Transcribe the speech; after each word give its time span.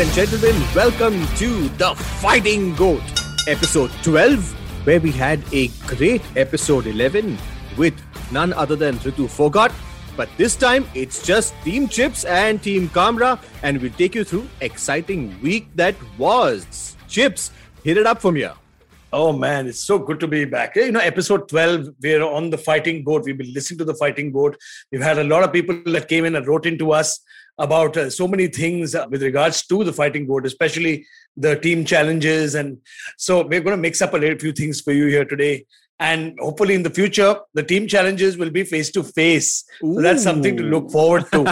and 0.00 0.10
gentlemen, 0.12 0.56
welcome 0.74 1.26
to 1.36 1.68
The 1.76 1.94
Fighting 1.94 2.74
Goat, 2.74 3.02
episode 3.46 3.90
12, 4.02 4.86
where 4.86 4.98
we 4.98 5.10
had 5.10 5.42
a 5.52 5.68
great 5.86 6.22
episode 6.36 6.86
11 6.86 7.36
with 7.76 7.92
none 8.32 8.54
other 8.54 8.76
than 8.76 8.94
Ritu 9.00 9.28
Phogat. 9.28 9.70
But 10.16 10.30
this 10.38 10.56
time, 10.56 10.88
it's 10.94 11.22
just 11.22 11.52
Team 11.64 11.86
Chips 11.86 12.24
and 12.24 12.62
Team 12.62 12.88
Kamra, 12.88 13.38
and 13.62 13.78
we'll 13.82 13.92
take 13.92 14.14
you 14.14 14.24
through 14.24 14.48
exciting 14.62 15.38
week 15.42 15.68
that 15.74 15.96
was. 16.16 16.96
Chips, 17.06 17.50
hit 17.84 17.98
it 17.98 18.06
up 18.06 18.22
from 18.22 18.36
here. 18.36 18.54
Oh 19.12 19.34
man, 19.34 19.66
it's 19.66 19.80
so 19.80 19.98
good 19.98 20.18
to 20.20 20.26
be 20.26 20.46
back. 20.46 20.76
You 20.76 20.92
know, 20.92 21.00
episode 21.00 21.46
12, 21.46 21.88
we're 22.02 22.24
on 22.24 22.48
the 22.48 22.56
fighting 22.56 23.04
goat. 23.04 23.24
We've 23.26 23.36
been 23.36 23.52
listening 23.52 23.76
to 23.78 23.84
the 23.84 23.94
fighting 23.94 24.32
goat. 24.32 24.56
We've 24.90 25.02
had 25.02 25.18
a 25.18 25.24
lot 25.24 25.42
of 25.42 25.52
people 25.52 25.78
that 25.84 26.08
came 26.08 26.24
in 26.24 26.36
and 26.36 26.46
wrote 26.46 26.64
into 26.64 26.92
us 26.92 27.20
about 27.58 27.96
uh, 27.96 28.10
so 28.10 28.26
many 28.26 28.46
things 28.46 28.94
uh, 28.94 29.06
with 29.10 29.22
regards 29.22 29.66
to 29.66 29.84
the 29.84 29.92
fighting 29.92 30.26
goat, 30.26 30.46
especially 30.46 31.06
the 31.36 31.56
team 31.56 31.84
challenges. 31.84 32.54
And 32.54 32.78
so 33.16 33.42
we're 33.42 33.60
going 33.60 33.76
to 33.76 33.82
mix 33.82 34.02
up 34.02 34.14
a 34.14 34.18
little 34.18 34.38
few 34.38 34.52
things 34.52 34.80
for 34.80 34.92
you 34.92 35.06
here 35.06 35.24
today. 35.24 35.66
And 36.00 36.38
hopefully 36.40 36.74
in 36.74 36.82
the 36.82 36.88
future, 36.88 37.36
the 37.52 37.62
team 37.62 37.86
challenges 37.86 38.38
will 38.38 38.48
be 38.48 38.64
face 38.64 38.90
to 38.92 39.02
face. 39.02 39.64
So 39.82 40.00
that's 40.00 40.22
something 40.22 40.56
to 40.56 40.62
look 40.62 40.90
forward 40.90 41.30
to. 41.32 41.42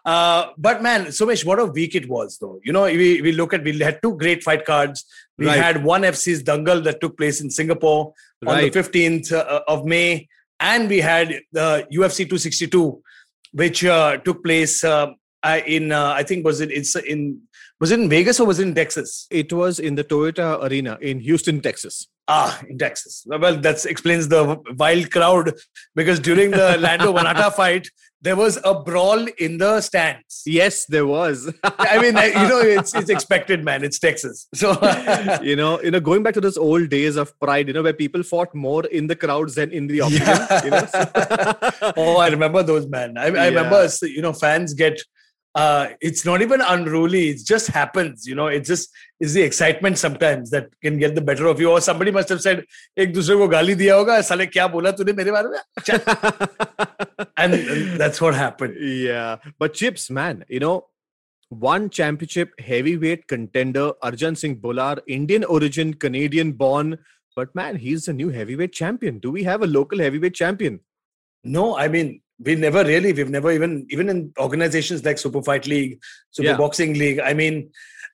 uh, 0.04 0.50
but 0.58 0.82
man, 0.82 1.06
Somesh, 1.06 1.44
what 1.44 1.60
a 1.60 1.66
week 1.66 1.94
it 1.94 2.08
was, 2.08 2.36
though. 2.38 2.58
You 2.64 2.72
know, 2.72 2.82
we, 2.82 3.22
we 3.22 3.30
look 3.30 3.54
at, 3.54 3.62
we 3.62 3.78
had 3.78 4.02
two 4.02 4.16
great 4.16 4.42
fight 4.42 4.64
cards. 4.64 5.04
We 5.38 5.46
right. 5.46 5.62
had 5.62 5.84
one 5.84 6.02
FC's 6.02 6.42
Dangal 6.42 6.82
that 6.82 7.00
took 7.00 7.16
place 7.16 7.40
in 7.40 7.48
Singapore 7.48 8.12
right. 8.44 8.64
on 8.64 8.70
the 8.70 8.76
15th 8.76 9.32
uh, 9.32 9.60
of 9.68 9.84
May. 9.84 10.26
And 10.58 10.88
we 10.88 10.98
had 10.98 11.42
the 11.52 11.86
UFC 11.92 12.24
262, 12.24 13.00
which 13.52 13.84
uh, 13.84 14.16
took 14.16 14.42
place 14.42 14.82
uh, 14.82 15.12
in 15.66 15.92
uh, 15.92 16.12
I 16.12 16.22
think 16.22 16.44
was 16.44 16.60
it 16.60 16.70
it's 16.70 16.94
in 16.96 17.40
was 17.80 17.90
it 17.90 18.00
in 18.00 18.08
Vegas 18.08 18.40
or 18.40 18.46
was 18.46 18.58
it 18.58 18.68
in 18.68 18.74
Texas? 18.74 19.26
It 19.30 19.52
was 19.52 19.78
in 19.78 19.94
the 19.94 20.04
Toyota 20.04 20.62
Arena 20.62 20.98
in 21.00 21.20
Houston, 21.20 21.60
Texas. 21.60 22.08
Ah, 22.28 22.60
in 22.68 22.76
Texas. 22.76 23.24
Well, 23.26 23.56
that 23.56 23.84
explains 23.86 24.26
the 24.28 24.60
wild 24.76 25.12
crowd 25.12 25.52
because 25.94 26.18
during 26.18 26.50
the 26.50 26.76
Lando 26.80 27.12
Vannata 27.12 27.52
fight, 27.52 27.88
there 28.20 28.34
was 28.34 28.58
a 28.64 28.74
brawl 28.74 29.26
in 29.38 29.58
the 29.58 29.80
stands. 29.80 30.42
Yes, 30.44 30.86
there 30.86 31.06
was. 31.06 31.52
I 31.62 31.98
mean, 31.98 32.16
you 32.16 32.48
know, 32.48 32.60
it's 32.78 32.94
it's 32.94 33.10
expected, 33.10 33.64
man. 33.64 33.84
It's 33.84 34.00
Texas, 34.00 34.48
so 34.54 34.72
you 35.42 35.54
know, 35.54 35.80
you 35.82 35.92
know, 35.92 36.00
going 36.00 36.24
back 36.24 36.34
to 36.34 36.40
those 36.40 36.56
old 36.56 36.88
days 36.88 37.14
of 37.14 37.38
pride, 37.38 37.68
you 37.68 37.74
know, 37.74 37.82
where 37.82 37.92
people 37.92 38.24
fought 38.24 38.52
more 38.54 38.84
in 38.86 39.06
the 39.06 39.14
crowds 39.14 39.54
than 39.54 39.70
in 39.70 39.86
the 39.86 40.00
octagon. 40.00 40.46
Yeah. 40.50 40.64
You 40.64 40.70
know? 40.70 41.92
oh, 41.96 42.16
I 42.16 42.28
remember 42.28 42.64
those, 42.64 42.88
man. 42.88 43.16
I, 43.16 43.26
I 43.26 43.28
yeah. 43.28 43.44
remember, 43.44 43.88
you 44.02 44.22
know, 44.22 44.32
fans 44.32 44.74
get 44.74 45.00
uh, 45.56 45.88
it's 46.02 46.26
not 46.26 46.42
even 46.42 46.60
unruly. 46.60 47.30
It 47.30 47.40
just 47.42 47.68
happens. 47.68 48.26
You 48.26 48.34
know, 48.34 48.46
it 48.46 48.66
just 48.66 48.90
is 49.20 49.32
the 49.32 49.40
excitement 49.40 49.96
sometimes 49.96 50.50
that 50.50 50.68
can 50.82 50.98
get 50.98 51.14
the 51.14 51.22
better 51.22 51.46
of 51.46 51.58
you. 51.58 51.70
Or 51.70 51.80
somebody 51.80 52.10
must 52.10 52.28
have 52.28 52.42
said, 52.42 52.66
"Ek 52.96 53.14
दूसरे 53.14 53.36
को 53.36 53.48
गाली 53.48 53.74
दिया 53.76 53.94
होगा 53.94 54.20
kya 54.52 54.70
bola? 54.70 54.92
बोला 54.92 54.96
तूने 54.96 55.60
and 57.38 57.54
that's 57.98 58.20
what 58.20 58.34
happened. 58.34 58.76
Yeah, 58.78 59.36
but 59.58 59.72
chips, 59.72 60.10
man. 60.10 60.44
You 60.48 60.60
know, 60.60 60.88
one 61.48 61.88
championship 61.88 62.52
heavyweight 62.60 63.26
contender 63.26 63.92
Arjan 64.04 64.36
Singh 64.36 64.60
Bhullar, 64.60 64.98
Indian 65.08 65.44
origin, 65.44 65.94
Canadian 65.94 66.52
born. 66.52 66.98
But 67.34 67.54
man, 67.54 67.76
he's 67.76 68.04
the 68.04 68.12
new 68.12 68.28
heavyweight 68.28 68.74
champion. 68.74 69.20
Do 69.20 69.30
we 69.30 69.44
have 69.44 69.62
a 69.62 69.66
local 69.66 70.00
heavyweight 70.00 70.34
champion? 70.34 70.80
No, 71.44 71.78
I 71.78 71.88
mean 71.88 72.20
we 72.38 72.54
never 72.54 72.84
really 72.84 73.12
we've 73.12 73.30
never 73.30 73.50
even 73.50 73.86
even 73.90 74.08
in 74.08 74.32
organizations 74.38 75.04
like 75.04 75.18
super 75.18 75.42
fight 75.42 75.66
league 75.66 75.98
super 76.30 76.50
yeah. 76.50 76.56
boxing 76.56 76.94
league 76.94 77.20
i 77.20 77.32
mean 77.32 77.70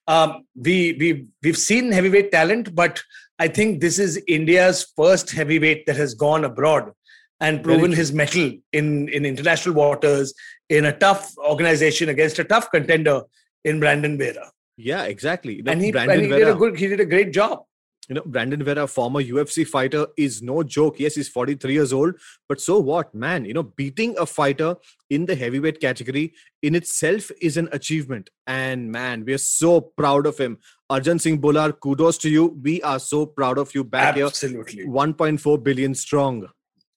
um, 0.08 0.44
we 0.56 0.96
we 0.98 1.26
we've 1.42 1.56
seen 1.56 1.92
heavyweight 1.92 2.32
talent 2.32 2.74
but 2.74 3.02
i 3.38 3.48
think 3.48 3.80
this 3.80 3.98
is 3.98 4.22
india's 4.28 4.92
first 4.96 5.30
heavyweight 5.30 5.86
that 5.86 5.96
has 5.96 6.14
gone 6.14 6.44
abroad 6.44 6.92
and 7.40 7.62
proven 7.64 7.92
his 7.92 8.12
mettle 8.12 8.52
in 8.72 9.08
in 9.08 9.26
international 9.26 9.74
waters 9.74 10.32
in 10.68 10.84
a 10.84 10.96
tough 10.96 11.32
organization 11.38 12.08
against 12.08 12.38
a 12.38 12.44
tough 12.44 12.70
contender 12.70 13.22
in 13.64 13.80
brandon 13.80 14.16
vera. 14.18 14.50
Yeah 14.76 15.04
exactly. 15.04 15.62
And 15.66 15.80
he, 15.80 15.92
and 15.92 16.10
he 16.10 16.28
did 16.28 16.48
a 16.48 16.54
good 16.54 16.78
he 16.78 16.86
did 16.86 17.00
a 17.00 17.04
great 17.04 17.32
job 17.32 17.64
you 18.12 18.16
know, 18.16 18.22
Brandon 18.26 18.62
Vera, 18.62 18.86
former 18.86 19.22
UFC 19.22 19.66
fighter, 19.66 20.06
is 20.18 20.42
no 20.42 20.62
joke. 20.62 21.00
Yes, 21.00 21.14
he's 21.14 21.30
43 21.30 21.72
years 21.72 21.94
old, 21.94 22.14
but 22.46 22.60
so 22.60 22.78
what, 22.78 23.14
man? 23.14 23.46
You 23.46 23.54
know, 23.54 23.62
beating 23.62 24.14
a 24.18 24.26
fighter 24.26 24.76
in 25.08 25.24
the 25.24 25.34
heavyweight 25.34 25.80
category 25.80 26.34
in 26.60 26.74
itself 26.74 27.30
is 27.40 27.56
an 27.56 27.70
achievement. 27.72 28.28
And 28.46 28.92
man, 28.92 29.24
we 29.24 29.32
are 29.32 29.38
so 29.38 29.80
proud 29.80 30.26
of 30.26 30.36
him. 30.36 30.58
Arjan 30.90 31.18
Singh 31.18 31.40
Bhullar, 31.40 31.72
kudos 31.80 32.18
to 32.18 32.28
you. 32.28 32.58
We 32.62 32.82
are 32.82 32.98
so 32.98 33.24
proud 33.24 33.56
of 33.56 33.74
you 33.74 33.82
back 33.82 34.18
Absolutely. 34.18 34.82
here. 34.82 34.88
1.4 34.88 35.64
billion 35.64 35.94
strong. 35.94 36.48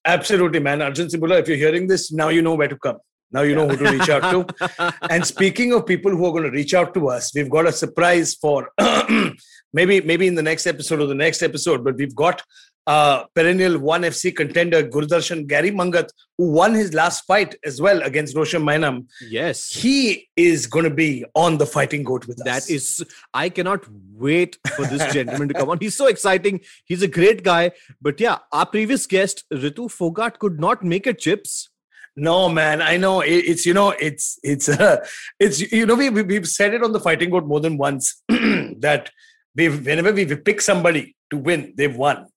Absolutely, 0.03 0.59
man. 0.59 0.79
Arjan 0.79 1.09
Singh 1.09 1.21
Bhullar, 1.21 1.39
if 1.39 1.47
you're 1.47 1.57
hearing 1.57 1.87
this, 1.87 2.11
now 2.11 2.27
you 2.27 2.41
know 2.41 2.55
where 2.55 2.67
to 2.67 2.77
come. 2.77 2.97
Now 3.31 3.41
you 3.41 3.55
know 3.55 3.67
who 3.67 3.77
to 3.77 3.91
reach 3.91 4.09
out 4.09 4.31
to. 4.31 4.93
and 5.09 5.25
speaking 5.25 5.73
of 5.73 5.85
people 5.85 6.11
who 6.11 6.25
are 6.25 6.31
going 6.31 6.43
to 6.43 6.51
reach 6.51 6.73
out 6.73 6.93
to 6.95 7.09
us, 7.09 7.33
we've 7.33 7.49
got 7.49 7.67
a 7.67 7.71
surprise 7.71 8.33
for 8.33 8.69
maybe 9.75 10.01
maybe 10.01 10.25
in 10.25 10.35
the 10.35 10.47
next 10.51 10.65
episode 10.65 11.01
or 11.01 11.07
the 11.07 11.21
next 11.25 11.43
episode, 11.43 11.83
but 11.83 11.95
we've 11.97 12.15
got 12.15 12.41
uh, 12.87 13.25
perennial 13.33 13.77
one 13.79 14.03
FC 14.03 14.33
contender 14.35 14.81
Gurdarshan 14.83 15.47
Gary 15.47 15.71
Mangat, 15.71 16.09
who 16.37 16.51
won 16.51 16.73
his 16.73 16.93
last 16.93 17.25
fight 17.25 17.55
as 17.65 17.81
well 17.81 18.01
against 18.03 18.35
Roshan 18.35 18.63
Mainam. 18.63 19.07
Yes, 19.27 19.69
he 19.69 20.29
is 20.35 20.67
going 20.67 20.85
to 20.85 20.95
be 21.03 21.25
on 21.35 21.57
the 21.57 21.65
fighting 21.65 22.03
goat 22.03 22.27
with 22.27 22.37
that 22.37 22.47
us. 22.47 22.67
That 22.67 22.73
is, 22.73 23.05
I 23.33 23.49
cannot 23.49 23.85
wait 24.13 24.57
for 24.75 24.85
this 24.85 25.13
gentleman 25.17 25.49
to 25.49 25.53
come 25.55 25.69
on. 25.69 25.79
He's 25.79 25.97
so 25.97 26.07
exciting. 26.07 26.61
He's 26.85 27.01
a 27.01 27.07
great 27.07 27.43
guy. 27.43 27.71
But 28.01 28.19
yeah, 28.19 28.37
our 28.51 28.65
previous 28.65 29.05
guest 29.05 29.43
Ritu 29.51 29.89
Phogat 29.99 30.39
could 30.39 30.59
not 30.59 30.83
make 30.83 31.07
it. 31.07 31.19
Chips. 31.19 31.69
No, 32.17 32.47
man, 32.47 32.81
I 32.81 32.95
know 32.95 33.19
it's 33.19 33.65
you 33.65 33.73
know 33.73 33.89
it's 33.89 34.39
it's 34.41 34.69
uh, 34.69 35.05
it's 35.39 35.59
you 35.71 35.85
know 35.85 35.95
we 35.95 36.09
we've 36.09 36.47
said 36.47 36.73
it 36.73 36.83
on 36.83 36.93
the 36.93 36.99
fighting 36.99 37.29
goat 37.29 37.45
more 37.45 37.59
than 37.59 37.77
once 37.77 38.21
that 38.29 39.09
we 39.55 39.69
whenever 39.69 40.11
we 40.11 40.25
pick 40.35 40.61
somebody 40.61 41.15
to 41.29 41.37
win, 41.37 41.73
they've 41.75 41.95
won, 41.95 42.27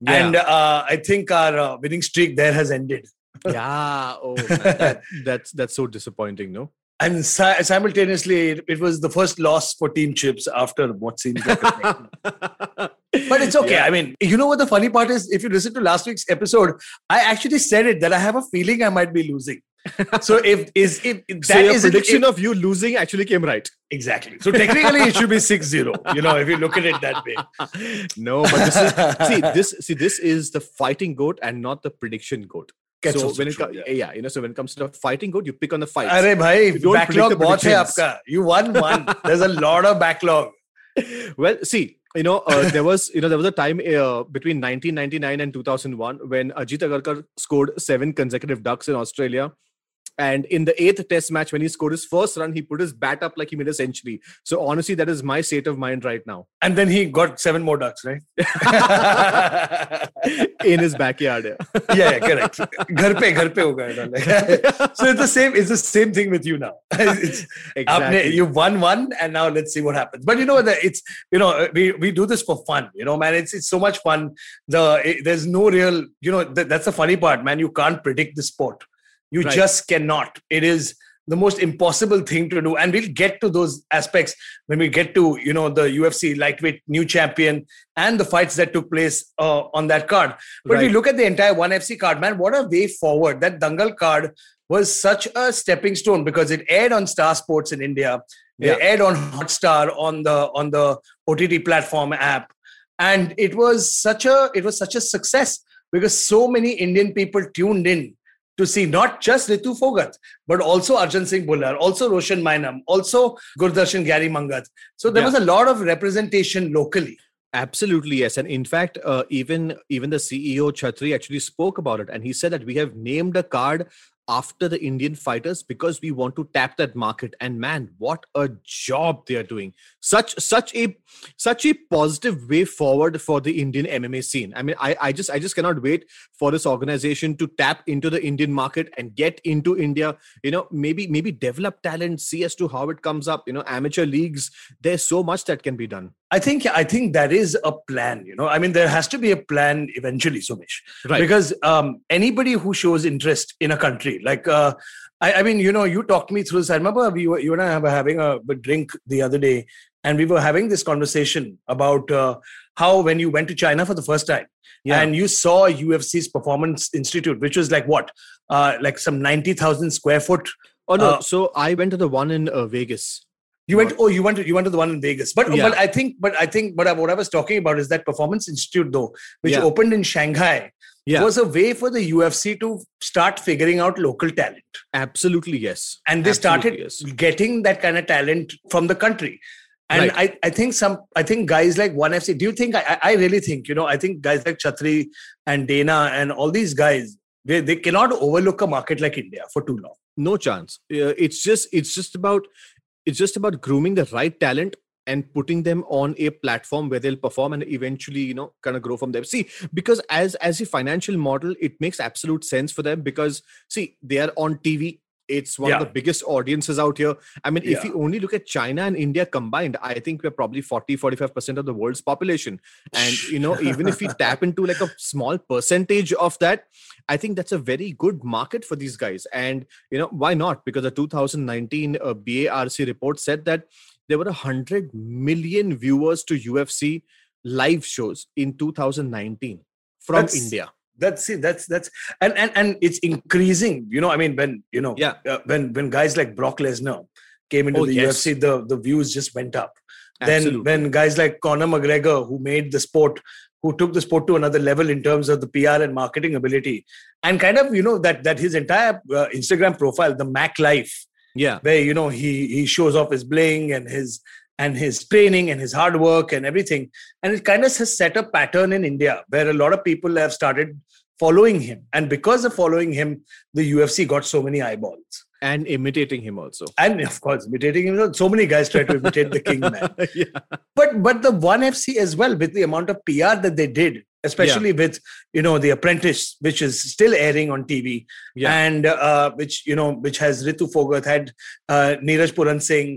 yeah. 0.00 0.12
and 0.12 0.36
uh, 0.36 0.84
I 0.88 0.96
think 0.96 1.30
our 1.30 1.58
uh, 1.58 1.76
winning 1.78 2.02
streak 2.02 2.36
there 2.36 2.52
has 2.52 2.70
ended. 2.70 3.06
yeah, 3.48 4.14
oh, 4.22 4.36
man, 4.36 4.46
that, 4.46 5.02
that's 5.24 5.50
that's 5.52 5.74
so 5.74 5.86
disappointing, 5.86 6.52
no? 6.52 6.70
And 7.00 7.26
si- 7.26 7.62
simultaneously 7.64 8.50
it, 8.50 8.64
it, 8.68 8.78
was 8.78 9.00
the 9.00 9.10
first 9.10 9.40
loss 9.40 9.74
for 9.74 9.88
team 9.88 10.14
chips 10.14 10.46
after 10.46 10.92
what 10.92 11.18
seems 11.18 11.44
like 11.44 11.60
A 11.60 12.08
but 13.28 13.40
it's 13.40 13.56
okay. 13.56 13.72
Yeah. 13.72 13.86
i 13.86 13.90
mean 13.90 14.14
you 14.20 14.36
know 14.36 14.46
what 14.46 14.58
the 14.58 14.66
funny 14.66 14.88
part 14.88 15.10
is? 15.10 15.30
If 15.32 15.42
you 15.42 15.48
listen 15.48 15.74
to 15.74 15.80
last 15.80 16.06
week's 16.06 16.24
episode 16.30 16.80
i 17.10 17.18
actually 17.18 17.58
said 17.58 17.86
it 17.86 18.00
that 18.00 18.12
i 18.12 18.18
have 18.18 18.36
a 18.36 18.42
feeling 18.42 18.84
i 18.84 18.88
might 18.88 19.12
be 19.12 19.24
losing 19.32 19.60
so 20.20 20.36
if 20.36 20.70
is 20.74 21.00
if, 21.04 21.22
if 21.28 21.44
so 21.44 21.54
that 21.54 21.64
is 21.64 21.82
prediction 21.82 22.22
it, 22.22 22.28
of 22.28 22.38
you 22.38 22.54
losing 22.54 22.96
actually 22.96 23.24
came 23.24 23.44
right. 23.44 23.68
Exactly. 23.90 24.38
So 24.40 24.52
technically 24.52 25.00
it 25.00 25.16
should 25.16 25.30
be 25.30 25.36
6-0 25.36 26.14
you 26.14 26.22
know 26.22 26.36
if 26.36 26.48
you 26.48 26.56
look 26.56 26.76
at 26.76 26.84
it 26.84 27.00
that 27.00 27.24
way. 27.24 28.06
No 28.16 28.42
but 28.42 28.64
this 28.64 28.76
is 28.76 29.28
see 29.28 29.40
this 29.58 29.74
see 29.80 29.94
this 29.94 30.18
is 30.18 30.50
the 30.50 30.60
fighting 30.60 31.14
goat 31.14 31.38
and 31.42 31.60
not 31.60 31.82
the 31.82 31.90
prediction 31.90 32.42
goat. 32.42 32.72
So 33.04 33.32
when 33.34 33.48
it 33.48 33.56
comes 33.56 33.76
yeah. 33.76 33.92
yeah. 33.92 34.12
you 34.12 34.22
know 34.22 34.28
so 34.28 34.40
when 34.40 34.52
it 34.52 34.56
comes 34.56 34.74
to 34.76 34.86
the 34.86 34.88
fighting 34.92 35.32
goat 35.32 35.46
you 35.46 35.52
pick 35.52 35.72
on 35.72 35.80
the 35.80 35.88
fight 35.88 36.08
Arey 36.08 36.38
bhai 36.38 36.70
backlog 36.98 37.32
bahut 37.32 37.64
hai 37.70 37.74
aapka 37.82 38.18
you 38.26 38.42
won 38.42 38.72
one. 38.72 39.08
There's 39.24 39.40
a 39.40 39.48
lot 39.48 39.84
of 39.84 39.98
backlog. 39.98 40.52
Well 41.36 41.58
see 41.64 41.84
you 42.14 42.22
know, 42.22 42.38
uh, 42.40 42.68
there 42.70 42.84
was 42.84 43.10
you 43.14 43.20
know 43.20 43.28
there 43.28 43.38
was 43.38 43.46
a 43.46 43.52
time 43.52 43.78
uh, 43.80 44.22
between 44.24 44.60
1999 44.60 45.40
and 45.40 45.52
2001 45.52 46.28
when 46.28 46.50
Ajit 46.52 46.78
Agarkar 46.78 47.24
scored 47.38 47.72
seven 47.78 48.12
consecutive 48.12 48.62
ducks 48.62 48.88
in 48.88 48.94
Australia 48.94 49.52
and 50.18 50.44
in 50.46 50.64
the 50.66 50.82
eighth 50.82 51.08
test 51.08 51.30
match, 51.32 51.52
when 51.52 51.62
he 51.62 51.68
scored 51.68 51.92
his 51.92 52.04
first 52.04 52.36
run, 52.36 52.52
he 52.52 52.62
put 52.62 52.80
his 52.80 52.92
bat 52.92 53.22
up 53.22 53.34
like 53.36 53.50
he 53.50 53.56
made 53.56 53.68
a 53.68 53.74
century. 53.74 54.20
So 54.44 54.66
honestly, 54.66 54.94
that 54.96 55.08
is 55.08 55.22
my 55.22 55.40
state 55.40 55.66
of 55.66 55.78
mind 55.78 56.04
right 56.04 56.20
now. 56.26 56.46
And 56.60 56.76
then 56.76 56.88
he 56.88 57.06
got 57.06 57.40
seven 57.40 57.62
more 57.62 57.78
ducks, 57.78 58.04
right? 58.04 58.20
in 60.64 60.80
his 60.80 60.94
backyard. 60.94 61.56
Yeah, 61.94 62.10
yeah, 62.10 62.18
correct. 62.20 62.58
Ghar 62.94 63.14
pe, 63.14 63.32
ghar 63.32 63.50
pe 63.50 63.62
hoga. 63.62 64.92
so 64.96 65.06
it's 65.06 65.20
the 65.20 65.26
same. 65.26 65.54
It's 65.54 65.68
the 65.68 65.76
same 65.76 66.12
thing 66.12 66.30
with 66.30 66.46
you 66.46 66.58
now. 66.58 66.74
It's, 66.92 67.46
exactly. 67.76 68.34
you 68.34 68.46
won 68.46 68.80
one, 68.80 69.10
and 69.20 69.32
now 69.32 69.48
let's 69.48 69.74
see 69.74 69.80
what 69.80 69.94
happens. 69.94 70.24
But 70.24 70.38
you 70.38 70.46
know 70.46 70.62
that 70.62 70.78
it's 70.82 71.02
you 71.30 71.38
know 71.38 71.50
uh, 71.50 71.68
we 71.74 71.92
we 71.92 72.12
do 72.12 72.24
this 72.24 72.42
for 72.42 72.64
fun. 72.66 72.90
You 72.94 73.04
know, 73.04 73.16
man, 73.16 73.34
it's 73.34 73.52
it's 73.52 73.68
so 73.68 73.78
much 73.78 73.98
fun. 73.98 74.34
The 74.68 75.02
it, 75.04 75.24
there's 75.24 75.46
no 75.46 75.70
real 75.70 76.06
you 76.20 76.30
know 76.30 76.44
th- 76.44 76.68
that's 76.68 76.86
the 76.86 76.92
funny 76.92 77.16
part, 77.16 77.44
man. 77.44 77.58
You 77.58 77.70
can't 77.70 78.02
predict 78.02 78.36
the 78.36 78.42
sport 78.42 78.82
you 79.32 79.42
right. 79.42 79.54
just 79.54 79.88
cannot. 79.88 80.38
It 80.48 80.62
is 80.62 80.94
the 81.28 81.36
most 81.36 81.58
impossible 81.60 82.20
thing 82.20 82.50
to 82.50 82.60
do 82.60 82.74
and 82.76 82.92
we'll 82.92 83.08
get 83.14 83.40
to 83.40 83.48
those 83.48 83.86
aspects 83.92 84.34
when 84.66 84.80
we 84.80 84.88
get 84.88 85.14
to 85.14 85.38
you 85.40 85.52
know 85.52 85.68
the 85.68 85.82
ufc 85.82 86.36
lightweight 86.36 86.82
new 86.88 87.04
champion 87.04 87.64
and 87.96 88.18
the 88.18 88.24
fights 88.24 88.56
that 88.56 88.72
took 88.72 88.90
place 88.90 89.32
uh, 89.38 89.60
on 89.72 89.86
that 89.86 90.08
card 90.08 90.34
but 90.64 90.74
right. 90.74 90.82
we 90.82 90.88
look 90.88 91.06
at 91.06 91.16
the 91.16 91.24
entire 91.24 91.54
1fc 91.54 91.96
card 92.00 92.20
man 92.20 92.36
what 92.38 92.56
a 92.56 92.64
way 92.64 92.88
forward 92.88 93.40
that 93.40 93.60
dangal 93.60 93.96
card 93.96 94.32
was 94.68 95.00
such 95.00 95.28
a 95.36 95.52
stepping 95.52 95.94
stone 95.94 96.24
because 96.24 96.50
it 96.50 96.64
aired 96.68 96.90
on 96.90 97.06
star 97.06 97.36
sports 97.36 97.70
in 97.70 97.80
india 97.80 98.20
yeah. 98.62 98.76
aired 98.80 99.00
on 99.00 99.14
Hotstar 99.14 99.92
on 99.96 100.22
the 100.22 100.50
on 100.54 100.70
the 100.70 100.98
OTT 101.28 101.64
platform 101.64 102.12
app, 102.12 102.52
and 102.98 103.34
it 103.38 103.54
was 103.54 103.94
such 103.94 104.26
a 104.26 104.50
it 104.54 104.64
was 104.64 104.78
such 104.78 104.94
a 104.94 105.00
success 105.00 105.60
because 105.90 106.16
so 106.16 106.48
many 106.48 106.72
Indian 106.72 107.12
people 107.12 107.44
tuned 107.54 107.86
in 107.86 108.16
to 108.58 108.66
see 108.66 108.86
not 108.86 109.20
just 109.20 109.48
Ritu 109.48 109.78
Phogat, 109.78 110.14
but 110.46 110.60
also 110.60 110.96
Arjan 110.96 111.26
Singh 111.26 111.46
Bhullar, 111.46 111.76
also 111.78 112.10
Roshan 112.10 112.42
Mainam, 112.42 112.80
also 112.86 113.36
Gurdarshan 113.58 114.04
Gary 114.04 114.28
Mangat. 114.28 114.66
So 114.96 115.10
there 115.10 115.22
yeah. 115.22 115.28
was 115.28 115.34
a 115.34 115.44
lot 115.44 115.68
of 115.68 115.80
representation 115.80 116.72
locally. 116.72 117.18
Absolutely 117.54 118.16
yes, 118.16 118.38
and 118.38 118.48
in 118.48 118.64
fact, 118.64 118.96
uh, 119.04 119.24
even 119.28 119.76
even 119.90 120.08
the 120.08 120.16
CEO 120.16 120.72
Chatri 120.72 121.14
actually 121.14 121.38
spoke 121.38 121.76
about 121.76 122.00
it, 122.00 122.08
and 122.10 122.24
he 122.24 122.32
said 122.32 122.50
that 122.52 122.64
we 122.64 122.76
have 122.76 122.94
named 122.96 123.36
a 123.36 123.42
card 123.42 123.88
after 124.28 124.68
the 124.68 124.82
Indian 124.82 125.14
fighters 125.14 125.62
because 125.62 126.00
we 126.00 126.10
want 126.10 126.36
to 126.36 126.48
tap 126.54 126.76
that 126.76 126.94
market. 126.94 127.34
And 127.40 127.58
man, 127.58 127.90
what 127.98 128.24
a 128.34 128.50
job 128.64 129.26
they 129.26 129.36
are 129.36 129.42
doing! 129.42 129.74
Such 130.00 130.38
such 130.40 130.74
a 130.74 130.96
such 131.36 131.66
a 131.66 131.74
positive 131.74 132.48
way 132.48 132.64
forward 132.64 133.20
for 133.20 133.40
the 133.40 133.60
Indian 133.60 133.86
MMA 133.86 134.24
scene. 134.24 134.52
I 134.56 134.62
mean, 134.62 134.76
I 134.80 134.96
I 135.00 135.12
just 135.12 135.30
I 135.30 135.38
just 135.38 135.54
cannot 135.54 135.82
wait 135.82 136.06
for 136.32 136.50
this 136.50 136.66
organization 136.66 137.36
to 137.36 137.46
tap 137.46 137.82
into 137.86 138.10
the 138.10 138.22
Indian 138.24 138.52
market 138.52 138.92
and 138.96 139.14
get 139.14 139.40
into 139.44 139.78
India. 139.78 140.16
You 140.42 140.50
know, 140.50 140.66
maybe 140.70 141.06
maybe 141.06 141.32
develop 141.32 141.82
talent, 141.82 142.20
see 142.20 142.44
as 142.44 142.54
to 142.56 142.68
how 142.68 142.88
it 142.90 143.02
comes 143.02 143.28
up. 143.28 143.44
You 143.46 143.54
know, 143.54 143.64
amateur 143.66 144.06
leagues. 144.06 144.50
There's 144.80 145.02
so 145.02 145.22
much 145.22 145.44
that 145.46 145.62
can 145.62 145.76
be 145.76 145.86
done. 145.86 146.14
I 146.32 146.38
think 146.38 146.64
I 146.66 146.82
think 146.82 147.12
that 147.12 147.30
is 147.30 147.56
a 147.62 147.72
plan. 147.72 148.24
You 148.24 148.34
know, 148.34 148.48
I 148.48 148.58
mean, 148.58 148.72
there 148.72 148.88
has 148.88 149.06
to 149.08 149.18
be 149.18 149.32
a 149.32 149.36
plan 149.36 149.88
eventually, 149.96 150.40
Somesh. 150.40 150.80
Right. 151.06 151.20
Because 151.20 151.52
um, 151.62 152.00
anybody 152.08 152.52
who 152.54 152.72
shows 152.72 153.04
interest 153.04 153.54
in 153.60 153.70
a 153.70 153.76
country, 153.76 154.18
like 154.24 154.48
uh, 154.48 154.72
I, 155.20 155.34
I, 155.34 155.42
mean, 155.42 155.60
you 155.60 155.72
know, 155.72 155.84
you 155.84 156.02
talked 156.02 156.30
me 156.32 156.42
through 156.42 156.60
this. 156.60 156.70
I 156.70 156.76
remember 156.76 157.10
we 157.10 157.28
were, 157.28 157.38
you 157.38 157.52
and 157.52 157.60
I 157.60 157.78
were 157.78 157.90
having 157.90 158.18
a, 158.18 158.38
a 158.38 158.54
drink 158.54 158.92
the 159.06 159.20
other 159.20 159.36
day, 159.36 159.66
and 160.04 160.16
we 160.16 160.24
were 160.24 160.40
having 160.40 160.70
this 160.70 160.82
conversation 160.82 161.58
about 161.68 162.10
uh, 162.10 162.38
how 162.76 163.02
when 163.02 163.20
you 163.20 163.30
went 163.30 163.48
to 163.48 163.54
China 163.54 163.84
for 163.84 163.92
the 163.92 164.02
first 164.02 164.26
time, 164.26 164.46
yeah. 164.84 165.02
and 165.02 165.14
you 165.14 165.28
saw 165.28 165.68
UFC's 165.68 166.28
Performance 166.28 166.88
Institute, 166.94 167.40
which 167.40 167.58
was 167.58 167.70
like 167.70 167.86
what, 167.86 168.10
uh, 168.48 168.78
like 168.80 168.98
some 168.98 169.20
ninety 169.20 169.52
thousand 169.52 169.90
square 169.90 170.18
foot. 170.18 170.48
Oh 170.88 170.96
no! 170.96 171.10
Uh, 171.10 171.20
so 171.20 171.52
I 171.54 171.74
went 171.74 171.90
to 171.90 171.98
the 171.98 172.08
one 172.08 172.30
in 172.30 172.48
uh, 172.48 172.66
Vegas. 172.66 173.26
You 173.68 173.76
went. 173.76 173.92
Oh, 173.98 174.08
you 174.08 174.22
went. 174.22 174.38
To, 174.38 174.46
you 174.46 174.54
went 174.54 174.64
to 174.64 174.70
the 174.70 174.76
one 174.76 174.90
in 174.90 175.00
Vegas. 175.00 175.32
But 175.32 175.54
yeah. 175.54 175.68
but 175.68 175.78
I 175.78 175.86
think. 175.86 176.16
But 176.18 176.34
I 176.40 176.46
think. 176.46 176.76
But 176.76 176.96
what 176.96 177.10
I 177.10 177.14
was 177.14 177.28
talking 177.28 177.58
about 177.58 177.78
is 177.78 177.88
that 177.88 178.04
Performance 178.04 178.48
Institute, 178.48 178.92
though, 178.92 179.14
which 179.42 179.52
yeah. 179.52 179.62
opened 179.62 179.92
in 179.92 180.02
Shanghai, 180.02 180.72
yeah. 181.06 181.22
was 181.22 181.38
a 181.38 181.44
way 181.44 181.72
for 181.72 181.90
the 181.90 182.10
UFC 182.10 182.58
to 182.60 182.82
start 183.00 183.38
figuring 183.38 183.78
out 183.78 183.98
local 183.98 184.30
talent. 184.30 184.64
Absolutely 184.94 185.58
yes. 185.58 186.00
And 186.08 186.24
they 186.24 186.30
Absolutely 186.30 186.60
started 186.60 186.78
yes. 186.80 187.02
getting 187.12 187.62
that 187.62 187.80
kind 187.80 187.98
of 187.98 188.06
talent 188.06 188.54
from 188.70 188.86
the 188.86 188.94
country. 188.94 189.40
And 189.90 190.10
right. 190.12 190.38
I, 190.42 190.46
I 190.46 190.50
think 190.50 190.72
some 190.72 191.00
I 191.14 191.22
think 191.22 191.48
guys 191.48 191.76
like 191.76 191.92
One 191.92 192.12
FC. 192.12 192.36
Do 192.38 192.46
you 192.46 192.52
think 192.52 192.74
I, 192.74 192.98
I 193.02 193.14
really 193.14 193.40
think 193.40 193.68
you 193.68 193.74
know 193.74 193.86
I 193.86 193.96
think 193.96 194.22
guys 194.22 194.44
like 194.46 194.58
Chatri 194.58 195.08
and 195.46 195.68
Dana 195.68 196.10
and 196.12 196.32
all 196.32 196.50
these 196.50 196.72
guys 196.72 197.16
they, 197.44 197.60
they 197.60 197.76
cannot 197.76 198.12
overlook 198.12 198.60
a 198.60 198.66
market 198.66 199.00
like 199.00 199.18
India 199.18 199.42
for 199.52 199.62
too 199.62 199.76
long. 199.76 199.94
No 200.16 200.36
chance. 200.36 200.78
It's 200.88 201.42
just 201.42 201.68
it's 201.72 201.94
just 201.94 202.14
about 202.14 202.46
it's 203.06 203.18
just 203.18 203.36
about 203.36 203.60
grooming 203.60 203.94
the 203.94 204.04
right 204.12 204.38
talent 204.38 204.76
and 205.06 205.32
putting 205.34 205.64
them 205.64 205.84
on 205.88 206.14
a 206.18 206.30
platform 206.30 206.88
where 206.88 207.00
they'll 207.00 207.16
perform 207.16 207.52
and 207.52 207.64
eventually 207.64 208.20
you 208.20 208.34
know 208.34 208.52
kind 208.62 208.76
of 208.76 208.82
grow 208.82 208.96
from 208.96 209.12
there. 209.12 209.24
See 209.24 209.48
because 209.74 210.00
as 210.10 210.34
as 210.36 210.60
a 210.60 210.66
financial 210.66 211.16
model 211.16 211.54
it 211.60 211.80
makes 211.80 212.00
absolute 212.00 212.44
sense 212.44 212.72
for 212.72 212.82
them 212.82 213.02
because 213.02 213.42
see 213.68 213.96
they 214.02 214.18
are 214.18 214.32
on 214.36 214.56
tv 214.56 215.00
it's 215.28 215.58
one 215.58 215.70
yeah. 215.70 215.76
of 215.76 215.84
the 215.84 215.90
biggest 215.90 216.22
audiences 216.26 216.78
out 216.78 216.98
here. 216.98 217.14
I 217.44 217.50
mean 217.50 217.62
yeah. 217.64 217.76
if 217.76 217.84
you 217.84 217.94
only 217.94 218.20
look 218.20 218.34
at 218.34 218.46
china 218.46 218.82
and 218.82 218.96
india 218.96 219.24
combined 219.26 219.76
i 219.82 219.94
think 219.98 220.22
we're 220.22 220.30
probably 220.30 220.60
40 220.60 220.96
45% 220.96 221.58
of 221.58 221.66
the 221.66 221.74
world's 221.74 222.00
population. 222.00 222.60
And 222.92 223.22
you 223.24 223.38
know 223.38 223.60
even 223.60 223.88
if 223.88 224.00
we 224.00 224.08
tap 224.18 224.42
into 224.42 224.66
like 224.66 224.80
a 224.80 224.90
small 224.96 225.38
percentage 225.38 226.12
of 226.12 226.38
that 226.38 226.64
i 227.08 227.16
think 227.16 227.36
that's 227.36 227.52
a 227.52 227.58
very 227.58 227.92
good 227.92 228.22
market 228.24 228.64
for 228.64 228.76
these 228.76 228.96
guys. 228.96 229.26
And 229.32 229.66
you 229.90 229.98
know 229.98 230.08
why 230.08 230.34
not? 230.34 230.64
Because 230.64 230.82
the 230.82 230.90
2019 230.90 231.96
uh, 232.00 232.14
barc 232.14 232.78
report 232.78 233.20
said 233.20 233.44
that 233.44 233.64
there 234.08 234.18
were 234.18 234.24
100 234.24 234.92
million 234.94 235.76
viewers 235.76 236.24
to 236.24 236.34
ufc 236.34 237.02
live 237.44 237.84
shows 237.84 238.26
in 238.36 238.56
2019 238.56 239.60
from 240.00 240.16
that's, 240.16 240.36
india 240.36 240.70
that's 240.98 241.28
it 241.30 241.42
that's 241.42 241.66
that's 241.66 241.90
and 242.20 242.36
and 242.36 242.50
and 242.54 242.76
it's 242.80 242.98
increasing 242.98 243.86
you 243.90 244.00
know 244.00 244.10
i 244.10 244.16
mean 244.16 244.36
when 244.36 244.62
you 244.72 244.80
know 244.80 244.94
yeah 244.98 245.14
uh, 245.26 245.38
when 245.46 245.72
when 245.72 245.90
guys 245.90 246.16
like 246.16 246.36
brock 246.36 246.58
lesnar 246.58 247.06
came 247.50 247.68
into 247.68 247.80
oh, 247.80 247.86
the 247.86 247.94
yes. 247.94 248.18
ufc 248.18 248.40
the 248.40 248.64
the 248.66 248.76
views 248.76 249.12
just 249.12 249.34
went 249.34 249.56
up 249.56 249.72
Absolutely. 250.20 250.62
then 250.62 250.82
when 250.82 250.90
guys 250.90 251.18
like 251.18 251.40
conor 251.40 251.66
mcgregor 251.66 252.26
who 252.26 252.38
made 252.38 252.70
the 252.72 252.80
sport 252.80 253.20
who 253.62 253.76
took 253.76 253.92
the 253.92 254.00
sport 254.00 254.26
to 254.26 254.36
another 254.36 254.58
level 254.58 254.90
in 254.90 255.02
terms 255.02 255.28
of 255.28 255.40
the 255.40 255.48
pr 255.48 255.82
and 255.86 255.94
marketing 255.94 256.34
ability 256.34 256.84
and 257.22 257.40
kind 257.40 257.58
of 257.58 257.74
you 257.74 257.82
know 257.82 257.98
that 257.98 258.22
that 258.24 258.38
his 258.38 258.54
entire 258.54 259.00
uh, 259.10 259.26
instagram 259.34 259.76
profile 259.78 260.14
the 260.14 260.24
mac 260.24 260.58
life 260.58 261.06
yeah 261.34 261.58
where 261.62 261.80
you 261.80 261.94
know 261.94 262.08
he 262.08 262.46
he 262.48 262.66
shows 262.66 262.94
off 262.94 263.10
his 263.10 263.24
bling 263.24 263.72
and 263.72 263.88
his 263.88 264.20
and 264.62 264.76
his 264.84 264.96
training 265.12 265.50
and 265.50 265.60
his 265.60 265.72
hard 265.80 265.96
work 266.08 266.32
and 266.32 266.46
everything. 266.50 266.90
And 267.22 267.34
it 267.36 267.44
kind 267.50 267.64
of 267.64 267.76
has 267.76 267.96
set 267.96 268.16
a 268.16 268.22
pattern 268.36 268.72
in 268.72 268.84
India 268.92 269.14
where 269.28 269.48
a 269.50 269.58
lot 269.62 269.72
of 269.72 269.84
people 269.90 270.16
have 270.16 270.32
started 270.32 270.78
following 271.18 271.60
him. 271.60 271.84
And 271.92 272.08
because 272.08 272.44
of 272.44 272.54
following 272.54 272.92
him, 272.92 273.22
the 273.54 273.72
UFC 273.72 274.06
got 274.06 274.24
so 274.24 274.42
many 274.42 274.62
eyeballs. 274.62 275.26
And 275.50 275.66
imitating 275.66 276.22
him 276.22 276.38
also. 276.38 276.66
And 276.78 277.00
of 277.00 277.20
course, 277.20 277.46
imitating 277.46 277.88
him. 277.88 278.14
So 278.14 278.28
many 278.28 278.46
guys 278.46 278.68
try 278.68 278.84
to 278.84 278.96
imitate 278.98 279.32
the 279.32 279.40
king 279.40 279.58
man. 279.58 279.92
yeah. 280.14 280.38
But 280.76 281.02
but 281.02 281.22
the 281.22 281.32
one 281.32 281.62
FC 281.62 281.96
as 281.96 282.14
well, 282.14 282.36
with 282.42 282.52
the 282.54 282.62
amount 282.62 282.90
of 282.90 283.04
PR 283.04 283.34
that 283.44 283.56
they 283.56 283.66
did, 283.66 284.04
especially 284.24 284.68
yeah. 284.68 284.82
with 284.82 285.00
you 285.32 285.42
know 285.42 285.58
the 285.58 285.70
apprentice 285.70 286.36
which 286.40 286.62
is 286.62 286.80
still 286.92 287.14
airing 287.14 287.50
on 287.50 287.64
tv 287.64 288.06
yeah. 288.36 288.54
and 288.64 288.86
uh, 288.86 289.30
which 289.32 289.66
you 289.66 289.76
know 289.80 289.92
which 290.06 290.18
has 290.18 290.46
ritu 290.46 290.68
phogat 290.74 291.04
had 291.12 291.32
uh, 291.68 291.96
neeraj 292.10 292.34
puran 292.38 292.60
singh 292.68 292.92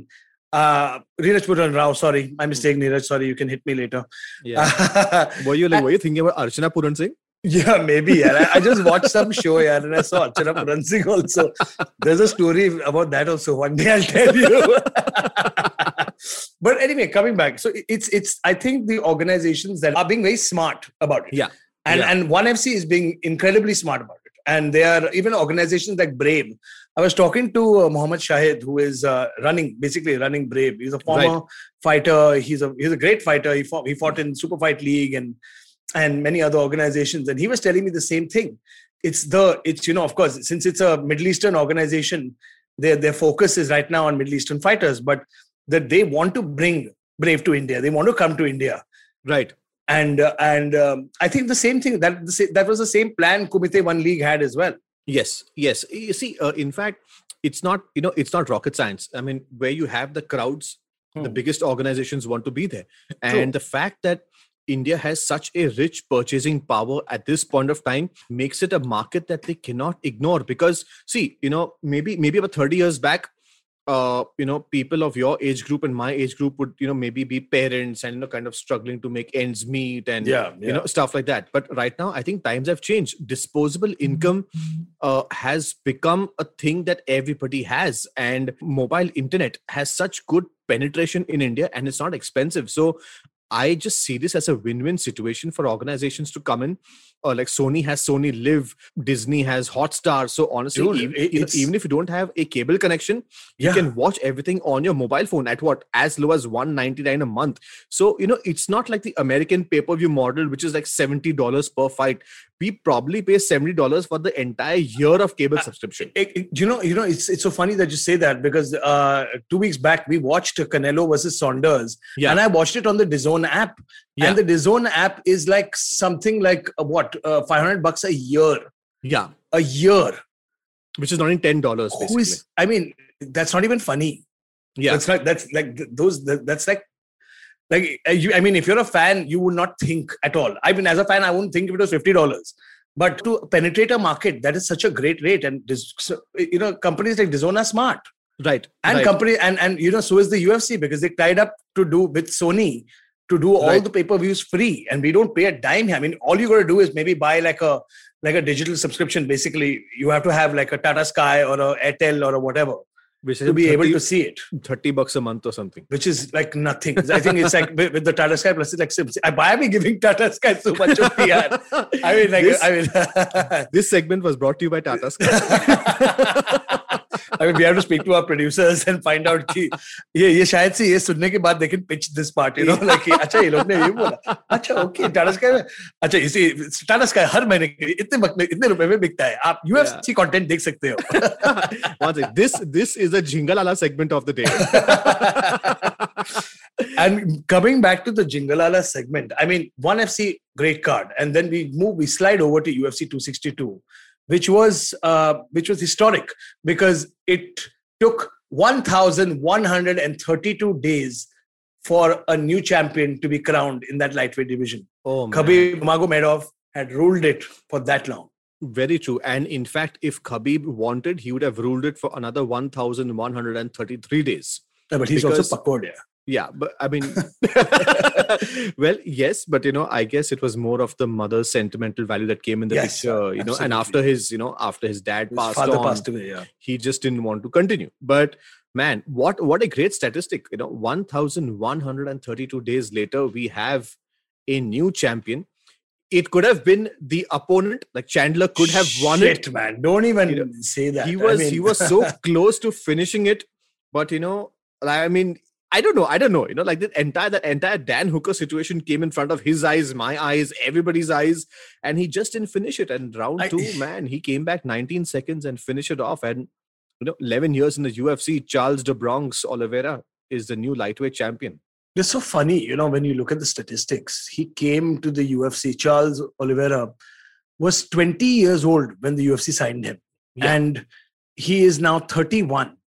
uh, 0.55 0.99
Neeraj 1.21 1.45
Puran 1.45 1.73
Rao, 1.73 1.91
sorry, 1.93 2.33
my 2.37 2.45
mistake, 2.45 2.77
Neeraj. 2.77 3.03
Sorry, 3.03 3.27
you 3.27 3.35
can 3.35 3.49
hit 3.49 3.65
me 3.65 3.75
later. 3.75 4.05
Yeah. 4.43 5.29
were 5.45 5.55
you 5.55 5.67
like, 5.67 5.83
were 5.83 5.91
you 5.91 5.97
thinking 5.97 6.21
about 6.25 6.37
Archana 6.37 6.71
Puran 6.71 6.95
Singh? 6.95 7.13
Yeah, 7.43 7.77
maybe. 7.77 8.13
Yeah. 8.13 8.47
I, 8.53 8.57
I 8.57 8.59
just 8.59 8.83
watched 8.83 9.09
some 9.09 9.31
show, 9.31 9.59
yeah, 9.59 9.77
and 9.77 9.95
I 9.95 10.01
saw 10.01 10.29
Archana 10.29 10.55
Puran 10.55 10.83
Singh 10.83 11.07
also. 11.07 11.51
There's 11.99 12.21
a 12.21 12.27
story 12.27 12.79
about 12.91 13.11
that 13.11 13.27
also. 13.27 13.55
One 13.55 13.75
day 13.75 13.91
I'll 13.91 14.01
tell 14.01 14.35
you. 14.35 14.77
but 16.61 16.81
anyway, 16.81 17.07
coming 17.07 17.35
back. 17.35 17.59
So 17.59 17.71
it's 17.89 18.07
it's. 18.09 18.39
I 18.43 18.53
think 18.53 18.87
the 18.87 18.99
organizations 18.99 19.81
that 19.81 19.95
are 19.95 20.07
being 20.07 20.23
very 20.23 20.37
smart 20.37 20.89
about 21.01 21.27
it. 21.27 21.33
Yeah. 21.33 21.49
And 21.85 21.99
yeah. 21.99 22.11
and 22.11 22.29
One 22.29 22.45
FC 22.45 22.73
is 22.73 22.85
being 22.85 23.19
incredibly 23.23 23.73
smart 23.73 24.01
about 24.01 24.17
it. 24.24 24.24
And 24.45 24.71
there 24.73 25.01
are 25.01 25.11
even 25.11 25.33
organizations 25.33 25.97
like 25.97 26.17
Brave 26.17 26.53
I 26.97 27.01
was 27.01 27.13
talking 27.13 27.51
to 27.51 27.85
uh, 27.85 27.89
Mohammed 27.89 28.21
Shahid, 28.21 28.63
who 28.63 28.77
is 28.77 29.03
uh, 29.03 29.27
running, 29.43 29.75
basically 29.77 30.15
running 30.15 30.47
Brave. 30.47 30.79
He's 30.79 30.93
a 30.93 30.99
former 30.99 31.39
right. 31.39 31.43
fighter. 31.83 32.35
He's 32.35 32.61
a 32.61 32.73
he's 32.77 32.91
a 32.91 32.97
great 32.97 33.21
fighter. 33.21 33.53
He 33.53 33.63
fought, 33.63 33.85
he 33.85 33.95
fought 33.95 34.17
in 34.17 34.33
Super 34.33 34.57
Fight 34.57 34.81
League 34.81 35.13
and 35.13 35.35
and 35.93 36.23
many 36.23 36.41
other 36.41 36.57
organizations. 36.57 37.27
And 37.27 37.37
he 37.37 37.47
was 37.47 37.59
telling 37.59 37.83
me 37.83 37.91
the 37.91 37.99
same 37.99 38.29
thing. 38.29 38.59
It's 39.03 39.25
the 39.25 39.61
it's 39.65 39.87
you 39.87 39.93
know 39.93 40.05
of 40.05 40.15
course 40.15 40.47
since 40.47 40.65
it's 40.65 40.79
a 40.79 40.97
Middle 40.97 41.27
Eastern 41.27 41.57
organization, 41.57 42.35
their 42.77 42.95
their 42.95 43.13
focus 43.13 43.57
is 43.57 43.69
right 43.69 43.89
now 43.91 44.07
on 44.07 44.17
Middle 44.17 44.33
Eastern 44.33 44.61
fighters, 44.61 45.01
but 45.01 45.23
that 45.67 45.89
they 45.89 46.05
want 46.05 46.33
to 46.35 46.41
bring 46.41 46.91
Brave 47.19 47.43
to 47.43 47.53
India. 47.53 47.81
They 47.81 47.89
want 47.89 48.07
to 48.07 48.13
come 48.13 48.37
to 48.37 48.45
India. 48.45 48.83
Right 49.25 49.51
and 49.87 50.19
uh, 50.19 50.33
and 50.39 50.75
um, 50.75 51.09
I 51.21 51.27
think 51.27 51.47
the 51.47 51.55
same 51.55 51.81
thing 51.81 51.99
that 51.99 52.25
that 52.53 52.67
was 52.67 52.79
the 52.79 52.85
same 52.85 53.15
plan 53.15 53.47
Kumite 53.47 53.83
One 53.83 54.01
League 54.03 54.21
had 54.21 54.41
as 54.41 54.55
well. 54.55 54.73
Yes, 55.05 55.43
yes. 55.55 55.85
You 55.91 56.13
see, 56.13 56.37
uh, 56.41 56.53
in 56.53 56.71
fact, 56.71 57.03
it's 57.43 57.63
not 57.63 57.81
you 57.93 58.01
know 58.01 58.13
it's 58.17 58.33
not 58.33 58.49
rocket 58.49 58.75
science. 58.75 59.09
I 59.13 59.21
mean, 59.21 59.45
where 59.57 59.69
you 59.69 59.85
have 59.85 60.13
the 60.13 60.21
crowds, 60.21 60.79
hmm. 61.13 61.23
the 61.23 61.29
biggest 61.29 61.61
organizations 61.61 62.27
want 62.27 62.45
to 62.45 62.51
be 62.51 62.65
there, 62.65 62.85
and 63.21 63.33
True. 63.33 63.51
the 63.51 63.59
fact 63.59 64.01
that 64.03 64.21
India 64.67 64.97
has 64.97 65.25
such 65.25 65.51
a 65.53 65.67
rich 65.67 66.09
purchasing 66.09 66.59
power 66.59 67.01
at 67.09 67.25
this 67.25 67.43
point 67.43 67.69
of 67.69 67.83
time 67.83 68.09
makes 68.29 68.63
it 68.63 68.73
a 68.73 68.79
market 68.79 69.27
that 69.27 69.43
they 69.43 69.53
cannot 69.53 69.99
ignore. 70.01 70.39
Because 70.39 70.85
see, 71.05 71.37
you 71.41 71.49
know, 71.49 71.75
maybe 71.83 72.17
maybe 72.17 72.39
about 72.39 72.53
thirty 72.53 72.77
years 72.77 72.97
back, 72.97 73.29
uh, 73.87 74.23
you 74.37 74.45
know, 74.45 74.59
people 74.59 75.03
of 75.03 75.15
your 75.15 75.37
age 75.41 75.63
group 75.65 75.83
and 75.83 75.95
my 75.95 76.11
age 76.11 76.35
group 76.35 76.57
would, 76.57 76.73
you 76.79 76.87
know, 76.87 76.93
maybe 76.93 77.23
be 77.23 77.39
parents 77.39 78.03
and, 78.03 78.15
you 78.15 78.19
know, 78.19 78.27
kind 78.27 78.47
of 78.47 78.55
struggling 78.55 78.99
to 79.01 79.09
make 79.09 79.29
ends 79.33 79.67
meet 79.67 80.09
and, 80.09 80.25
yeah, 80.25 80.53
yeah. 80.59 80.67
you 80.67 80.73
know, 80.73 80.85
stuff 80.85 81.13
like 81.13 81.27
that. 81.27 81.49
But 81.53 81.73
right 81.75 81.97
now, 81.99 82.09
I 82.09 82.23
think 82.23 82.43
times 82.43 82.67
have 82.67 82.81
changed. 82.81 83.27
Disposable 83.27 83.93
income 83.99 84.47
uh, 85.01 85.23
has 85.31 85.75
become 85.85 86.29
a 86.39 86.45
thing 86.45 86.85
that 86.85 87.01
everybody 87.07 87.63
has. 87.63 88.07
And 88.17 88.53
mobile 88.61 89.09
internet 89.13 89.59
has 89.69 89.93
such 89.93 90.25
good 90.25 90.45
penetration 90.67 91.25
in 91.29 91.41
India 91.41 91.69
and 91.73 91.87
it's 91.87 91.99
not 91.99 92.15
expensive. 92.15 92.71
So 92.71 92.99
I 93.51 93.75
just 93.75 94.01
see 94.01 94.17
this 94.17 94.35
as 94.35 94.47
a 94.47 94.55
win 94.55 94.81
win 94.83 94.97
situation 94.97 95.51
for 95.51 95.67
organizations 95.67 96.31
to 96.31 96.39
come 96.39 96.63
in 96.63 96.77
uh, 97.25 97.33
like 97.35 97.47
Sony 97.47 97.83
has 97.85 98.01
Sony 98.01 98.31
Live, 98.43 98.75
Disney 99.03 99.41
has 99.43 99.69
Hotstar. 99.69 100.29
So 100.29 100.47
honestly, 100.51 100.83
Dude, 100.85 100.97
even, 101.01 101.15
it- 101.15 101.33
you 101.33 101.39
know, 101.39 101.43
it's- 101.43 101.55
even 101.55 101.75
if 101.75 101.83
you 101.83 101.89
don't 101.89 102.09
have 102.09 102.31
a 102.35 102.45
cable 102.45 102.77
connection, 102.77 103.23
you 103.57 103.73
can 103.73 103.93
watch 103.95 104.19
everything 104.21 104.61
on 104.61 104.83
your 104.83 104.93
mobile 104.93 105.25
phone 105.25 105.47
at 105.47 105.61
what 105.61 105.85
as 105.93 106.19
low 106.19 106.31
as 106.31 106.47
199 106.47 107.21
a 107.21 107.25
month. 107.25 107.59
So 107.89 108.15
you 108.19 108.27
know, 108.27 108.37
it's 108.45 108.69
not 108.69 108.89
like 108.89 109.01
the 109.03 109.13
American 109.17 109.65
pay-per-view 109.65 110.09
model, 110.09 110.47
which 110.49 110.63
is 110.63 110.73
like 110.73 110.85
$70 110.85 111.69
per 111.75 111.89
fight. 111.89 112.21
We 112.61 112.71
probably 112.71 113.21
pay 113.21 113.35
$70 113.35 114.07
for 114.07 114.17
the 114.17 114.39
entire 114.39 114.77
year 114.77 115.21
of 115.21 115.35
cable 115.35 115.57
subscription. 115.57 116.11
It- 116.15 116.31
it- 116.37 116.49
you 116.59 116.65
know, 116.65 116.81
you 116.81 116.95
know, 116.95 117.03
it's 117.03 117.27
it's 117.29 117.43
so 117.43 117.51
funny 117.51 117.73
that 117.75 117.89
you 117.91 117.97
say 117.97 118.15
that 118.17 118.41
because 118.41 118.73
uh, 118.75 119.25
two 119.49 119.57
weeks 119.57 119.77
back 119.77 120.07
we 120.07 120.17
watched 120.19 120.57
Canelo 120.57 121.09
versus 121.11 121.37
Saunders, 121.39 121.97
Yeah. 122.17 122.31
and 122.31 122.39
I 122.39 122.47
watched 122.47 122.75
it 122.77 122.87
on 122.87 122.97
the 122.97 123.05
DAZN 123.05 123.45
app, 123.47 123.79
Yeah. 124.15 124.29
and 124.29 124.37
the 124.37 124.43
DAZN 124.43 124.89
app 124.91 125.21
is 125.25 125.47
like 125.47 125.75
something 125.75 126.41
like 126.41 126.69
uh, 126.79 126.83
what 126.83 127.15
uh, 127.25 127.41
five 127.43 127.61
hundred 127.61 127.83
bucks 127.83 128.03
a 128.05 128.13
year, 128.13 128.71
Yeah. 129.03 129.29
a 129.51 129.59
year. 129.61 130.11
Which 130.97 131.11
is 131.11 131.19
not 131.19 131.29
in 131.29 131.39
$10 131.39 131.61
basically. 131.77 132.07
Who 132.07 132.19
is? 132.19 132.45
I 132.57 132.65
mean, 132.65 132.93
that's 133.19 133.53
not 133.53 133.65
even 133.65 133.79
funny. 133.79 134.23
yeah. 134.77 134.93
That's 134.93 135.07
not. 135.09 135.25
That's 135.25 135.51
like 135.51 135.81
those. 135.91 136.23
That's 136.23 136.67
like. 136.67 136.83
Like 137.69 137.99
uh, 138.07 138.11
you, 138.11 138.31
I 138.33 138.39
mean, 138.41 138.55
if 138.55 138.67
you're 138.67 138.77
a 138.77 138.85
fan, 138.85 139.27
you 139.27 139.39
would 139.39 139.55
not 139.55 139.79
think 139.79 140.11
at 140.23 140.35
all. 140.35 140.55
I 140.63 140.71
mean, 140.71 140.85
as 140.87 140.99
a 140.99 141.05
fan, 141.05 141.23
I 141.23 141.31
wouldn't 141.31 141.51
think 141.51 141.67
if 141.67 141.73
it 141.75 141.79
was 141.81 141.89
fifty 141.89 142.13
dollars. 142.13 142.53
But 142.95 143.23
to 143.25 143.45
penetrate 143.51 143.91
a 143.91 143.97
market, 143.97 144.41
that 144.43 144.55
is 144.55 144.67
such 144.67 144.83
a 144.85 144.89
great 144.91 145.21
rate, 145.21 145.43
and 145.43 145.61
this, 145.67 145.93
so, 145.99 146.21
you 146.37 146.59
know, 146.59 146.73
companies 146.75 147.17
like 147.19 147.29
DAZN 147.31 147.57
are 147.59 147.65
smart. 147.65 147.99
right. 148.45 148.67
and 148.83 148.97
right. 148.97 149.03
company 149.03 149.35
and 149.37 149.59
and 149.59 149.79
you 149.79 149.91
know 149.91 150.01
so 150.01 150.19
is 150.19 150.29
the 150.29 150.41
UFC 150.45 150.79
because 150.79 151.01
they 151.01 151.09
tied 151.09 151.39
up 151.39 151.55
to 151.75 151.83
do 151.85 152.01
with 152.01 152.27
Sony 152.27 152.85
to 153.29 153.39
do 153.39 153.55
all 153.55 153.67
Right. 153.67 153.83
the 153.83 153.89
pay-per-views 153.89 154.41
free 154.41 154.87
and 154.91 155.01
we 155.01 155.11
don't 155.11 155.33
pay 155.35 155.45
a 155.45 155.51
dime 155.51 155.87
here. 155.87 155.95
I 155.97 155.99
mean 155.99 156.15
all 156.21 156.39
you 156.39 156.47
got 156.47 156.57
to 156.59 156.67
do 156.67 156.79
is 156.79 156.93
maybe 156.93 157.13
buy 157.13 157.39
like 157.39 157.61
a 157.61 157.81
like 158.23 158.35
a 158.35 158.41
digital 158.41 158.75
subscription 158.75 159.27
basically 159.27 159.85
you 159.97 160.09
have 160.09 160.23
to 160.23 160.31
have 160.33 160.53
like 160.53 160.71
a 160.71 160.77
Tata 160.77 161.05
Sky 161.05 161.43
or 161.43 161.55
a 161.59 161.75
Airtel 161.91 162.25
or 162.27 162.35
a 162.35 162.39
whatever 162.39 162.75
which 163.21 163.41
is 163.41 163.47
to 163.47 163.53
be 163.53 163.69
able 163.69 163.85
to 163.85 163.99
see 163.99 164.21
it 164.21 164.39
30 164.63 164.91
bucks 164.91 165.15
a 165.15 165.21
month 165.21 165.47
or 165.47 165.51
something. 165.51 165.83
which 165.89 166.05
is 166.05 166.31
like 166.33 166.53
nothing 166.55 166.97
I 167.11 167.19
think 167.19 167.39
it's 167.39 167.55
like 167.55 167.71
with, 167.75 167.93
with 167.93 168.05
the 168.05 168.13
Tata 168.13 168.37
Sky 168.37 168.53
plus 168.53 168.73
it's 168.73 168.99
like 169.23 169.35
why 169.37 169.53
are 169.55 169.57
we 169.57 169.67
giving 169.67 169.99
Tata 169.99 170.31
Sky 170.31 170.53
so 170.55 170.73
much 170.75 170.99
of 170.99 171.11
PR 171.15 171.57
I 172.03 172.15
mean 172.15 172.31
like 172.31 172.43
this, 172.43 172.63
I 172.63 172.71
mean 172.71 173.67
this 173.71 173.89
segment 173.89 174.21
was 174.23 174.35
brought 174.35 174.59
to 174.59 174.65
you 174.65 174.69
by 174.69 174.81
Tata 174.81 175.09
Sky. 175.09 176.81
I 177.38 177.46
mean, 177.46 177.56
we 177.56 177.64
have 177.64 177.76
to 177.76 177.82
speak 177.82 178.04
to 178.04 178.14
our 178.14 178.22
producers 178.22 178.84
and 178.84 179.02
find 179.02 179.26
out 179.26 179.46
कि 179.52 179.68
ये 180.16 180.28
ये 180.30 180.44
शायद 180.46 180.72
से 180.72 180.86
ये 180.88 180.98
सुनने 180.98 181.30
के 181.30 181.38
बाद 181.38 181.58
they 181.60 181.68
can 181.68 181.82
pitch 181.82 182.12
this 182.14 182.30
part, 182.30 182.58
you 182.58 182.66
know, 182.66 182.78
like 182.90 183.04
कि, 183.04 183.10
अच्छा 183.10 183.40
ये 183.40 183.50
लोग 183.50 183.68
ने 183.68 183.76
ये 183.82 183.90
बोला, 183.90 184.34
अच्छा 184.50 184.74
okay, 184.84 185.10
टाटा 185.14 185.32
स्काई 185.32 185.52
में, 185.52 185.64
अच्छा 186.02 186.18
इसी 186.18 186.48
टाटा 186.88 187.04
स्काई 187.12 187.24
हर 187.32 187.46
महीने 187.46 187.68
के 187.68 187.86
लिए 187.86 187.96
इतने 188.00 188.18
वक्त 188.26 188.34
में 188.38 188.44
इतने 188.44 188.68
रुपए 188.68 188.86
में 188.86 188.98
बिकता 189.00 189.24
है, 189.24 189.36
आप 189.44 189.62
UFC 189.70 190.14
कंटेंट 190.14 190.48
देख 190.48 190.60
सकते 190.60 190.88
हो. 190.88 190.96
One 191.98 192.14
second. 192.14 192.34
This 192.34 192.52
this 192.78 192.96
is 192.96 193.14
a 193.14 193.22
Jingalala 193.22 193.76
segment 193.76 194.12
of 194.12 194.26
the 194.26 194.32
day. 194.32 194.46
and 196.96 197.46
coming 197.46 197.80
back 197.80 198.04
to 198.04 198.12
the 198.12 198.24
Jingalala 198.24 198.82
segment, 198.84 199.32
I 199.38 199.46
mean, 199.46 199.70
one 199.76 199.98
FC 199.98 200.36
great 200.56 200.82
card, 200.82 201.08
and 201.18 201.34
then 201.34 201.50
we 201.50 201.70
move, 201.72 201.96
we 201.96 202.06
slide 202.06 202.40
over 202.40 202.60
to 202.60 202.70
UFC 202.70 203.08
262, 203.08 203.82
which 204.27 204.49
was 204.49 204.93
uh, 205.03 205.35
which 205.51 205.69
was 205.69 205.79
historic 205.79 206.29
because 206.63 207.07
it 207.27 207.59
took 207.99 208.31
1,132 208.49 210.79
days 210.81 211.27
for 211.83 212.23
a 212.27 212.35
new 212.37 212.61
champion 212.61 213.19
to 213.21 213.29
be 213.29 213.37
crowned 213.39 213.83
in 213.89 213.97
that 213.99 214.13
lightweight 214.15 214.47
division. 214.47 214.87
Oh, 215.03 215.27
man. 215.27 215.37
Khabib 215.37 215.81
Magomedov 215.81 216.45
had 216.73 216.91
ruled 216.91 217.25
it 217.25 217.43
for 217.43 217.79
that 217.81 218.07
long. 218.07 218.29
Very 218.61 218.97
true. 218.97 219.19
And 219.23 219.45
in 219.45 219.65
fact, 219.65 219.99
if 220.01 220.23
Khabib 220.23 220.65
wanted, 220.65 221.19
he 221.19 221.31
would 221.31 221.43
have 221.43 221.59
ruled 221.59 221.85
it 221.85 221.99
for 221.99 222.09
another 222.15 222.43
1,133 222.43 224.23
days. 224.23 224.61
No, 224.91 224.97
but 224.99 225.09
he's 225.09 225.23
Because- 225.23 225.51
also 225.51 225.63
pakod, 225.63 225.91
yeah. 226.25 226.47
But 226.53 226.73
I 226.79 226.87
mean, 226.87 227.03
well, 228.77 228.97
yes, 229.05 229.45
but 229.45 229.65
you 229.65 229.71
know, 229.71 229.87
I 229.89 230.03
guess 230.03 230.31
it 230.31 230.41
was 230.41 230.57
more 230.57 230.81
of 230.81 230.95
the 230.97 231.07
mother's 231.07 231.51
sentimental 231.51 232.05
value 232.05 232.27
that 232.27 232.43
came 232.43 232.63
in 232.63 232.69
the 232.69 232.75
Yes, 232.75 233.01
picture, 233.01 233.33
you 233.33 233.43
know, 233.43 233.55
and 233.59 233.73
after 233.73 234.01
his, 234.03 234.31
you 234.31 234.37
know, 234.37 234.55
after 234.59 234.87
his 234.87 235.01
dad 235.01 235.29
His 235.29 235.37
passed 235.37 235.57
on, 235.59 235.83
passed 235.83 236.07
away, 236.07 236.29
yeah. 236.29 236.45
he 236.57 236.77
just 236.77 237.01
didn't 237.01 237.23
want 237.23 237.43
to 237.43 237.49
continue. 237.49 237.89
But 238.01 238.35
man, 238.73 239.03
what 239.07 239.41
what 239.43 239.63
a 239.63 239.67
great 239.67 239.93
statistic! 239.93 240.47
You 240.51 240.57
know, 240.57 240.67
one 240.67 241.05
thousand 241.05 241.59
one 241.59 241.79
hundred 241.81 242.07
and 242.07 242.23
thirty-two 242.23 242.61
days 242.61 242.93
later, 242.93 243.27
we 243.27 243.47
have 243.49 243.95
a 244.47 244.59
new 244.61 244.91
champion. 244.91 245.45
It 246.11 246.29
could 246.29 246.43
have 246.43 246.63
been 246.63 246.91
the 247.01 247.25
opponent, 247.31 247.85
like 247.95 248.05
Chandler 248.07 248.47
could 248.47 248.69
have 248.69 248.87
won 249.01 249.23
it. 249.23 249.51
Man. 249.51 249.81
Don't 249.81 250.05
even 250.05 250.29
You 250.29 250.45
know, 250.45 250.51
say 250.61 250.91
that. 250.91 251.07
He 251.07 251.13
I 251.13 251.15
was 251.25 251.39
mean- 251.39 251.51
he 251.51 251.59
was 251.59 251.79
so 251.79 252.03
close 252.23 252.59
to 252.59 252.71
finishing 252.71 253.25
it, 253.25 253.43
but 253.91 254.11
you 254.11 254.19
know, 254.19 254.51
I 254.83 255.07
mean, 255.07 255.39
I 255.75 255.81
don't 255.81 255.95
know, 255.95 256.05
I 256.05 256.17
don't 256.17 256.31
know. 256.31 256.47
You 256.47 256.55
know, 256.55 256.63
like 256.63 256.79
the 256.79 256.89
entire 256.99 257.29
that 257.31 257.43
entire 257.43 257.77
Dan 257.77 258.07
Hooker 258.09 258.33
situation 258.33 258.79
came 258.81 259.03
in 259.03 259.11
front 259.11 259.31
of 259.31 259.41
his 259.41 259.63
eyes, 259.63 259.93
my 259.93 260.13
eyes, 260.31 260.53
everybody's 260.63 261.09
eyes, 261.09 261.45
and 261.83 261.97
he 261.99 262.07
just 262.07 262.31
didn't 262.33 262.47
finish 262.57 262.79
it. 262.79 262.89
And 262.89 263.15
round 263.15 263.41
I- 263.41 263.49
two, 263.49 263.73
man, 263.77 264.05
he 264.07 264.19
came 264.21 264.45
back 264.45 264.63
19 264.63 265.05
seconds 265.05 265.43
and 265.45 265.59
finished 265.59 265.91
it 265.91 265.99
off. 265.99 266.23
And 266.23 266.47
you 267.01 267.05
know, 267.07 267.15
11 267.19 267.53
years 267.53 267.77
in 267.77 267.83
the 267.83 267.91
UFC, 267.91 268.45
Charles 268.47 268.83
do 268.83 268.93
Bronx 268.93 269.43
Oliveira 269.43 270.01
is 270.29 270.47
the 270.47 270.55
new 270.55 270.73
lightweight 270.73 271.13
champion. 271.13 271.59
It's 271.95 272.09
so 272.09 272.19
funny, 272.21 272.59
you 272.65 272.75
know, 272.77 272.87
when 272.87 273.03
you 273.05 273.13
look 273.13 273.31
at 273.33 273.39
the 273.39 273.45
statistics. 273.45 274.27
He 274.27 274.45
came 274.45 274.99
to 275.01 275.11
the 275.11 275.25
UFC. 275.33 275.77
Charles 275.77 276.21
Oliveira 276.39 276.93
was 277.59 277.87
20 277.89 278.25
years 278.25 278.63
old 278.65 278.91
when 279.01 279.15
the 279.15 279.27
UFC 279.27 279.51
signed 279.53 279.83
him, 279.85 279.97
Yeah. 280.35 280.53
and 280.53 280.85
he 281.35 281.63
is 281.63 281.79
now 281.79 281.99
31. 281.99 282.77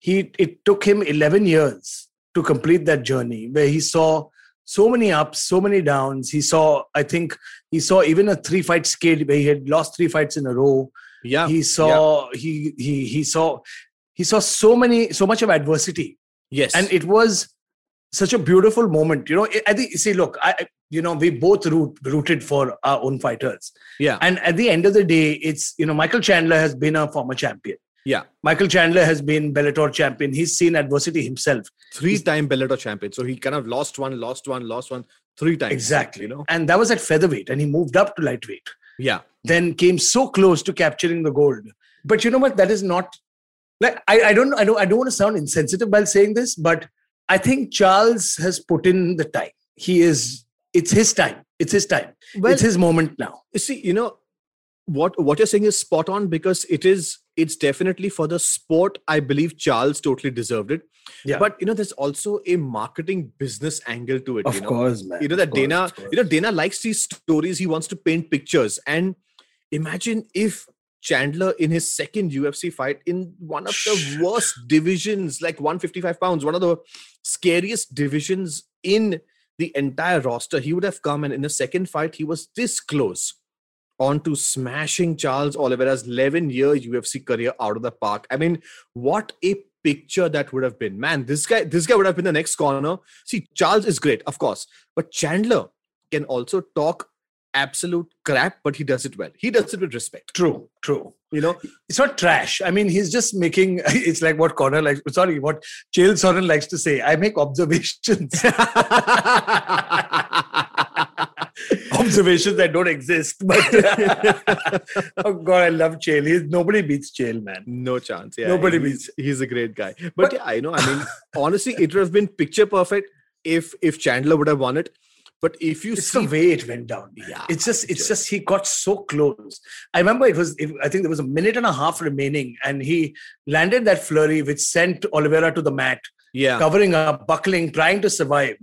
He 0.00 0.32
it 0.38 0.64
took 0.64 0.84
him 0.84 1.02
11 1.02 1.46
years 1.46 2.08
to 2.34 2.42
complete 2.42 2.84
that 2.86 3.02
journey, 3.02 3.48
where 3.50 3.68
he 3.68 3.80
saw 3.80 4.28
so 4.64 4.88
many 4.88 5.12
ups, 5.12 5.42
so 5.42 5.60
many 5.60 5.82
downs. 5.82 6.30
He 6.30 6.40
saw, 6.40 6.84
I 6.94 7.02
think, 7.02 7.36
he 7.70 7.80
saw 7.80 8.02
even 8.02 8.28
a 8.28 8.36
three 8.36 8.62
fight 8.62 8.86
skid 8.86 9.28
where 9.28 9.36
he 9.36 9.46
had 9.46 9.68
lost 9.68 9.96
three 9.96 10.08
fights 10.08 10.36
in 10.36 10.46
a 10.46 10.54
row. 10.54 10.90
Yeah, 11.24 11.46
he 11.48 11.62
saw 11.62 12.28
he 12.32 12.74
he 12.78 13.06
he 13.06 13.22
saw 13.24 13.60
he 14.14 14.24
saw 14.24 14.38
so 14.40 14.74
many 14.76 15.12
so 15.12 15.26
much 15.26 15.42
of 15.42 15.50
adversity. 15.50 16.18
Yes, 16.50 16.74
and 16.74 16.90
it 16.92 17.04
was 17.04 17.48
such 18.12 18.32
a 18.32 18.38
beautiful 18.38 18.88
moment 18.88 19.30
you 19.30 19.36
know. 19.36 19.46
I 19.66 19.72
think 19.72 19.92
see 19.92 20.14
look 20.14 20.36
i 20.42 20.54
I- 20.58 20.66
you 20.90 21.00
know 21.00 21.14
we 21.14 21.30
both 21.30 21.64
root, 21.64 21.96
rooted 22.04 22.44
for 22.44 22.76
our 22.84 23.00
own 23.00 23.18
fighters. 23.18 23.72
Yeah, 23.98 24.18
and 24.20 24.38
at 24.40 24.56
the 24.56 24.68
end 24.68 24.84
of 24.84 24.94
the 24.94 25.04
day 25.04 25.32
it's 25.32 25.74
you 25.78 25.86
know 25.86 25.94
michael 25.94 26.20
chandler 26.20 26.56
has 26.58 26.74
been 26.74 26.96
a 26.96 27.10
former 27.10 27.34
champion 27.34 27.78
yeah, 28.04 28.22
michael 28.42 28.66
chandler 28.66 29.04
has 29.04 29.22
been 29.22 29.54
bellator 29.54 29.92
champion 29.92 30.32
he's 30.32 30.56
seen 30.56 30.76
adversity 30.76 31.22
himself 31.22 31.66
three-time 31.92 32.48
Bellator 32.48 32.78
champion. 32.78 33.12
So 33.12 33.22
he 33.22 33.36
kind 33.36 33.54
of 33.54 33.66
lost 33.66 33.98
one, 33.98 34.18
lost 34.18 34.48
one, 34.48 34.66
lost 34.66 34.90
one, 34.90 35.04
three 35.38 35.56
times. 35.56 35.72
exactly 35.72 36.22
You 36.22 36.28
know, 36.28 36.44
and 36.48 36.68
that 36.68 36.78
was 36.78 36.90
at 36.90 37.00
featherweight 37.00 37.50
and 37.50 37.60
he 37.60 37.66
moved 37.66 37.96
up 37.96 38.16
to 38.16 38.22
lightweight 38.22 38.68
yeah, 38.98 39.20
then 39.44 39.74
came 39.74 39.98
so 39.98 40.28
close 40.28 40.62
to 40.62 40.72
capturing 40.72 41.22
the 41.22 41.32
gold. 41.32 41.68
But 42.04 42.24
you 42.24 42.30
know 42.30 42.38
what? 42.38 42.56
That 42.56 42.70
is 42.70 42.82
not 42.82 43.16
like 43.80 44.02
I, 44.08 44.22
I 44.22 44.32
don't 44.32 44.54
I 44.54 44.64
don't 44.64 44.78
I 44.78 44.84
don't 44.84 44.98
want 44.98 45.08
to 45.08 45.16
sound 45.16 45.36
insensitive 45.36 45.88
while 45.88 46.06
saying 46.06 46.34
this, 46.34 46.54
but 46.54 46.88
I 47.28 47.38
think 47.38 47.72
Charles 47.72 48.36
has 48.36 48.60
put 48.60 48.86
in 48.86 49.16
the 49.16 49.24
time. 49.24 49.50
He 49.76 50.00
is 50.00 50.44
it's 50.72 50.90
his 50.90 51.12
time. 51.12 51.44
It's 51.58 51.72
his 51.72 51.86
time. 51.86 52.12
well, 52.38 52.52
it's 52.52 52.62
his 52.62 52.78
moment 52.78 53.18
now. 53.18 53.42
you 53.52 53.60
see 53.60 53.84
you 53.84 53.92
know 53.92 54.18
what 54.86 55.20
what 55.22 55.38
you're 55.38 55.46
saying 55.46 55.64
is 55.64 55.78
spot 55.78 56.08
on 56.08 56.28
because 56.28 56.64
it 56.64 56.84
is 56.84 57.18
it's 57.36 57.56
definitely 57.56 58.08
for 58.08 58.26
the 58.26 58.38
sport 58.38 58.98
i 59.08 59.18
believe 59.20 59.56
charles 59.56 60.00
totally 60.00 60.30
deserved 60.30 60.70
it. 60.70 60.82
Yeah. 61.24 61.38
but 61.38 61.56
you 61.60 61.66
know 61.66 61.74
there's 61.74 61.92
also 61.92 62.40
a 62.46 62.56
marketing 62.56 63.32
business 63.38 63.80
angle 63.86 64.20
to 64.20 64.38
it 64.38 64.46
you 64.54 64.60
know? 64.60 64.68
course, 64.68 65.04
man. 65.04 65.22
you 65.22 65.28
know 65.28 65.36
that 65.36 65.52
dana 65.52 65.90
you 66.10 66.16
know 66.16 66.22
dana 66.22 66.52
likes 66.52 66.82
these 66.82 67.02
stories. 67.02 67.58
He 67.58 67.66
wants 67.66 67.86
to 67.88 67.96
paint 67.96 68.30
pictures. 68.30 68.78
And 68.86 69.16
imagine 69.70 70.26
if 70.34 70.66
chandler 71.00 71.52
in 71.58 71.70
his 71.72 71.92
second 71.92 72.30
ufc 72.30 72.72
fight 72.72 73.00
in 73.06 73.34
one 73.40 73.66
of 73.66 73.74
the 73.84 74.20
worst 74.22 74.54
divisions 74.68 75.42
like 75.42 75.60
155 75.60 76.20
pounds 76.20 76.44
one 76.44 76.54
of 76.54 76.60
the 76.60 76.76
scariest 77.24 77.92
divisions 77.92 78.62
in 78.84 79.20
the 79.58 79.72
entire 79.74 80.20
roster 80.20 80.60
he 80.60 80.72
would 80.72 80.84
have 80.84 81.02
come 81.02 81.24
and 81.24 81.34
in 81.34 81.42
the 81.42 81.50
second 81.50 81.90
fight 81.90 82.14
he 82.14 82.24
was 82.24 82.48
this 82.54 82.78
close 82.78 83.34
on 84.02 84.20
to 84.20 84.34
smashing 84.34 85.16
Charles 85.16 85.56
Oliveira's 85.56 86.06
11 86.06 86.50
year 86.50 86.74
UFC 86.74 87.24
career 87.24 87.52
out 87.60 87.76
of 87.76 87.82
the 87.82 87.92
park. 87.92 88.26
I 88.30 88.36
mean, 88.36 88.60
what 88.94 89.32
a 89.44 89.54
picture 89.84 90.28
that 90.28 90.52
would 90.52 90.64
have 90.64 90.78
been. 90.78 90.98
Man, 90.98 91.24
this 91.26 91.46
guy, 91.46 91.64
this 91.64 91.86
guy 91.86 91.94
would 91.94 92.06
have 92.06 92.16
been 92.16 92.24
the 92.24 92.32
next 92.32 92.56
corner. 92.56 92.96
See, 93.24 93.46
Charles 93.54 93.86
is 93.86 93.98
great, 93.98 94.22
of 94.26 94.38
course, 94.38 94.66
but 94.96 95.10
Chandler 95.10 95.66
can 96.10 96.24
also 96.24 96.62
talk 96.74 97.08
absolute 97.54 98.12
crap, 98.24 98.58
but 98.64 98.76
he 98.76 98.84
does 98.84 99.04
it 99.04 99.18
well. 99.18 99.30
He 99.38 99.50
does 99.50 99.72
it 99.74 99.80
with 99.80 99.94
respect. 99.94 100.34
True, 100.34 100.68
true. 100.82 101.14
You 101.30 101.40
know, 101.40 101.56
It's 101.88 101.98
not 101.98 102.18
trash. 102.18 102.60
I 102.62 102.70
mean, 102.70 102.88
he's 102.88 103.10
just 103.10 103.34
making. 103.34 103.80
It's 103.88 104.22
like 104.22 104.38
what 104.38 104.56
Conor 104.56 104.82
likes. 104.82 105.00
Sorry, 105.10 105.38
what 105.38 105.62
Chael 105.96 106.12
Sonnen 106.12 106.46
likes 106.46 106.66
to 106.66 106.78
say. 106.78 107.00
I 107.00 107.16
make 107.16 107.38
observations. 107.38 108.42
observations 112.12 112.56
that 112.56 112.72
don't 112.72 112.88
exist. 112.88 113.42
But 113.46 113.58
oh 115.24 115.32
god, 115.34 115.62
I 115.62 115.68
love 115.70 115.96
Chael. 115.98 116.26
He's, 116.26 116.42
nobody 116.44 116.82
beats 116.82 117.10
Chael, 117.10 117.42
man. 117.42 117.64
No 117.66 117.98
chance. 117.98 118.36
Yeah, 118.38 118.48
Nobody 118.48 118.78
he's, 118.80 119.10
he's 119.16 119.40
a 119.40 119.46
great 119.46 119.74
guy. 119.74 119.94
But, 119.98 120.12
But- 120.16 120.32
yeah, 120.34 120.44
I 120.44 120.60
know. 120.60 120.74
I 120.74 120.86
mean, 120.86 121.04
honestly, 121.36 121.74
it 121.74 121.94
would 121.94 122.00
have 122.00 122.12
been 122.12 122.28
picture 122.28 122.66
perfect 122.66 123.10
if 123.44 123.74
if 123.82 123.98
Chandler 123.98 124.36
would 124.36 124.48
have 124.48 124.58
won 124.58 124.76
it. 124.76 124.90
But 125.40 125.56
if 125.60 125.84
you 125.84 125.94
It's 125.94 126.06
see, 126.06 126.24
the 126.24 126.30
way 126.30 126.52
it 126.52 126.68
went 126.68 126.86
down. 126.86 127.10
man. 127.16 127.26
Yeah, 127.28 127.44
it's 127.48 127.64
just, 127.64 127.84
it's 127.90 128.06
just- 128.06 128.08
just 128.08 128.30
he 128.30 128.38
got 128.38 128.64
so 128.66 128.98
close. 128.98 129.60
I 129.92 129.98
remember 129.98 130.26
it 130.26 130.36
was, 130.36 130.54
I 130.84 130.88
think 130.88 131.02
there 131.02 131.10
was 131.10 131.18
a 131.18 131.24
minute 131.24 131.56
and 131.56 131.66
a 131.66 131.72
half 131.72 132.00
remaining, 132.00 132.56
and 132.64 132.80
he 132.80 133.16
landed 133.48 133.84
that 133.86 134.04
flurry, 134.04 134.42
which 134.42 134.60
sent 134.60 135.04
Oliveira 135.12 135.52
to 135.52 135.60
the 135.62 135.72
mat. 135.72 136.00
yeah, 136.32 136.58
covering 136.60 136.94
up, 136.94 137.26
buckling, 137.26 137.72
trying 137.72 138.00
to 138.02 138.08
survive. 138.10 138.56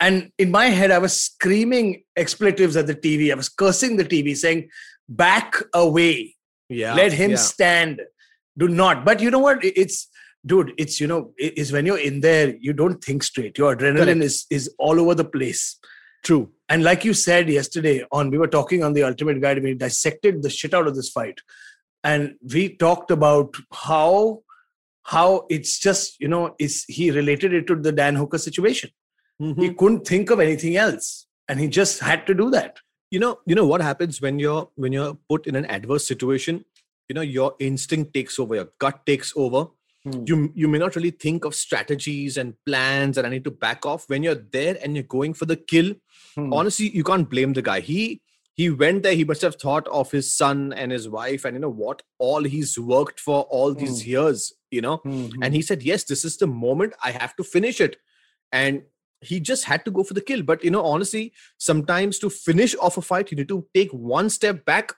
And 0.00 0.30
in 0.38 0.50
my 0.50 0.66
head, 0.66 0.90
I 0.90 0.98
was 0.98 1.20
screaming 1.20 2.02
expletives 2.16 2.76
at 2.76 2.86
the 2.86 2.94
TV. 2.94 3.30
I 3.30 3.34
was 3.34 3.48
cursing 3.48 3.96
the 3.96 4.04
TV, 4.04 4.36
saying, 4.36 4.68
back 5.08 5.56
away, 5.72 6.34
yeah, 6.68 6.94
let 6.94 7.12
him 7.12 7.32
yeah. 7.32 7.36
stand. 7.36 8.02
Do 8.56 8.68
not. 8.68 9.04
But 9.04 9.20
you 9.20 9.30
know 9.30 9.38
what? 9.38 9.58
It's, 9.62 10.08
dude, 10.44 10.72
it's, 10.78 11.00
you 11.00 11.06
know, 11.06 11.32
it- 11.36 11.54
it's 11.56 11.72
when 11.72 11.86
you're 11.86 11.98
in 11.98 12.20
there, 12.20 12.54
you 12.60 12.72
don't 12.72 13.02
think 13.02 13.22
straight. 13.22 13.56
Your 13.58 13.76
adrenaline 13.76 14.04
Correct. 14.04 14.22
is, 14.22 14.46
is 14.50 14.74
all 14.78 15.00
over 15.00 15.14
the 15.14 15.24
place. 15.24 15.78
True. 16.24 16.50
And 16.68 16.82
like 16.82 17.04
you 17.04 17.12
said 17.12 17.48
yesterday 17.48 18.04
on, 18.10 18.30
we 18.30 18.38
were 18.38 18.48
talking 18.48 18.82
on 18.82 18.94
the 18.94 19.02
Ultimate 19.04 19.40
Guide, 19.40 19.62
we 19.62 19.74
dissected 19.74 20.42
the 20.42 20.50
shit 20.50 20.72
out 20.72 20.86
of 20.88 20.96
this 20.96 21.10
fight. 21.10 21.38
And 22.02 22.34
we 22.52 22.76
talked 22.76 23.10
about 23.10 23.54
how 23.72 24.42
how 25.04 25.44
it's 25.50 25.78
just, 25.78 26.18
you 26.18 26.28
know, 26.28 26.54
is 26.58 26.84
he 26.88 27.10
related 27.10 27.52
it 27.52 27.66
to 27.66 27.76
the 27.76 27.92
Dan 27.92 28.14
Hooker 28.16 28.38
situation. 28.38 28.90
Mhm. 29.40 29.60
He 29.62 29.74
couldn't 29.74 30.06
think 30.06 30.30
of 30.30 30.40
anything 30.40 30.76
else. 30.76 31.26
And 31.48 31.60
he 31.60 31.68
just 31.68 32.00
had 32.00 32.26
to 32.26 32.34
do 32.34 32.50
that. 32.50 32.78
you 33.14 33.20
know 33.22 33.38
you 33.46 33.54
know 33.56 33.64
what 33.70 33.80
happens 33.86 34.16
when 34.22 34.38
you're 34.42 34.62
when 34.84 34.92
you're 34.94 35.14
put 35.32 35.46
in 35.50 35.54
an 35.58 35.66
adverse 35.74 36.04
situation 36.12 36.56
you 37.08 37.14
know 37.16 37.24
your 37.34 37.50
instinct 37.66 38.12
takes 38.14 38.38
over 38.44 38.54
your 38.58 38.64
gut 38.84 38.96
takes 39.10 39.28
over 39.42 39.60
you 40.30 40.38
you 40.62 40.70
may 40.72 40.80
not 40.82 40.96
really 40.98 41.12
think 41.24 41.44
of 41.48 41.54
strategies 41.58 42.38
and 42.42 42.56
plans 42.70 43.16
and 43.20 43.28
i 43.28 43.30
need 43.34 43.44
to 43.48 43.52
back 43.66 43.86
off 43.90 44.08
when 44.14 44.26
you're 44.28 44.40
there 44.56 44.74
and 44.82 44.96
you're 44.98 45.10
going 45.16 45.36
for 45.42 45.46
the 45.52 45.56
kill 45.74 45.92
Hmm. 46.38 46.48
honestly 46.60 46.88
you 46.98 47.04
can't 47.10 47.28
blame 47.34 47.52
the 47.58 47.64
guy 47.68 47.78
he 47.90 48.00
he 48.62 48.66
went 48.82 49.04
there 49.06 49.14
he 49.20 49.28
must 49.32 49.46
have 49.48 49.60
thought 49.66 49.92
of 50.00 50.10
his 50.16 50.32
son 50.40 50.64
and 50.84 50.96
his 50.98 51.06
wife 51.18 51.44
and 51.44 51.54
you 51.60 51.62
know 51.66 51.74
what 51.84 52.02
all 52.30 52.50
he's 52.56 52.74
worked 52.96 53.20
for 53.28 53.38
all 53.60 53.74
these 53.84 54.02
Hmm. 54.02 54.10
years 54.16 54.48
you 54.78 54.82
know 54.88 54.96
Mhm. 55.04 55.38
and 55.42 55.54
he 55.60 55.62
said 55.70 55.86
yes 55.92 56.08
this 56.14 56.24
is 56.32 56.36
the 56.42 56.50
moment 56.66 56.98
i 57.10 57.14
have 57.20 57.36
to 57.42 57.48
finish 57.54 57.80
it 57.88 57.96
and 58.64 58.82
he 59.24 59.40
just 59.40 59.64
had 59.64 59.84
to 59.84 59.90
go 59.90 60.02
for 60.02 60.14
the 60.14 60.20
kill 60.20 60.42
but 60.42 60.62
you 60.64 60.70
know 60.70 60.82
honestly 60.84 61.32
sometimes 61.58 62.18
to 62.18 62.28
finish 62.30 62.74
off 62.80 62.96
a 62.96 63.02
fight 63.02 63.30
you 63.30 63.36
need 63.36 63.48
to 63.48 63.66
take 63.74 63.90
one 63.92 64.28
step 64.30 64.64
back 64.64 64.92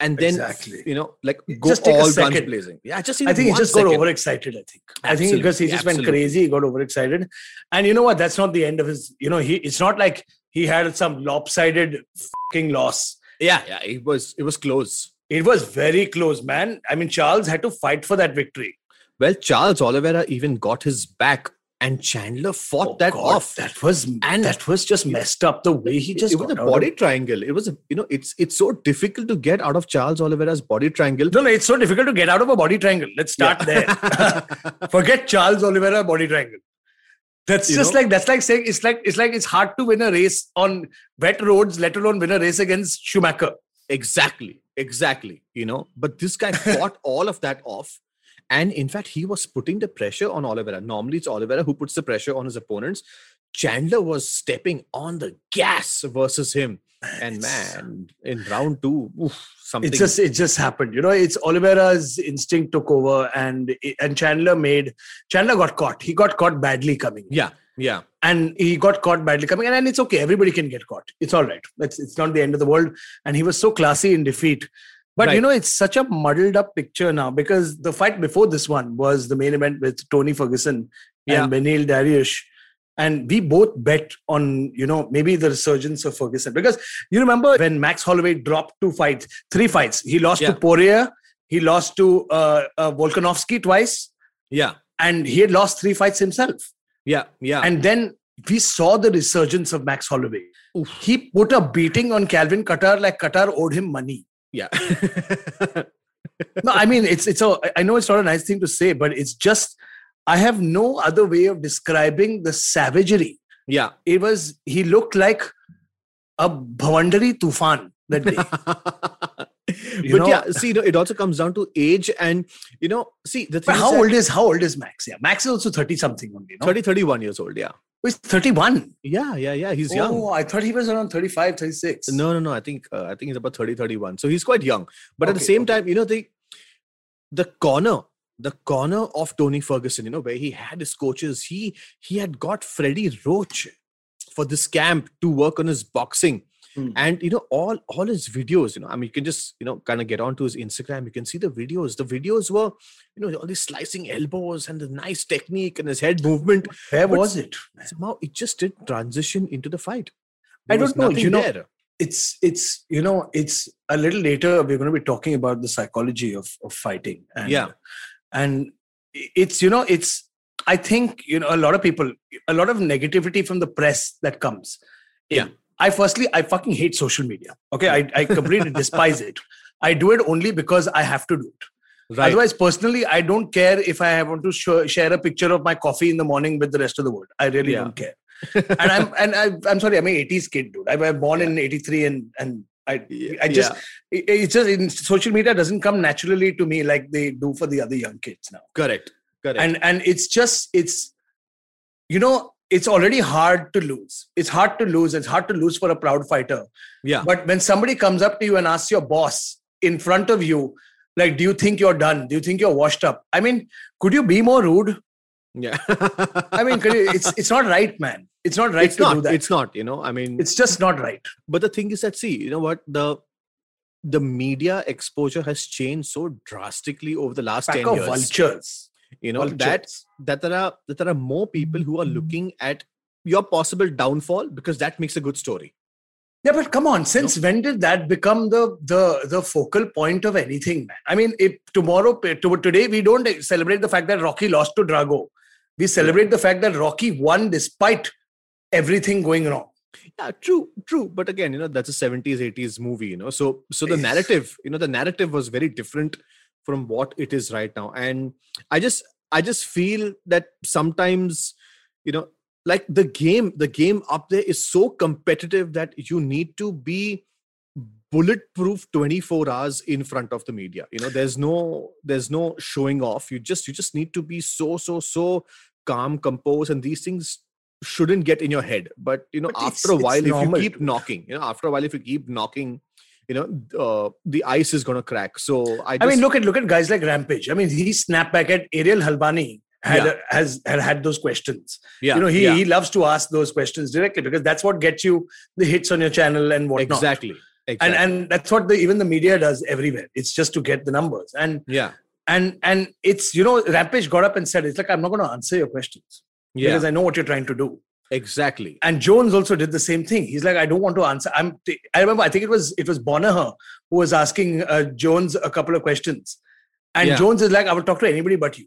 and 0.00 0.16
then 0.16 0.34
Exactly. 0.34 0.82
you 0.86 0.94
know 0.94 1.14
like 1.24 1.40
go 1.60 1.68
Just 1.70 1.84
take 1.84 1.94
a 1.96 1.98
all 1.98 2.04
guns 2.04 2.14
second. 2.14 2.46
blazing 2.46 2.78
yeah 2.84 2.98
I 2.98 3.02
just 3.02 3.20
I 3.22 3.32
think 3.32 3.48
he 3.50 3.54
just 3.54 3.74
got 3.74 3.86
overexcited. 3.86 4.54
I 4.54 4.62
think. 4.70 4.82
I 5.02 5.16
think 5.16 5.32
because 5.36 5.58
he 5.58 5.66
just 5.66 5.84
went 5.84 6.04
crazy, 6.04 6.42
he 6.42 6.48
got 6.48 6.62
overexcited. 6.62 7.28
And 7.72 7.86
you 7.86 7.94
know 7.94 8.04
what? 8.04 8.16
That's 8.16 8.38
not 8.38 8.52
the 8.52 8.64
end 8.64 8.78
of 8.78 8.86
his. 8.86 9.12
You 9.18 9.28
know, 9.28 9.38
he. 9.38 9.56
It's 9.56 9.80
not 9.80 9.98
like 9.98 10.24
he 10.50 10.66
had 10.68 10.96
some 10.96 11.24
lopsided 11.24 11.96
fucking 12.16 12.68
loss. 12.78 13.16
yeah 13.40 13.62
yeah 13.72 13.80
it 13.82 14.04
was 14.04 14.34
it 14.38 14.44
was 14.44 14.56
close 14.56 14.92
It 15.28 15.44
was 15.44 15.64
very 15.64 16.06
close, 16.06 16.42
man. 16.44 16.80
I 16.88 16.94
mean, 16.94 17.08
Charles 17.08 17.48
had 17.48 17.62
to 17.62 17.70
fight 17.82 18.04
for 18.10 18.16
that 18.22 18.34
victory. 18.42 18.72
well 19.22 19.34
charles 19.48 19.80
oliveira 19.86 20.20
even 20.34 20.52
got 20.66 20.84
his 20.88 20.98
back 21.22 21.50
and 21.80 22.02
chandler 22.02 22.52
fought 22.52 22.88
Oh, 22.88 22.96
that 22.98 23.12
God, 23.12 23.36
off 23.36 23.54
That 23.54 23.82
was 23.82 24.04
And- 24.22 24.44
that 24.44 24.66
was 24.66 24.84
just 24.84 25.06
messed 25.06 25.44
up. 25.44 25.62
The 25.62 25.70
way 25.72 25.98
he 26.00 26.12
just 26.14 26.32
it 26.34 26.36
was 26.36 26.50
a 26.50 26.52
out 26.54 26.58
of- 26.60 26.66
body 26.66 26.90
triangle 26.90 27.42
it 27.42 27.52
was 27.52 27.68
a 27.68 27.76
you 27.88 27.96
know 27.96 28.06
it's 28.10 28.34
it's 28.38 28.58
so 28.58 28.72
difficult 28.72 29.28
to 29.28 29.36
get 29.36 29.60
out 29.60 29.76
of 29.76 29.86
charles 29.86 30.20
oliveira's 30.20 30.60
body 30.60 30.90
triangle 30.90 31.30
No, 31.32 31.40
no, 31.42 31.50
it's 31.50 31.66
so 31.66 31.76
difficult 31.76 32.08
to 32.08 32.12
get 32.12 32.28
out 32.28 32.42
of 32.42 32.48
a 32.48 32.56
body 32.56 32.78
triangle. 32.78 33.08
Let's 33.16 33.32
start 33.32 33.60
Yeah. 33.66 33.66
there. 33.66 34.88
Forget 34.90 35.28
Charles 35.28 35.62
Oliveira 35.62 36.02
body 36.04 36.26
triangle. 36.26 36.58
That's 37.46 37.70
You 37.70 37.76
just 37.76 37.94
know? 37.94 38.00
like 38.00 38.10
that's 38.10 38.28
like 38.28 38.42
saying 38.42 38.64
it's 38.66 38.82
like 38.84 39.00
it's 39.04 39.16
like 39.16 39.32
it's 39.32 39.46
hard 39.46 39.70
to 39.78 39.84
win 39.84 40.02
a 40.02 40.10
race 40.10 40.50
on 40.56 40.88
wet 41.18 41.40
roads, 41.40 41.78
let 41.80 41.96
alone 41.96 42.18
win 42.18 42.30
a 42.32 42.38
race 42.38 42.58
against 42.58 43.02
Schumacher. 43.04 43.52
Exactly, 43.88 44.60
exactly. 44.76 45.42
You 45.54 45.64
know, 45.64 45.86
but 45.96 46.18
this 46.18 46.36
guy 46.36 46.52
fought 46.66 46.98
all 47.02 47.28
of 47.28 47.40
that 47.40 47.62
off. 47.64 47.98
And 48.50 48.72
in 48.72 48.88
fact, 48.88 49.08
he 49.08 49.26
was 49.26 49.46
putting 49.46 49.78
the 49.78 49.88
pressure 49.88 50.30
on 50.30 50.44
Oliveira. 50.44 50.80
Normally, 50.80 51.18
it's 51.18 51.28
Oliveira 51.28 51.62
who 51.62 51.74
puts 51.74 51.94
the 51.94 52.02
pressure 52.02 52.34
on 52.34 52.46
his 52.46 52.56
opponents. 52.56 53.02
Chandler 53.52 54.00
was 54.00 54.28
stepping 54.28 54.84
on 54.92 55.18
the 55.18 55.36
gas 55.50 56.02
versus 56.02 56.52
him. 56.52 56.80
And 57.20 57.40
man, 57.40 58.08
in 58.24 58.42
round 58.50 58.82
two, 58.82 59.10
oof, 59.22 59.54
something. 59.60 59.92
It 59.92 59.96
just 59.96 60.18
it 60.18 60.30
just 60.30 60.56
happened. 60.56 60.94
You 60.94 61.00
know, 61.00 61.10
it's 61.10 61.36
Oliveira's 61.44 62.18
instinct 62.18 62.72
took 62.72 62.90
over, 62.90 63.30
and 63.36 63.76
and 64.00 64.16
Chandler 64.16 64.56
made 64.56 64.94
Chandler 65.30 65.54
got 65.54 65.76
caught. 65.76 66.02
He 66.02 66.12
got 66.12 66.36
caught 66.36 66.60
badly 66.60 66.96
coming. 66.96 67.24
yeah, 67.30 67.50
yeah. 67.78 68.00
and 68.22 68.56
he 68.58 68.76
got 68.76 69.00
caught 69.02 69.24
badly 69.24 69.46
coming 69.46 69.66
and, 69.66 69.76
and 69.76 69.88
it's 69.88 70.00
okay 70.00 70.18
everybody 70.18 70.50
can 70.50 70.68
get 70.68 70.86
caught 70.86 71.12
it's 71.20 71.32
all 71.32 71.44
right 71.44 71.64
it's, 71.78 71.98
it's 72.00 72.18
not 72.18 72.34
the 72.34 72.42
end 72.42 72.52
of 72.54 72.58
the 72.58 72.66
world 72.66 72.96
and 73.24 73.36
he 73.36 73.42
was 73.42 73.58
so 73.58 73.70
classy 73.70 74.12
in 74.14 74.24
defeat 74.24 74.68
but 75.18 75.32
you 75.34 75.40
know 75.44 75.52
it's 75.58 75.72
such 75.82 75.96
a 76.00 76.04
muddled 76.24 76.56
up 76.60 76.68
picture 76.78 77.12
now 77.12 77.28
because 77.40 77.66
the 77.86 77.92
fight 78.00 78.20
before 78.26 78.46
this 78.54 78.66
one 78.74 78.96
was 79.02 79.28
the 79.32 79.36
main 79.42 79.54
event 79.58 79.80
with 79.86 80.02
tony 80.14 80.34
ferguson 80.40 80.78
Yeah. 81.30 81.42
and 81.44 81.52
beneil 81.52 81.82
dariush 81.92 82.32
and 83.04 83.30
we 83.30 83.38
both 83.54 83.72
bet 83.88 84.12
on 84.36 84.44
you 84.82 84.86
know 84.90 85.00
maybe 85.16 85.34
the 85.44 85.50
resurgence 85.54 86.04
of 86.10 86.16
ferguson 86.20 86.52
because 86.58 86.78
you 87.16 87.20
remember 87.24 87.50
when 87.64 87.80
max 87.86 88.06
holloway 88.10 88.34
dropped 88.50 88.74
two 88.84 88.92
fights 89.00 89.26
three 89.56 89.68
fights 89.78 90.00
he 90.12 90.18
lost 90.28 90.40
Yeah. 90.46 90.52
to 90.54 90.60
poirier 90.66 91.02
he 91.54 91.60
lost 91.70 91.96
to 92.00 92.06
uh, 92.38 92.62
uh, 92.82 92.90
volkanovski 93.02 93.58
twice 93.68 93.94
Yeah, 94.50 94.72
and 95.06 95.26
he 95.34 95.38
had 95.44 95.50
lost 95.58 95.80
three 95.80 95.94
fights 96.00 96.18
himself 96.26 96.56
yeah, 97.14 97.24
yeah. 97.50 97.60
and 97.68 97.82
then 97.88 98.00
we 98.50 98.58
saw 98.64 98.88
the 99.04 99.10
resurgence 99.10 99.72
of 99.76 99.84
Max 99.84 100.06
Holloway. 100.12 100.42
Oof. 100.78 100.88
He 101.06 101.14
put 101.36 101.50
a 101.58 101.60
beating 101.76 102.12
on 102.16 102.26
Calvin 102.34 102.64
Kattar 102.64 103.00
like 103.04 103.18
Kattar 103.22 103.46
owed 103.62 103.72
him 103.78 103.90
money. 103.90 104.18
Yeah. 104.52 104.68
No, 106.62 106.72
I 106.72 106.86
mean 106.86 107.04
it's 107.04 107.26
it's 107.26 107.40
a 107.42 107.58
I 107.76 107.82
know 107.82 107.96
it's 107.96 108.08
not 108.08 108.20
a 108.20 108.22
nice 108.22 108.44
thing 108.44 108.60
to 108.60 108.66
say, 108.68 108.92
but 108.92 109.16
it's 109.16 109.34
just 109.34 109.76
I 110.26 110.36
have 110.36 110.60
no 110.60 110.98
other 110.98 111.26
way 111.26 111.46
of 111.46 111.62
describing 111.62 112.42
the 112.44 112.52
savagery. 112.52 113.40
yeah. 113.66 113.90
It 114.06 114.20
was 114.20 114.58
he 114.64 114.84
looked 114.84 115.14
like 115.16 115.42
a 116.38 116.48
Bhavandari 116.48 117.32
Tufan 117.38 117.90
that 118.08 118.24
day. 118.24 118.36
but 120.10 120.18
know- 120.18 120.28
yeah, 120.28 120.44
see, 120.50 120.68
you 120.68 120.74
know, 120.74 120.82
it 120.82 120.94
also 120.94 121.14
comes 121.14 121.38
down 121.38 121.54
to 121.54 121.66
age 121.74 122.10
and 122.20 122.44
you 122.80 122.88
know, 122.88 123.06
see 123.26 123.46
the 123.46 123.60
thing 123.60 123.74
But 123.74 123.76
how 123.76 123.96
old 123.96 124.12
is 124.12 124.28
how 124.28 124.44
old 124.44 124.62
is 124.62 124.76
Max? 124.76 125.08
Yeah, 125.08 125.16
Max 125.20 125.44
is 125.46 125.52
also 125.52 125.70
30 125.70 125.96
something 125.96 126.32
only. 126.36 126.56
No? 126.60 126.66
30, 126.66 126.82
31 126.82 127.22
years 127.22 127.40
old. 127.40 127.56
Yeah, 127.56 127.72
He's 128.02 128.16
31. 128.16 128.94
yeah, 129.02 129.34
yeah, 129.34 129.52
yeah. 129.54 129.72
He's 129.72 129.92
young. 129.92 130.14
Oh, 130.14 130.30
I 130.30 130.44
thought 130.44 130.62
he 130.62 130.72
was 130.72 130.88
around 130.88 131.10
35, 131.10 131.58
36. 131.58 132.08
No, 132.10 132.32
no, 132.32 132.38
no. 132.38 132.52
I 132.52 132.60
think 132.60 132.86
uh, 132.92 133.04
I 133.04 133.14
think 133.16 133.30
he's 133.30 133.36
about 133.36 133.56
30, 133.56 133.74
31. 133.74 134.18
So 134.18 134.28
he's 134.28 134.44
quite 134.44 134.62
young. 134.62 134.88
But 135.18 135.28
at 135.28 135.34
the 135.34 135.40
same 135.40 135.62
okay. 135.62 135.74
time, 135.74 135.88
you 135.88 135.94
know, 135.96 136.04
the 136.04 136.26
the 137.32 137.44
corner, 137.44 138.00
the 138.38 138.52
corner 138.64 139.04
of 139.14 139.36
Tony 139.36 139.60
Ferguson, 139.60 140.04
you 140.04 140.10
know, 140.12 140.20
where 140.20 140.36
he 140.36 140.52
had 140.52 140.80
his 140.80 140.94
coaches, 140.94 141.44
he 141.44 141.76
he 141.98 142.18
had 142.18 142.38
got 142.38 142.62
Freddie 142.62 143.18
Roach 143.26 143.66
for 144.32 144.44
this 144.44 144.68
camp 144.68 145.10
to 145.20 145.28
work 145.28 145.58
on 145.58 145.66
his 145.66 145.82
boxing. 145.82 146.42
Hmm. 146.78 146.92
And 146.96 147.22
you 147.22 147.30
know, 147.30 147.44
all 147.50 147.78
all 147.88 148.06
his 148.06 148.28
videos, 148.28 148.74
you 148.76 148.82
know, 148.82 148.88
I 148.88 148.96
mean, 148.96 149.08
you 149.08 149.12
can 149.18 149.24
just, 149.24 149.54
you 149.60 149.64
know, 149.66 149.76
kind 149.88 150.00
of 150.02 150.06
get 150.06 150.20
onto 150.20 150.44
his 150.44 150.56
Instagram. 150.56 151.04
You 151.06 151.10
can 151.18 151.24
see 151.30 151.38
the 151.38 151.50
videos. 151.50 151.96
The 151.96 152.04
videos 152.04 152.50
were, 152.50 152.70
you 153.16 153.20
know, 153.22 153.32
all 153.38 153.46
these 153.46 153.60
slicing 153.60 154.10
elbows 154.10 154.68
and 154.68 154.80
the 154.80 154.88
nice 154.88 155.24
technique 155.24 155.78
and 155.78 155.88
his 155.88 156.00
head 156.00 156.22
movement. 156.22 156.68
Where 156.90 157.08
But- 157.08 157.18
was 157.18 157.36
it? 157.36 157.56
Somehow 157.84 158.18
it 158.22 158.32
just 158.32 158.58
did 158.60 158.72
transition 158.86 159.48
into 159.48 159.68
the 159.68 159.78
fight. 159.78 160.10
I 160.70 160.76
There 160.76 160.82
was 160.84 160.92
don't 160.92 161.12
know, 161.14 161.18
you 161.26 161.30
know, 161.30 161.42
there. 161.42 161.66
it's 161.98 162.36
it's 162.42 162.64
you 162.88 163.02
know 163.02 163.16
it's 163.32 163.68
a 163.88 163.96
little 163.96 164.20
later 164.20 164.50
we're 164.62 164.78
going 164.82 164.92
to 164.92 164.98
be 165.00 165.04
talking 165.12 165.34
about 165.34 165.62
the 165.62 165.68
psychology 165.76 166.34
of 166.40 166.46
of 166.62 166.72
fighting 166.72 167.24
and 167.34 167.50
Yeah. 167.50 167.68
and 168.32 168.70
it's 169.14 169.62
you 169.62 169.70
know 169.76 169.82
it's 169.94 170.10
i 170.66 170.76
think 170.76 171.22
you 171.32 171.38
know 171.40 171.48
a 171.50 171.56
lot 171.64 171.74
of 171.74 171.82
people 171.86 172.12
a 172.46 172.54
lot 172.60 172.68
of 172.72 172.76
negativity 172.92 173.42
from 173.48 173.58
the 173.64 173.66
press 173.80 174.00
that 174.22 174.38
comes. 174.44 174.78
Yeah. 175.38 175.48
I 175.86 175.90
firstly 175.90 176.26
i 176.34 176.42
fucking 176.42 176.72
hate 176.82 176.94
social 176.94 177.26
media. 177.26 177.54
Okay 177.72 177.88
i, 177.88 177.98
I 178.20 178.24
completely 178.24 178.70
despise 178.82 179.20
it. 179.20 179.38
I 179.80 179.94
do 179.94 180.10
it 180.12 180.20
only 180.26 180.50
because 180.50 180.88
i 180.88 181.02
have 181.02 181.26
to 181.28 181.36
do 181.36 181.46
it. 181.54 181.66
Right. 182.18 182.26
otherwise 182.28 182.52
personally 182.62 183.02
i 183.16 183.20
don't 183.20 183.52
care 183.56 183.78
if 183.92 184.00
i 184.00 184.22
want 184.22 184.42
to 184.44 184.52
show, 184.52 184.86
share 184.86 185.12
a 185.12 185.18
picture 185.26 185.52
of 185.56 185.62
my 185.62 185.74
coffee 185.74 186.08
in 186.12 186.16
the 186.16 186.24
morning 186.24 186.58
with 186.58 186.72
the 186.72 186.78
rest 186.84 186.98
of 186.98 187.04
the 187.04 187.10
world. 187.10 187.28
I 187.38 187.46
really 187.56 187.72
Yeah. 187.72 187.84
don't 187.84 187.96
care. 187.96 188.14
And 188.82 188.90
i'm 188.96 189.06
and 189.22 189.34
I, 189.42 189.44
i'm 189.70 189.80
sorry 189.84 189.98
i'm 189.98 190.06
an 190.06 190.14
80s 190.14 190.50
kid 190.54 190.72
dude. 190.72 190.88
I 190.88 190.96
was 190.96 191.12
born 191.26 191.40
in 191.46 191.58
83 191.58 192.04
and 192.10 192.18
and 192.38 192.64
i 192.92 192.94
Yeah, 193.10 193.34
I 193.44 193.48
just 193.58 193.72
yeah, 193.72 194.18
it- 194.18 194.24
it's 194.44 194.54
just 194.58 194.68
in 194.74 194.88
social 194.90 195.32
media 195.38 195.54
doesn't 195.60 195.82
come 195.86 196.00
naturally 196.08 196.50
to 196.60 196.66
me 196.72 196.78
like 196.92 197.10
they 197.16 197.24
do 197.44 197.52
for 197.60 197.66
the 197.72 197.80
other 197.86 197.96
young 198.04 198.18
kids 198.26 198.50
now. 198.56 198.62
Correct 198.80 199.10
correct. 199.42 199.58
And 199.64 199.78
and 199.88 200.02
it's 200.12 200.26
just 200.38 200.70
it's 200.82 200.96
you 202.14 202.20
know 202.24 202.34
it's 202.70 202.88
already 202.88 203.20
hard 203.20 203.72
to 203.72 203.80
lose. 203.80 204.26
It's 204.36 204.48
hard 204.48 204.78
to 204.78 204.84
lose. 204.84 205.14
It's 205.14 205.26
hard 205.26 205.48
to 205.48 205.54
lose 205.54 205.78
for 205.78 205.90
a 205.90 205.96
proud 205.96 206.28
fighter. 206.28 206.66
Yeah. 207.02 207.22
But 207.24 207.46
when 207.46 207.60
somebody 207.60 207.94
comes 207.94 208.22
up 208.22 208.40
to 208.40 208.46
you 208.46 208.56
and 208.56 208.66
asks 208.66 208.90
your 208.90 209.00
boss 209.00 209.60
in 209.80 209.98
front 209.98 210.30
of 210.30 210.42
you, 210.42 210.74
like, 211.16 211.36
do 211.36 211.44
you 211.44 211.54
think 211.54 211.80
you're 211.80 211.94
done? 211.94 212.28
Do 212.28 212.34
you 212.34 212.40
think 212.40 212.60
you're 212.60 212.74
washed 212.74 213.04
up? 213.04 213.24
I 213.32 213.40
mean, 213.40 213.68
could 214.00 214.12
you 214.12 214.22
be 214.22 214.42
more 214.42 214.62
rude? 214.62 215.00
Yeah. 215.54 215.78
I 216.52 216.62
mean, 216.62 216.78
could 216.78 216.92
you, 216.94 217.10
it's 217.10 217.32
it's 217.36 217.50
not 217.50 217.64
right, 217.64 217.98
man. 217.98 218.28
It's 218.44 218.56
not 218.56 218.72
right 218.72 218.84
it's 218.84 218.96
to 218.96 219.02
not. 219.02 219.14
do 219.14 219.20
that. 219.22 219.34
It's 219.34 219.50
not. 219.50 219.74
You 219.74 219.82
know. 219.84 220.02
I 220.02 220.12
mean, 220.12 220.38
it's 220.38 220.54
just 220.54 220.78
not 220.78 221.00
right. 221.00 221.26
but 221.48 221.62
the 221.62 221.68
thing 221.68 221.90
is 221.90 222.02
that 222.02 222.16
see, 222.16 222.36
you 222.36 222.50
know 222.50 222.60
what 222.60 222.80
the 222.86 223.16
the 224.04 224.20
media 224.20 224.84
exposure 224.86 225.42
has 225.42 225.66
changed 225.66 226.10
so 226.10 226.36
drastically 226.44 227.16
over 227.16 227.34
the 227.34 227.42
last 227.42 227.66
Pack 227.66 227.76
ten 227.76 227.88
of 227.88 227.96
years. 227.96 228.06
vultures. 228.06 228.90
You 229.20 229.32
know 229.32 229.48
that 229.48 229.58
Vultures. 229.58 230.06
that 230.20 230.40
there 230.42 230.54
are 230.54 230.74
that 230.86 230.98
there 230.98 231.08
are 231.08 231.14
more 231.14 231.46
people 231.46 231.80
who 231.80 232.00
are 232.00 232.04
mm-hmm. 232.04 232.14
looking 232.14 232.52
at 232.60 232.84
your 233.24 233.42
possible 233.42 233.88
downfall 233.88 234.48
because 234.48 234.78
that 234.78 234.98
makes 235.00 235.16
a 235.16 235.20
good 235.20 235.36
story. 235.36 235.74
Yeah, 236.44 236.52
but 236.52 236.70
come 236.70 236.86
on. 236.86 237.04
Since 237.04 237.38
when 237.40 237.62
did 237.62 237.80
that 237.80 238.06
become 238.08 238.48
the 238.48 238.78
the 238.82 239.26
the 239.28 239.42
focal 239.42 239.86
point 239.86 240.24
of 240.24 240.36
anything, 240.36 240.86
man? 240.86 240.96
I 241.06 241.14
mean, 241.14 241.34
if 241.38 241.56
tomorrow, 241.74 242.14
to, 242.14 242.56
today, 242.58 242.86
we 242.86 243.02
don't 243.02 243.26
celebrate 243.42 243.80
the 243.80 243.88
fact 243.88 244.06
that 244.08 244.20
Rocky 244.20 244.48
lost 244.48 244.76
to 244.76 244.84
Drago. 244.84 245.26
We 245.78 245.86
celebrate 245.86 246.30
the 246.30 246.38
fact 246.38 246.60
that 246.62 246.76
Rocky 246.76 247.10
won 247.20 247.50
despite 247.50 248.10
everything 248.72 249.22
going 249.22 249.46
wrong. 249.46 249.68
Yeah, 250.18 250.30
true, 250.40 250.68
true. 250.86 251.08
But 251.08 251.28
again, 251.28 251.52
you 251.52 251.58
know, 251.58 251.68
that's 251.68 251.88
a 251.88 251.92
70s, 252.10 252.38
80s 252.38 252.78
movie, 252.78 253.08
you 253.08 253.16
know. 253.16 253.30
So 253.30 253.64
so 253.72 253.86
the 253.86 253.96
narrative, 253.96 254.56
you 254.64 254.70
know, 254.70 254.78
the 254.78 254.88
narrative 254.88 255.32
was 255.32 255.48
very 255.48 255.68
different 255.68 256.16
from 256.64 256.88
what 256.88 257.14
it 257.16 257.32
is 257.32 257.52
right 257.52 257.74
now. 257.74 257.90
And 257.90 258.32
I 258.70 258.80
just 258.80 259.04
I 259.30 259.42
just 259.42 259.66
feel 259.66 260.14
that 260.26 260.46
sometimes, 260.64 261.54
you 262.04 262.12
know, 262.12 262.28
like 262.64 262.84
the 262.88 263.04
game, 263.04 263.52
the 263.56 263.68
game 263.68 264.02
up 264.10 264.28
there 264.28 264.42
is 264.42 264.66
so 264.66 264.90
competitive 264.90 265.72
that 265.74 265.94
you 265.96 266.20
need 266.20 266.56
to 266.58 266.72
be 266.72 267.24
bulletproof 268.10 268.90
24 268.92 269.48
hours 269.50 269.80
in 269.82 270.02
front 270.04 270.32
of 270.32 270.44
the 270.44 270.52
media. 270.52 270.86
You 270.90 271.00
know 271.00 271.08
there's 271.08 271.36
no 271.36 271.90
there's 272.04 272.30
no 272.30 272.54
showing 272.58 273.02
off. 273.02 273.30
You 273.30 273.38
just 273.38 273.68
you 273.68 273.74
just 273.74 273.94
need 273.94 274.14
to 274.14 274.22
be 274.22 274.40
so 274.40 274.76
so 274.76 275.00
so 275.00 275.46
calm 275.86 276.18
composed 276.18 276.70
and 276.70 276.82
these 276.82 277.02
things 277.02 277.40
shouldn't 277.82 278.24
get 278.24 278.42
in 278.42 278.50
your 278.50 278.62
head. 278.62 278.88
But 278.96 279.26
you 279.32 279.40
know 279.40 279.50
But 279.52 279.62
after 279.62 279.92
a 279.92 279.96
while 279.96 280.24
if 280.24 280.26
you 280.26 280.52
keep 280.54 280.80
knocking 280.80 281.24
you 281.28 281.38
know 281.38 281.44
after 281.44 281.66
a 281.66 281.70
while 281.70 281.84
if 281.84 281.92
you 281.92 282.00
keep 282.00 282.28
knocking 282.28 282.80
you 283.28 283.34
know 283.36 283.46
uh, 283.84 284.08
the 284.24 284.42
ice 284.44 284.72
is 284.74 284.82
going 284.84 284.96
to 284.96 285.02
crack 285.02 285.38
so 285.38 285.56
i 285.84 285.98
I 286.00 286.06
mean, 286.06 286.20
look 286.20 286.34
at 286.34 286.42
look 286.48 286.56
at 286.56 286.66
guys 286.66 286.88
like 286.90 287.02
Rampage. 287.02 287.48
I 287.50 287.54
mean, 287.54 287.68
he 287.68 287.92
snapped 287.92 288.32
back 288.32 288.48
at 288.50 288.66
Ariel 288.72 289.00
Helwani 289.06 289.60
had 289.82 290.04
Yeah. 290.04 290.14
has 290.36 290.60
had 290.66 290.80
had 290.80 291.02
those 291.06 291.18
questions. 291.18 291.78
yeah 292.02 292.14
you 292.16 292.20
know, 292.22 292.26
he 292.36 292.42
yeah, 292.44 292.54
he 292.60 292.64
loves 292.64 292.90
to 292.96 293.04
ask 293.04 293.28
those 293.36 293.52
questions 293.58 293.92
directly 293.96 294.22
because 294.22 294.42
that's 294.42 294.64
what 294.68 294.80
gets 294.86 295.04
you 295.08 295.14
the 295.56 295.66
hits 295.72 295.92
on 295.92 296.00
your 296.00 296.10
channel 296.18 296.52
and 296.56 296.68
whatnot. 296.70 296.98
exactly 296.98 297.34
exactly 297.66 297.86
And 297.86 297.94
and 298.02 298.30
that's 298.30 298.50
what 298.50 298.66
the 298.68 298.74
even 298.84 298.98
the 298.98 299.04
media 299.14 299.38
does 299.38 299.62
everywhere. 299.74 300.08
It's 300.14 300.32
just 300.40 300.52
to 300.54 300.62
get 300.70 300.84
the 300.86 300.90
numbers. 300.98 301.34
And 301.44 301.60
yeah 301.66 301.90
and 302.26 302.58
and 302.62 302.88
it's 303.02 303.34
you 303.34 303.44
know 303.44 303.62
Rampage 303.76 304.08
got 304.16 304.24
up 304.24 304.36
and 304.36 304.48
said 304.54 304.64
it's 304.64 304.78
like 304.78 304.90
I'm 304.90 305.00
not 305.04 305.10
going 305.16 305.24
to 305.26 305.30
answer 305.36 305.56
your 305.62 305.68
questions 305.76 306.22
yeah 306.54 306.68
because 306.70 306.84
I 306.84 306.90
know 306.96 307.02
what 307.02 307.16
you're 307.16 307.30
trying 307.32 307.46
to 307.52 307.54
do. 307.54 307.68
Exactly 308.10 308.78
And 308.82 309.00
Jones 309.00 309.34
also 309.34 309.56
did 309.56 309.72
the 309.72 309.78
same 309.78 310.04
thing. 310.04 310.24
He's 310.24 310.44
like 310.44 310.56
I 310.56 310.66
don't 310.66 310.80
want 310.80 310.96
to 310.96 311.04
answer. 311.04 311.30
I'm 311.34 311.58
t- 311.64 311.80
I 311.94 312.00
remember 312.00 312.22
I 312.22 312.28
think 312.28 312.42
it 312.42 312.50
was 312.50 312.74
it 312.78 312.88
was 312.88 312.98
Bonner 312.98 313.32
who 313.32 313.96
was 313.96 314.12
asking 314.12 314.62
uh, 314.62 314.84
Jones 314.84 315.34
a 315.34 315.50
couple 315.50 315.76
of 315.76 315.82
questions, 315.82 316.38
and 316.94 317.08
Yeah. 317.08 317.16
Jones 317.16 317.42
is 317.42 317.50
like 317.50 317.66
I 317.66 317.72
will 317.72 317.82
talk 317.82 318.00
to 318.00 318.08
anybody 318.08 318.36
but 318.36 318.58
you. 318.58 318.66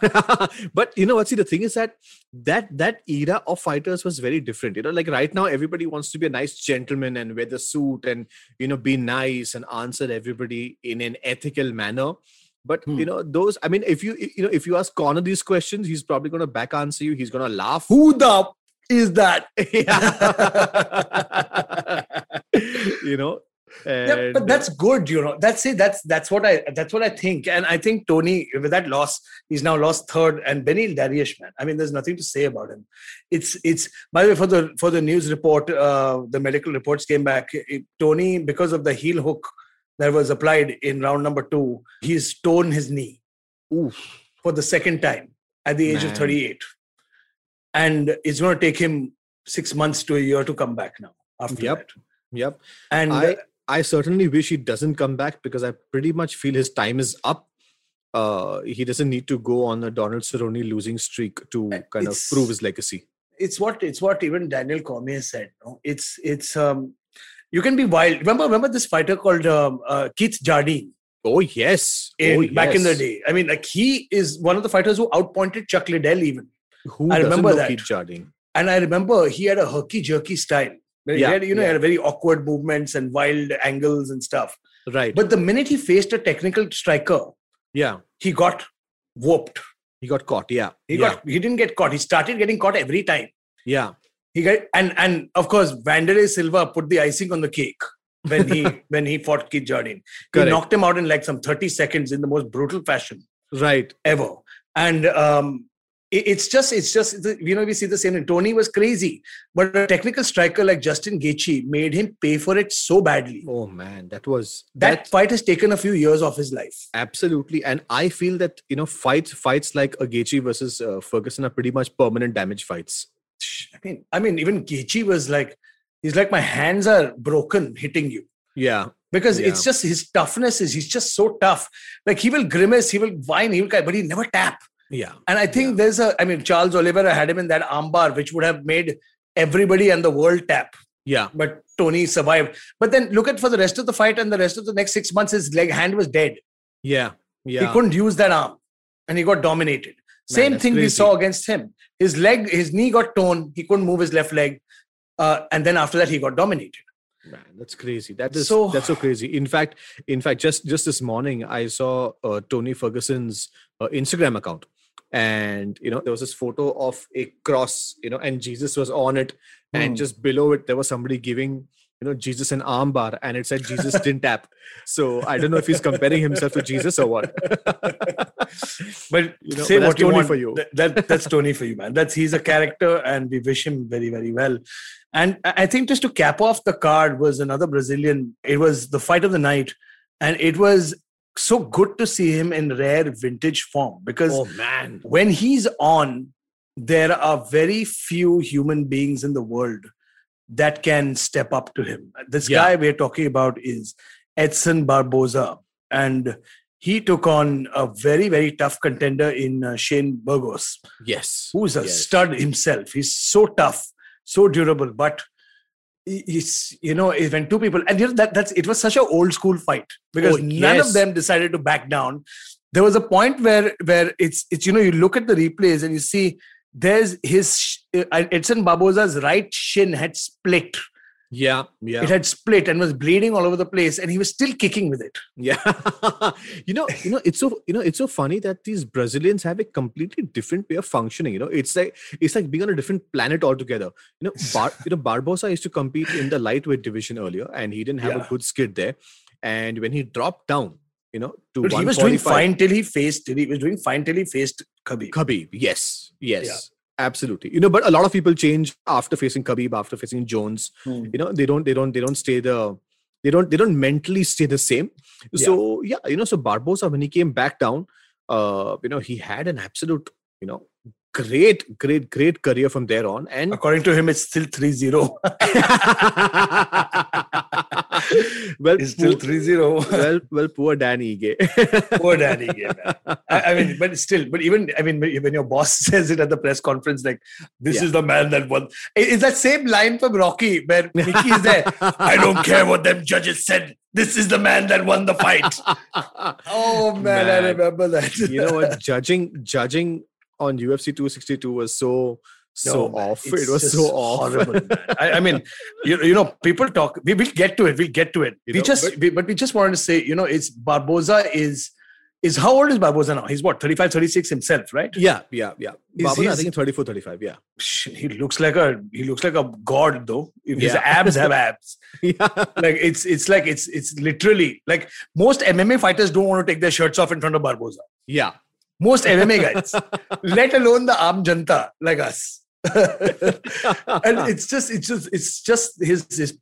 but 0.74 0.96
you 0.96 1.04
know 1.04 1.16
what 1.16 1.28
see 1.28 1.36
the 1.36 1.44
thing 1.44 1.62
is 1.62 1.74
that 1.74 1.96
that 2.32 2.66
that 2.76 3.02
era 3.06 3.42
of 3.46 3.60
fighters 3.60 4.02
was 4.02 4.18
very 4.18 4.40
different 4.40 4.76
you 4.76 4.82
know 4.82 4.90
like 4.90 5.06
right 5.08 5.34
now 5.34 5.44
everybody 5.44 5.84
wants 5.84 6.10
to 6.10 6.18
be 6.18 6.26
a 6.26 6.30
nice 6.30 6.58
gentleman 6.58 7.18
and 7.18 7.36
wear 7.36 7.44
the 7.44 7.58
suit 7.58 8.04
and 8.06 8.26
you 8.58 8.66
know 8.66 8.78
be 8.78 8.96
nice 8.96 9.54
and 9.54 9.64
answer 9.70 10.10
everybody 10.10 10.78
in 10.82 11.02
an 11.02 11.16
ethical 11.22 11.70
manner 11.72 12.12
but 12.64 12.82
Hmm. 12.84 12.98
you 12.98 13.04
know 13.04 13.22
those 13.22 13.58
i 13.62 13.68
mean 13.68 13.82
if 13.86 14.02
you 14.02 14.16
you 14.36 14.42
know 14.44 14.50
if 14.52 14.66
you 14.66 14.76
ask 14.76 14.94
conor 14.94 15.20
these 15.20 15.42
questions 15.42 15.86
he's 15.86 16.02
probably 16.02 16.30
going 16.30 16.40
to 16.40 16.46
back 16.46 16.74
answer 16.74 17.04
you 17.04 17.12
he's 17.14 17.30
going 17.30 17.48
to 17.48 17.54
laugh 17.56 17.86
Who 17.88 18.14
the 18.14 18.48
is 18.90 19.12
that? 19.14 19.46
You 23.04 23.16
know 23.16 23.40
yeah, 23.84 24.30
but 24.32 24.46
that's 24.46 24.68
good, 24.68 25.10
you 25.10 25.22
know. 25.22 25.36
That's 25.40 25.66
it. 25.66 25.76
That's 25.76 26.00
that's 26.02 26.30
what 26.30 26.46
I 26.46 26.62
that's 26.74 26.92
what 26.92 27.02
I 27.02 27.08
think. 27.08 27.48
And 27.48 27.66
I 27.66 27.76
think 27.76 28.06
Tony, 28.06 28.48
with 28.60 28.70
that 28.70 28.88
loss, 28.88 29.20
he's 29.48 29.62
now 29.62 29.76
lost 29.76 30.08
third. 30.08 30.40
And 30.46 30.64
Beneil 30.64 30.96
Dariush, 30.96 31.40
man. 31.40 31.50
I 31.58 31.64
mean, 31.64 31.76
there's 31.76 31.92
nothing 31.92 32.16
to 32.16 32.22
say 32.22 32.44
about 32.44 32.70
him. 32.70 32.86
It's 33.30 33.56
it's 33.64 33.88
by 34.12 34.22
the 34.22 34.28
way, 34.30 34.34
for 34.36 34.46
the 34.46 34.74
for 34.78 34.90
the 34.90 35.02
news 35.02 35.30
report, 35.30 35.68
uh, 35.70 36.22
the 36.30 36.40
medical 36.40 36.72
reports 36.72 37.04
came 37.04 37.24
back. 37.24 37.48
It- 37.52 37.84
Tony, 37.98 38.38
because 38.38 38.72
of 38.72 38.84
the 38.84 38.94
heel 38.94 39.22
hook 39.22 39.48
that 39.98 40.12
was 40.12 40.30
applied 40.30 40.70
in 40.82 41.00
round 41.00 41.22
number 41.22 41.42
two, 41.42 41.82
he's 42.00 42.34
torn 42.40 42.72
his 42.72 42.90
knee 42.90 43.20
oof, 43.72 43.96
for 44.42 44.52
the 44.52 44.62
second 44.62 45.00
time 45.02 45.30
at 45.64 45.76
the 45.76 45.90
age 45.90 46.04
of 46.04 46.12
38. 46.12 46.60
And 47.72 48.16
it's 48.24 48.40
going 48.40 48.54
to 48.56 48.60
take 48.60 48.78
him 48.78 49.12
six 49.46 49.74
months 49.74 50.02
to 50.04 50.16
a 50.16 50.20
year 50.20 50.44
to 50.44 50.54
come 50.54 50.74
back 50.74 50.94
now 51.00 51.14
after 51.40 51.62
Yep. 51.62 51.78
that. 51.78 51.88
yep 52.32 52.60
And 52.90 53.12
I 53.12 53.36
I 53.66 53.80
certainly 53.82 54.28
wish 54.28 54.50
he 54.50 54.56
doesn't 54.58 54.96
come 54.96 55.16
back 55.16 55.42
because 55.42 55.64
I 55.64 55.72
pretty 55.90 56.12
much 56.12 56.36
feel 56.36 56.54
his 56.54 56.70
time 56.70 57.00
is 57.00 57.16
up. 57.24 57.48
Uh, 58.12 58.60
he 58.62 58.84
doesn't 58.84 59.08
need 59.08 59.26
to 59.28 59.38
go 59.38 59.64
on 59.64 59.82
a 59.84 59.90
Donald 59.90 60.22
Cerrone 60.22 60.68
losing 60.68 60.98
streak 60.98 61.40
to 61.50 61.72
Uh, 61.72 61.80
kind 61.90 62.06
of 62.08 62.18
prove 62.30 62.48
his 62.48 62.60
legacy. 62.62 63.08
it's 63.38 63.58
what 63.58 63.82
it's 63.82 64.00
what 64.02 64.22
even 64.22 64.48
Daniel 64.48 64.80
Cormier 64.80 65.22
said. 65.22 65.50
No? 65.64 65.80
It's 65.82 66.18
it's 66.22 66.56
um 66.56 66.94
you 67.54 67.62
can 67.66 67.76
be 67.76 67.84
wild. 67.84 68.18
Remember 68.18 68.44
remember 68.44 68.68
this 68.76 68.86
fighter 68.94 69.16
called 69.16 69.46
um, 69.46 69.80
uh, 69.86 70.08
Keith 70.16 70.38
Jardine 70.42 70.94
Oh 71.24 71.40
yes, 71.40 72.12
in, 72.18 72.50
oh, 72.50 72.54
back 72.54 72.74
in 72.74 72.82
the 72.82 72.94
day. 72.94 73.22
I 73.26 73.32
mean, 73.32 73.46
like 73.46 73.64
he 73.64 74.08
is 74.10 74.38
one 74.38 74.56
of 74.56 74.62
the 74.62 74.68
fighters 74.68 74.98
who 74.98 75.08
outpointed 75.14 75.68
Chuck 75.68 75.88
Liddell 75.88 76.22
even. 76.22 76.48
Who 76.84 77.10
I 77.10 77.18
remember 77.18 77.54
that. 77.54 77.68
Keith 77.68 77.84
Jardine? 77.84 78.30
And 78.54 78.68
I 78.70 78.76
remember 78.76 79.28
he 79.28 79.44
had 79.44 79.58
a 79.58 79.66
herky 79.66 80.02
jerky 80.02 80.36
style. 80.36 80.72
Where 81.04 81.16
Yeah, 81.16 81.28
he 81.28 81.32
had, 81.32 81.44
you 81.44 81.54
know, 81.54 81.62
he 81.62 81.66
yeah. 81.66 81.72
had 81.72 81.80
very 81.80 81.98
awkward 81.98 82.44
movements 82.44 82.94
and 82.94 83.12
wild 83.12 83.52
angles 83.62 84.10
and 84.10 84.22
stuff. 84.22 84.56
Right. 84.92 85.14
But 85.14 85.30
the 85.30 85.38
minute 85.38 85.68
he 85.68 85.78
faced 85.78 86.12
a 86.12 86.18
technical 86.18 86.70
striker, 86.70 87.20
yeah, 87.72 88.00
he 88.20 88.32
got 88.32 88.64
whooped. 89.16 89.60
he 90.02 90.06
got 90.06 90.26
caught. 90.26 90.50
Yeah. 90.50 90.70
He 90.88 90.96
yeah. 90.96 91.14
got 91.14 91.26
he 91.26 91.38
didn't 91.38 91.56
get 91.56 91.74
caught. 91.74 91.92
He 91.92 91.98
started 91.98 92.36
getting 92.36 92.58
caught 92.58 92.76
every 92.76 93.02
time. 93.02 93.28
yeah. 93.64 93.92
He 94.34 94.42
got 94.42 94.58
and 94.74 94.92
and 94.98 95.28
of 95.34 95.48
course 95.48 95.72
Wanderlei 95.72 96.28
Silva 96.28 96.66
put 96.66 96.88
the 96.90 97.00
icing 97.00 97.32
on 97.32 97.40
the 97.40 97.48
cake 97.48 97.80
when 98.28 98.48
he 98.48 98.66
when 98.88 99.06
he 99.06 99.18
fought 99.18 99.50
Keith 99.50 99.64
Jardine. 99.64 99.98
He 99.98 100.02
Correct. 100.32 100.50
knocked 100.50 100.72
him 100.72 100.84
out 100.84 100.98
in 100.98 101.06
like 101.08 101.24
some 101.24 101.40
30 101.40 101.68
seconds 101.68 102.10
in 102.12 102.20
the 102.20 102.26
most 102.26 102.50
brutal 102.50 102.82
fashion 102.84 103.22
Right. 103.52 103.94
ever. 104.04 104.30
And 104.74 105.06
um 105.06 105.66
it- 106.10 106.26
it's 106.32 106.48
just 106.48 106.72
it's 106.72 106.92
just 106.92 107.24
you 107.40 107.54
know 107.54 107.64
we 107.64 107.74
see 107.74 107.86
the 107.86 107.98
same 107.98 108.12
thing. 108.14 108.26
Tony 108.26 108.52
was 108.54 108.68
crazy, 108.68 109.22
but 109.54 109.74
a 109.76 109.86
technical 109.86 110.24
striker 110.24 110.64
like 110.64 110.80
Justin 110.80 111.18
Gaethje 111.20 111.64
made 111.66 111.94
him 111.94 112.16
pay 112.20 112.36
for 112.38 112.58
it 112.58 112.72
so 112.72 113.00
badly. 113.00 113.44
Oh 113.48 113.66
man, 113.68 114.08
that 114.08 114.26
was 114.26 114.64
That 114.74 115.06
fight 115.08 115.30
has 115.30 115.42
taken 115.42 115.70
a 115.72 115.76
few 115.76 115.92
years 115.92 116.22
off 116.22 116.36
his 116.36 116.52
life. 116.52 116.88
absolutely. 116.92 117.64
And 117.64 117.82
I 117.88 118.08
feel 118.08 118.36
that 118.38 118.60
you 118.68 118.76
know 118.76 118.86
fights 118.86 119.32
fights 119.32 119.74
like 119.76 119.94
a 120.00 120.06
Gaethje 120.06 120.42
versus 120.42 120.80
uh, 120.80 121.00
Ferguson 121.00 121.44
are 121.44 121.50
pretty 121.50 121.70
much 121.70 121.96
permanent 121.96 122.34
damage 122.34 122.64
fights. 122.64 123.06
I 123.74 123.78
mean, 123.84 124.04
I 124.12 124.18
mean, 124.18 124.38
even 124.38 124.64
Gaethje 124.64 125.04
was 125.04 125.28
like, 125.30 125.56
he's 126.02 126.16
like, 126.16 126.30
my 126.30 126.40
hands 126.40 126.86
are 126.86 127.12
broken 127.16 127.74
hitting 127.76 128.10
you. 128.10 128.24
Yeah. 128.56 128.88
because 129.12 129.38
Yeah. 129.40 129.48
it's 129.48 129.62
just 129.64 129.82
his 129.82 130.10
toughness 130.10 130.60
is 130.60 130.72
he's 130.72 130.88
just 130.88 131.14
so 131.14 131.36
tough. 131.40 131.68
Like 132.06 132.18
he 132.18 132.30
will 132.30 132.44
grimace, 132.44 132.90
he 132.90 132.98
will 132.98 133.10
whine, 133.30 133.52
he 133.52 133.60
will 133.62 133.68
cry, 133.68 133.80
but 133.82 133.94
he 133.94 134.02
never 134.02 134.24
tap. 134.24 134.58
Yeah. 134.90 135.12
And 135.26 135.38
I 135.38 135.46
think 135.46 135.76
there's 135.76 135.98
a, 135.98 136.14
I 136.20 136.24
mean, 136.24 136.42
Charles 136.44 136.74
Oliveira 136.74 137.12
had 137.14 137.30
him 137.30 137.38
in 137.38 137.48
that 137.48 137.62
armbar, 137.62 138.14
which 138.14 138.32
would 138.32 138.44
have 138.44 138.64
made 138.64 138.96
everybody 139.36 139.90
and 139.90 140.04
the 140.04 140.10
world 140.10 140.46
tap. 140.48 140.74
Yeah. 141.04 141.28
But 141.34 141.62
Tony 141.78 142.06
survived. 142.06 142.56
But 142.80 142.90
then 142.92 143.10
look 143.10 143.26
at 143.28 143.40
for 143.40 143.48
the 143.48 143.58
rest 143.58 143.78
of 143.78 143.86
the 143.86 143.92
fight 143.92 144.18
and 144.18 144.32
the 144.32 144.38
rest 144.38 144.56
of 144.58 144.66
the 144.66 144.72
next 144.72 144.92
six 144.92 145.12
months, 145.12 145.32
his 145.32 145.54
leg 145.54 145.70
hand 145.70 145.94
was 145.96 146.06
dead. 146.08 146.36
Yeah. 146.82 147.12
Yeah. 147.44 147.66
He 147.66 147.72
couldn't 147.72 147.92
use 147.92 148.16
that 148.16 148.30
arm, 148.30 148.56
and 149.08 149.18
he 149.18 149.24
got 149.24 149.42
dominated. 149.42 149.96
Man, 150.30 150.34
Same 150.36 150.52
that's 150.52 150.62
thing 150.62 150.74
we 150.74 150.88
saw 150.88 151.14
against 151.14 151.46
him. 151.46 151.74
His 151.98 152.16
leg, 152.16 152.48
his 152.48 152.72
knee 152.72 152.90
got 152.90 153.14
torn. 153.14 153.52
He 153.54 153.64
couldn't 153.64 153.84
move 153.84 154.00
his 154.00 154.12
left 154.12 154.32
leg, 154.32 154.60
uh, 155.18 155.40
and 155.52 155.64
then 155.66 155.76
after 155.76 155.98
that, 155.98 156.08
he 156.08 156.18
got 156.18 156.34
dominated. 156.36 156.80
Man, 157.26 157.40
that's 157.58 157.74
crazy. 157.74 158.12
That 158.14 158.34
is 158.36 158.48
So- 158.48 158.68
that's 158.68 158.86
so 158.86 158.96
crazy. 158.96 159.34
In 159.36 159.46
fact, 159.46 159.76
in 160.06 160.20
fact, 160.20 160.40
just 160.40 160.64
just 160.66 160.84
this 160.86 161.00
morning, 161.02 161.44
I 161.44 161.66
saw 161.68 162.12
uh, 162.22 162.40
Tony 162.48 162.72
Ferguson's 162.74 163.48
uh, 163.80 163.88
Instagram 163.88 164.36
account, 164.36 164.64
and 165.12 165.78
you 165.82 165.90
know 165.90 166.00
there 166.00 166.10
was 166.10 166.20
this 166.20 166.34
photo 166.34 166.70
of 166.72 167.06
a 167.14 167.26
cross, 167.44 167.94
you 168.02 168.10
know, 168.10 168.18
and 168.18 168.40
Jesus 168.40 168.76
was 168.76 168.90
on 168.90 169.16
it, 169.16 169.34
and 169.72 169.90
Hmm. 169.92 169.96
just 169.96 170.22
below 170.22 170.52
it 170.52 170.66
there 170.66 170.76
was 170.76 170.88
somebody 170.88 171.18
giving 171.18 171.68
you 172.04 172.10
know 172.10 172.14
Jesus 172.14 172.52
an 172.52 172.60
armbar, 172.60 173.18
and 173.22 173.36
it 173.36 173.46
said 173.46 173.64
Jesus 173.64 173.98
didn't 174.00 174.22
tap. 174.22 174.46
So 174.84 175.24
I 175.26 175.38
don't 175.38 175.50
know 175.50 175.56
if 175.56 175.66
he's 175.66 175.80
comparing 175.80 176.20
himself 176.20 176.52
to 176.52 176.62
Jesus 176.62 176.98
or 176.98 177.06
what. 177.06 177.34
but 179.10 179.36
You 179.40 179.56
know, 179.56 179.64
say 179.64 179.78
but 179.78 179.80
that's 179.80 179.86
what 179.86 179.98
you 179.98 180.06
Tony 180.06 180.14
want 180.16 180.26
for 180.26 180.34
you. 180.34 180.54
That, 180.74 180.94
that- 180.96 181.08
that's 181.08 181.26
Tony 181.26 181.52
for 181.52 181.64
you, 181.64 181.76
man. 181.76 181.94
That's 181.94 182.14
he's 182.14 182.34
a 182.34 182.38
character, 182.38 182.96
and 182.98 183.30
we 183.30 183.38
wish 183.38 183.66
him 183.66 183.88
very, 183.88 184.10
very 184.10 184.32
well. 184.32 184.58
And 185.12 185.38
I 185.44 185.54
I 185.64 185.66
think 185.66 185.88
just 185.88 186.02
to 186.02 186.10
cap 186.10 186.40
off 186.40 186.62
the 186.64 186.74
card 186.74 187.18
was 187.18 187.40
another 187.40 187.66
Brazilian. 187.66 188.36
It 188.44 188.58
was 188.58 188.90
the 188.90 189.00
fight 189.00 189.24
of 189.24 189.32
the 189.32 189.38
night, 189.38 189.74
and 190.20 190.38
it 190.40 190.58
was 190.58 190.94
so 191.36 191.58
good 191.58 191.96
to 191.98 192.06
see 192.06 192.30
him 192.38 192.52
in 192.52 192.76
rare 192.76 193.10
vintage 193.10 193.62
form 193.62 194.00
because 194.04 194.32
oh 194.32 194.44
man. 194.56 195.00
when 195.02 195.30
he's 195.30 195.66
on, 195.80 196.32
there 196.76 197.12
are 197.12 197.44
very 197.50 197.84
few 197.84 198.38
human 198.38 198.84
beings 198.84 199.24
in 199.24 199.32
the 199.32 199.42
world 199.42 199.84
that 200.48 200.82
can 200.82 201.14
step 201.14 201.52
up 201.52 201.74
to 201.74 201.82
him. 201.82 202.12
This 202.28 202.48
Yeah. 202.48 202.58
guy 202.58 202.76
we're 202.76 202.92
talking 202.92 203.26
about 203.26 203.58
is 203.62 203.94
Edson 204.36 204.84
Barboza, 204.84 205.58
and 205.90 206.36
he 206.78 207.00
took 207.00 207.26
on 207.26 207.66
a 207.74 207.86
very, 207.86 208.28
very 208.28 208.52
tough 208.52 208.78
contender 208.80 209.30
in 209.30 209.64
uh, 209.64 209.74
Shane 209.76 210.20
Burgos, 210.22 210.80
Yes. 211.06 211.50
who's 211.52 211.76
a 211.76 211.82
Yes. 211.82 212.00
stud 212.06 212.32
himself. 212.38 212.92
He's 212.92 213.16
so 213.16 213.46
tough, 213.46 213.86
so 214.24 214.48
durable, 214.48 214.92
but 214.92 215.22
he's 216.06 216.76
you 216.82 216.94
know 216.94 217.08
when 217.32 217.48
two 217.48 217.58
people 217.58 217.82
and 217.88 217.98
you 217.98 218.06
know 218.06 218.12
that 218.12 218.34
that's 218.34 218.52
it 218.52 218.66
was 218.66 218.78
such 218.78 218.96
an 218.96 219.06
old 219.08 219.32
school 219.32 219.56
fight 219.56 219.86
because 220.12 220.34
Oh, 220.34 220.42
none 220.42 220.76
yes. 220.76 220.88
of 220.88 220.92
them 220.92 221.14
decided 221.14 221.52
to 221.52 221.58
back 221.58 221.88
down 221.88 222.24
there 222.74 222.82
was 222.82 222.94
a 222.94 223.00
point 223.00 223.40
where 223.40 223.74
where 223.86 224.12
it's 224.18 224.44
it's 224.50 224.66
you 224.66 224.72
know 224.74 224.80
you 224.80 224.92
look 224.92 225.16
at 225.16 225.26
the 225.26 225.34
replays 225.34 225.82
and 225.82 225.94
you 225.94 226.00
see 226.00 226.36
there's 226.74 227.16
his 227.22 227.78
uh, 227.96 228.04
Edson 228.32 228.64
Barboza's 228.64 229.22
right 229.22 229.52
shin 229.54 229.92
had 229.92 230.16
split 230.16 230.76
Yeah. 231.30 231.62
Yeah. 231.80 232.02
it 232.04 232.08
had 232.14 232.26
split 232.26 232.68
and 232.68 232.78
was 232.80 232.92
bleeding 232.92 233.34
all 233.36 233.44
over 233.48 233.56
the 233.60 233.66
place 233.66 233.98
and 233.98 234.10
he 234.10 234.18
was 234.18 234.28
still 234.30 234.52
kicking 234.54 234.88
with 234.90 235.00
it 235.00 235.16
Yeah, 235.36 235.62
you 236.66 236.74
know, 236.74 236.86
you 237.04 237.10
know, 237.12 237.20
it's 237.24 237.38
so 237.40 237.48
you 237.68 237.74
know, 237.74 237.80
it's 237.80 237.98
so 237.98 238.06
funny 238.06 238.38
that 238.40 238.64
these 238.64 238.84
Brazilians 238.84 239.42
have 239.44 239.58
a 239.60 239.64
completely 239.64 240.24
different 240.24 240.68
way 240.70 240.76
of 240.76 240.86
functioning. 240.86 241.32
You 241.32 241.40
know, 241.40 241.46
it's 241.62 241.74
like 241.76 241.96
it's 242.20 242.34
like 242.34 242.50
being 242.50 242.62
on 242.62 242.70
a 242.70 242.76
different 242.76 243.02
planet 243.12 243.42
altogether. 243.44 243.90
You 244.20 244.26
know, 244.28 244.32
Bar, 244.52 244.72
you 244.86 244.90
know, 244.90 244.96
Barboza 245.08 245.50
used 245.50 245.62
to 245.64 245.70
compete 245.70 246.08
in 246.10 246.28
the 246.30 246.38
lightweight 246.38 246.82
division 246.82 247.18
earlier, 247.18 247.48
and 247.54 247.72
he 247.72 247.82
didn't 247.84 248.00
have 248.08 248.16
Yeah. 248.16 248.24
a 248.26 248.28
good 248.28 248.44
skid 248.44 248.74
there. 248.74 248.94
And 249.42 249.78
when 249.86 249.92
he 249.92 250.02
dropped 250.02 250.46
down, 250.48 250.78
you 251.12 251.20
know, 251.20 251.32
to 251.54 251.62
Dude, 251.62 251.72
he 251.80 251.84
was 251.84 251.98
doing 251.98 252.18
fine 252.18 252.56
till 252.56 252.70
he 252.70 252.82
faced 252.82 253.28
he 253.28 253.46
was 253.46 253.58
doing 253.58 253.76
fine 253.76 254.04
till 254.04 254.16
he 254.16 254.24
faced 254.24 254.62
Khabib 254.84 255.10
Khabib, 255.10 255.48
yes, 255.52 256.12
yes, 256.20 256.70
absolutely. 256.98 257.52
You 257.52 257.60
know, 257.60 257.70
but 257.70 257.86
a 257.86 257.90
lot 257.90 258.04
of 258.04 258.12
people 258.12 258.34
change 258.34 258.76
after 258.86 259.16
facing 259.16 259.44
Khabib, 259.44 259.72
after 259.76 259.96
facing 259.96 260.26
Jones. 260.26 260.72
Hmm. 260.84 261.06
You 261.12 261.18
know, 261.18 261.32
they 261.32 261.46
don't, 261.46 261.64
they 261.64 261.74
don't, 261.74 261.92
they 261.92 262.00
don't 262.00 262.14
stay 262.14 262.40
the, 262.40 262.76
they 263.22 263.30
don't, 263.30 263.50
they 263.50 263.56
don't 263.56 263.78
mentally 263.78 264.24
stay 264.24 264.46
the 264.46 264.58
same. 264.58 264.90
Yeah. 265.32 265.44
So 265.46 265.82
yeah, 265.82 265.96
you 266.06 266.16
know, 266.16 266.24
so 266.24 266.36
Barboza 266.36 266.88
when 266.88 267.00
he 267.00 267.08
came 267.08 267.32
back 267.32 267.58
down, 267.58 267.86
uh, 268.28 268.76
you 268.82 268.88
know, 268.88 268.98
he 268.98 269.16
had 269.16 269.48
an 269.48 269.58
absolute, 269.58 270.10
you 270.40 270.46
know, 270.46 270.66
great, 271.14 271.78
great, 271.78 272.10
great 272.10 272.42
career 272.42 272.68
from 272.68 272.86
there 272.86 273.06
on, 273.06 273.28
and 273.28 273.52
according 273.54 273.82
to 273.84 273.94
him 273.94 274.08
it's 274.08 274.22
still 274.22 274.44
3-0 274.44 274.94
well, 278.58 278.76
it's 278.80 278.92
still 278.92 279.12
poor, 279.12 279.20
3-0 279.30 279.90
well, 279.92 280.20
well, 280.30 280.48
poor 280.48 280.76
Danny 280.76 281.16
Ige. 281.16 281.34
Poor 282.00 282.16
Danny 282.16 282.46
Ige, 282.48 282.76
man. 282.76 282.94
I, 283.28 283.40
I 283.42 283.54
mean, 283.54 283.76
but 283.78 283.96
still, 283.98 284.26
but 284.30 284.42
even 284.42 284.70
I 284.78 284.82
mean, 284.82 285.00
when 285.00 285.32
your 285.32 285.44
boss 285.44 285.78
says 285.88 286.10
it 286.10 286.20
at 286.20 286.30
the 286.30 286.36
press 286.36 286.60
conference, 286.60 287.04
like 287.04 287.20
this 287.60 287.76
Yeah. 287.76 287.84
is 287.84 287.92
the 287.92 288.02
man 288.02 288.30
that 288.30 288.48
won. 288.48 288.64
It- 288.96 289.08
It's 289.14 289.22
that 289.22 289.36
same 289.36 289.66
line 289.66 289.98
from 289.98 290.14
Rocky 290.14 290.64
where 290.66 290.90
Mickey 290.94 291.30
is 291.30 291.42
there. 291.42 291.64
I 291.80 292.16
don't 292.16 292.44
care 292.44 292.66
what 292.66 292.82
them 292.84 293.04
judges 293.04 293.44
said. 293.46 293.76
This 293.92 294.16
is 294.16 294.26
the 294.28 294.38
man 294.38 294.66
that 294.68 294.84
won 294.84 295.06
the 295.06 295.14
fight. 295.14 295.60
Oh 296.48 296.96
man, 296.96 297.28
I 297.30 297.48
remember 297.50 297.86
that. 297.88 298.16
you 298.18 298.40
know 298.44 298.54
what? 298.54 298.78
Judging, 298.80 299.30
judging 299.44 300.02
on 300.40 300.58
UFC 300.58 300.86
262 300.96 301.52
was 301.52 301.74
so 301.76 302.20
so 302.56 302.86
No, 302.88 302.94
off. 302.98 303.26
It 303.26 303.48
was 303.48 303.72
so 303.72 303.86
off. 303.86 304.32
horrible. 304.32 304.60
I, 305.00 305.12
I 305.12 305.20
mean, 305.20 305.42
you, 305.84 306.00
you 306.04 306.14
know, 306.14 306.34
people 306.44 306.68
talk. 306.68 307.00
We 307.04 307.14
will 307.14 307.26
get 307.34 307.56
to 307.56 307.66
it. 307.66 307.76
We'll 307.76 307.88
get 307.88 308.12
to 308.12 308.22
it. 308.22 308.34
You 308.46 308.52
we 308.54 308.58
know, 308.60 308.64
just, 308.64 308.84
but- 308.84 308.98
we, 308.98 309.10
but 309.10 309.26
we 309.26 309.34
just 309.34 309.54
wanted 309.54 309.72
to 309.72 309.76
say, 309.76 310.02
you 310.04 310.14
know, 310.14 310.24
it's 310.24 310.50
Barboza 310.50 311.24
is 311.36 311.70
is 312.22 312.36
how 312.38 312.52
old 312.52 312.70
is 312.70 312.78
Barboza 312.78 313.14
now? 313.16 313.26
He's 313.26 313.42
what 313.42 313.60
35, 313.60 313.92
36 313.92 314.30
himself, 314.30 314.72
right? 314.72 314.88
Yeah, 314.96 315.20
yeah, 315.30 315.52
yeah. 315.58 315.72
Is 315.94 316.04
Barboza, 316.06 316.30
I 316.30 316.34
think 316.36 316.54
34, 316.54 316.84
35. 316.86 317.22
Yeah. 317.22 317.34
He 317.60 318.08
looks 318.08 318.40
like 318.40 318.56
a 318.56 318.80
he 318.92 319.04
looks 319.04 319.22
like 319.24 319.34
a 319.34 319.52
god 319.64 320.06
though. 320.06 320.32
If 320.44 320.58
His 320.60 320.72
Yeah. 320.74 320.80
abs 320.84 321.16
have 321.16 321.32
abs. 321.46 321.76
Yeah. 322.02 322.28
Like 322.56 322.76
it's 322.80 323.04
it's 323.04 323.28
like 323.28 323.46
it's 323.46 323.68
it's 323.68 323.98
literally 324.00 324.62
like 324.66 324.88
most 325.16 325.40
MMA 325.40 325.78
fighters 325.80 326.10
don't 326.10 326.24
want 326.26 326.46
to 326.46 326.50
take 326.52 326.60
their 326.62 326.70
shirts 326.70 326.98
off 326.98 327.10
in 327.12 327.20
front 327.20 327.34
of 327.34 327.42
Barboza. 327.42 327.80
Yeah. 328.06 328.32
Most 328.80 329.04
MMA 329.04 329.40
guys, 329.54 329.74
let 330.22 330.52
alone 330.54 330.86
the 330.86 330.92
Aam 330.94 331.22
Janta 331.24 331.70
like 331.80 332.00
us. 332.00 332.40
and 332.74 334.18
it's 334.28 334.46
just 334.46 334.70
it's 334.70 334.86
just 334.88 335.08
it's 335.12 335.42
just 335.42 335.72
his 335.84 336.06
his 336.10 336.38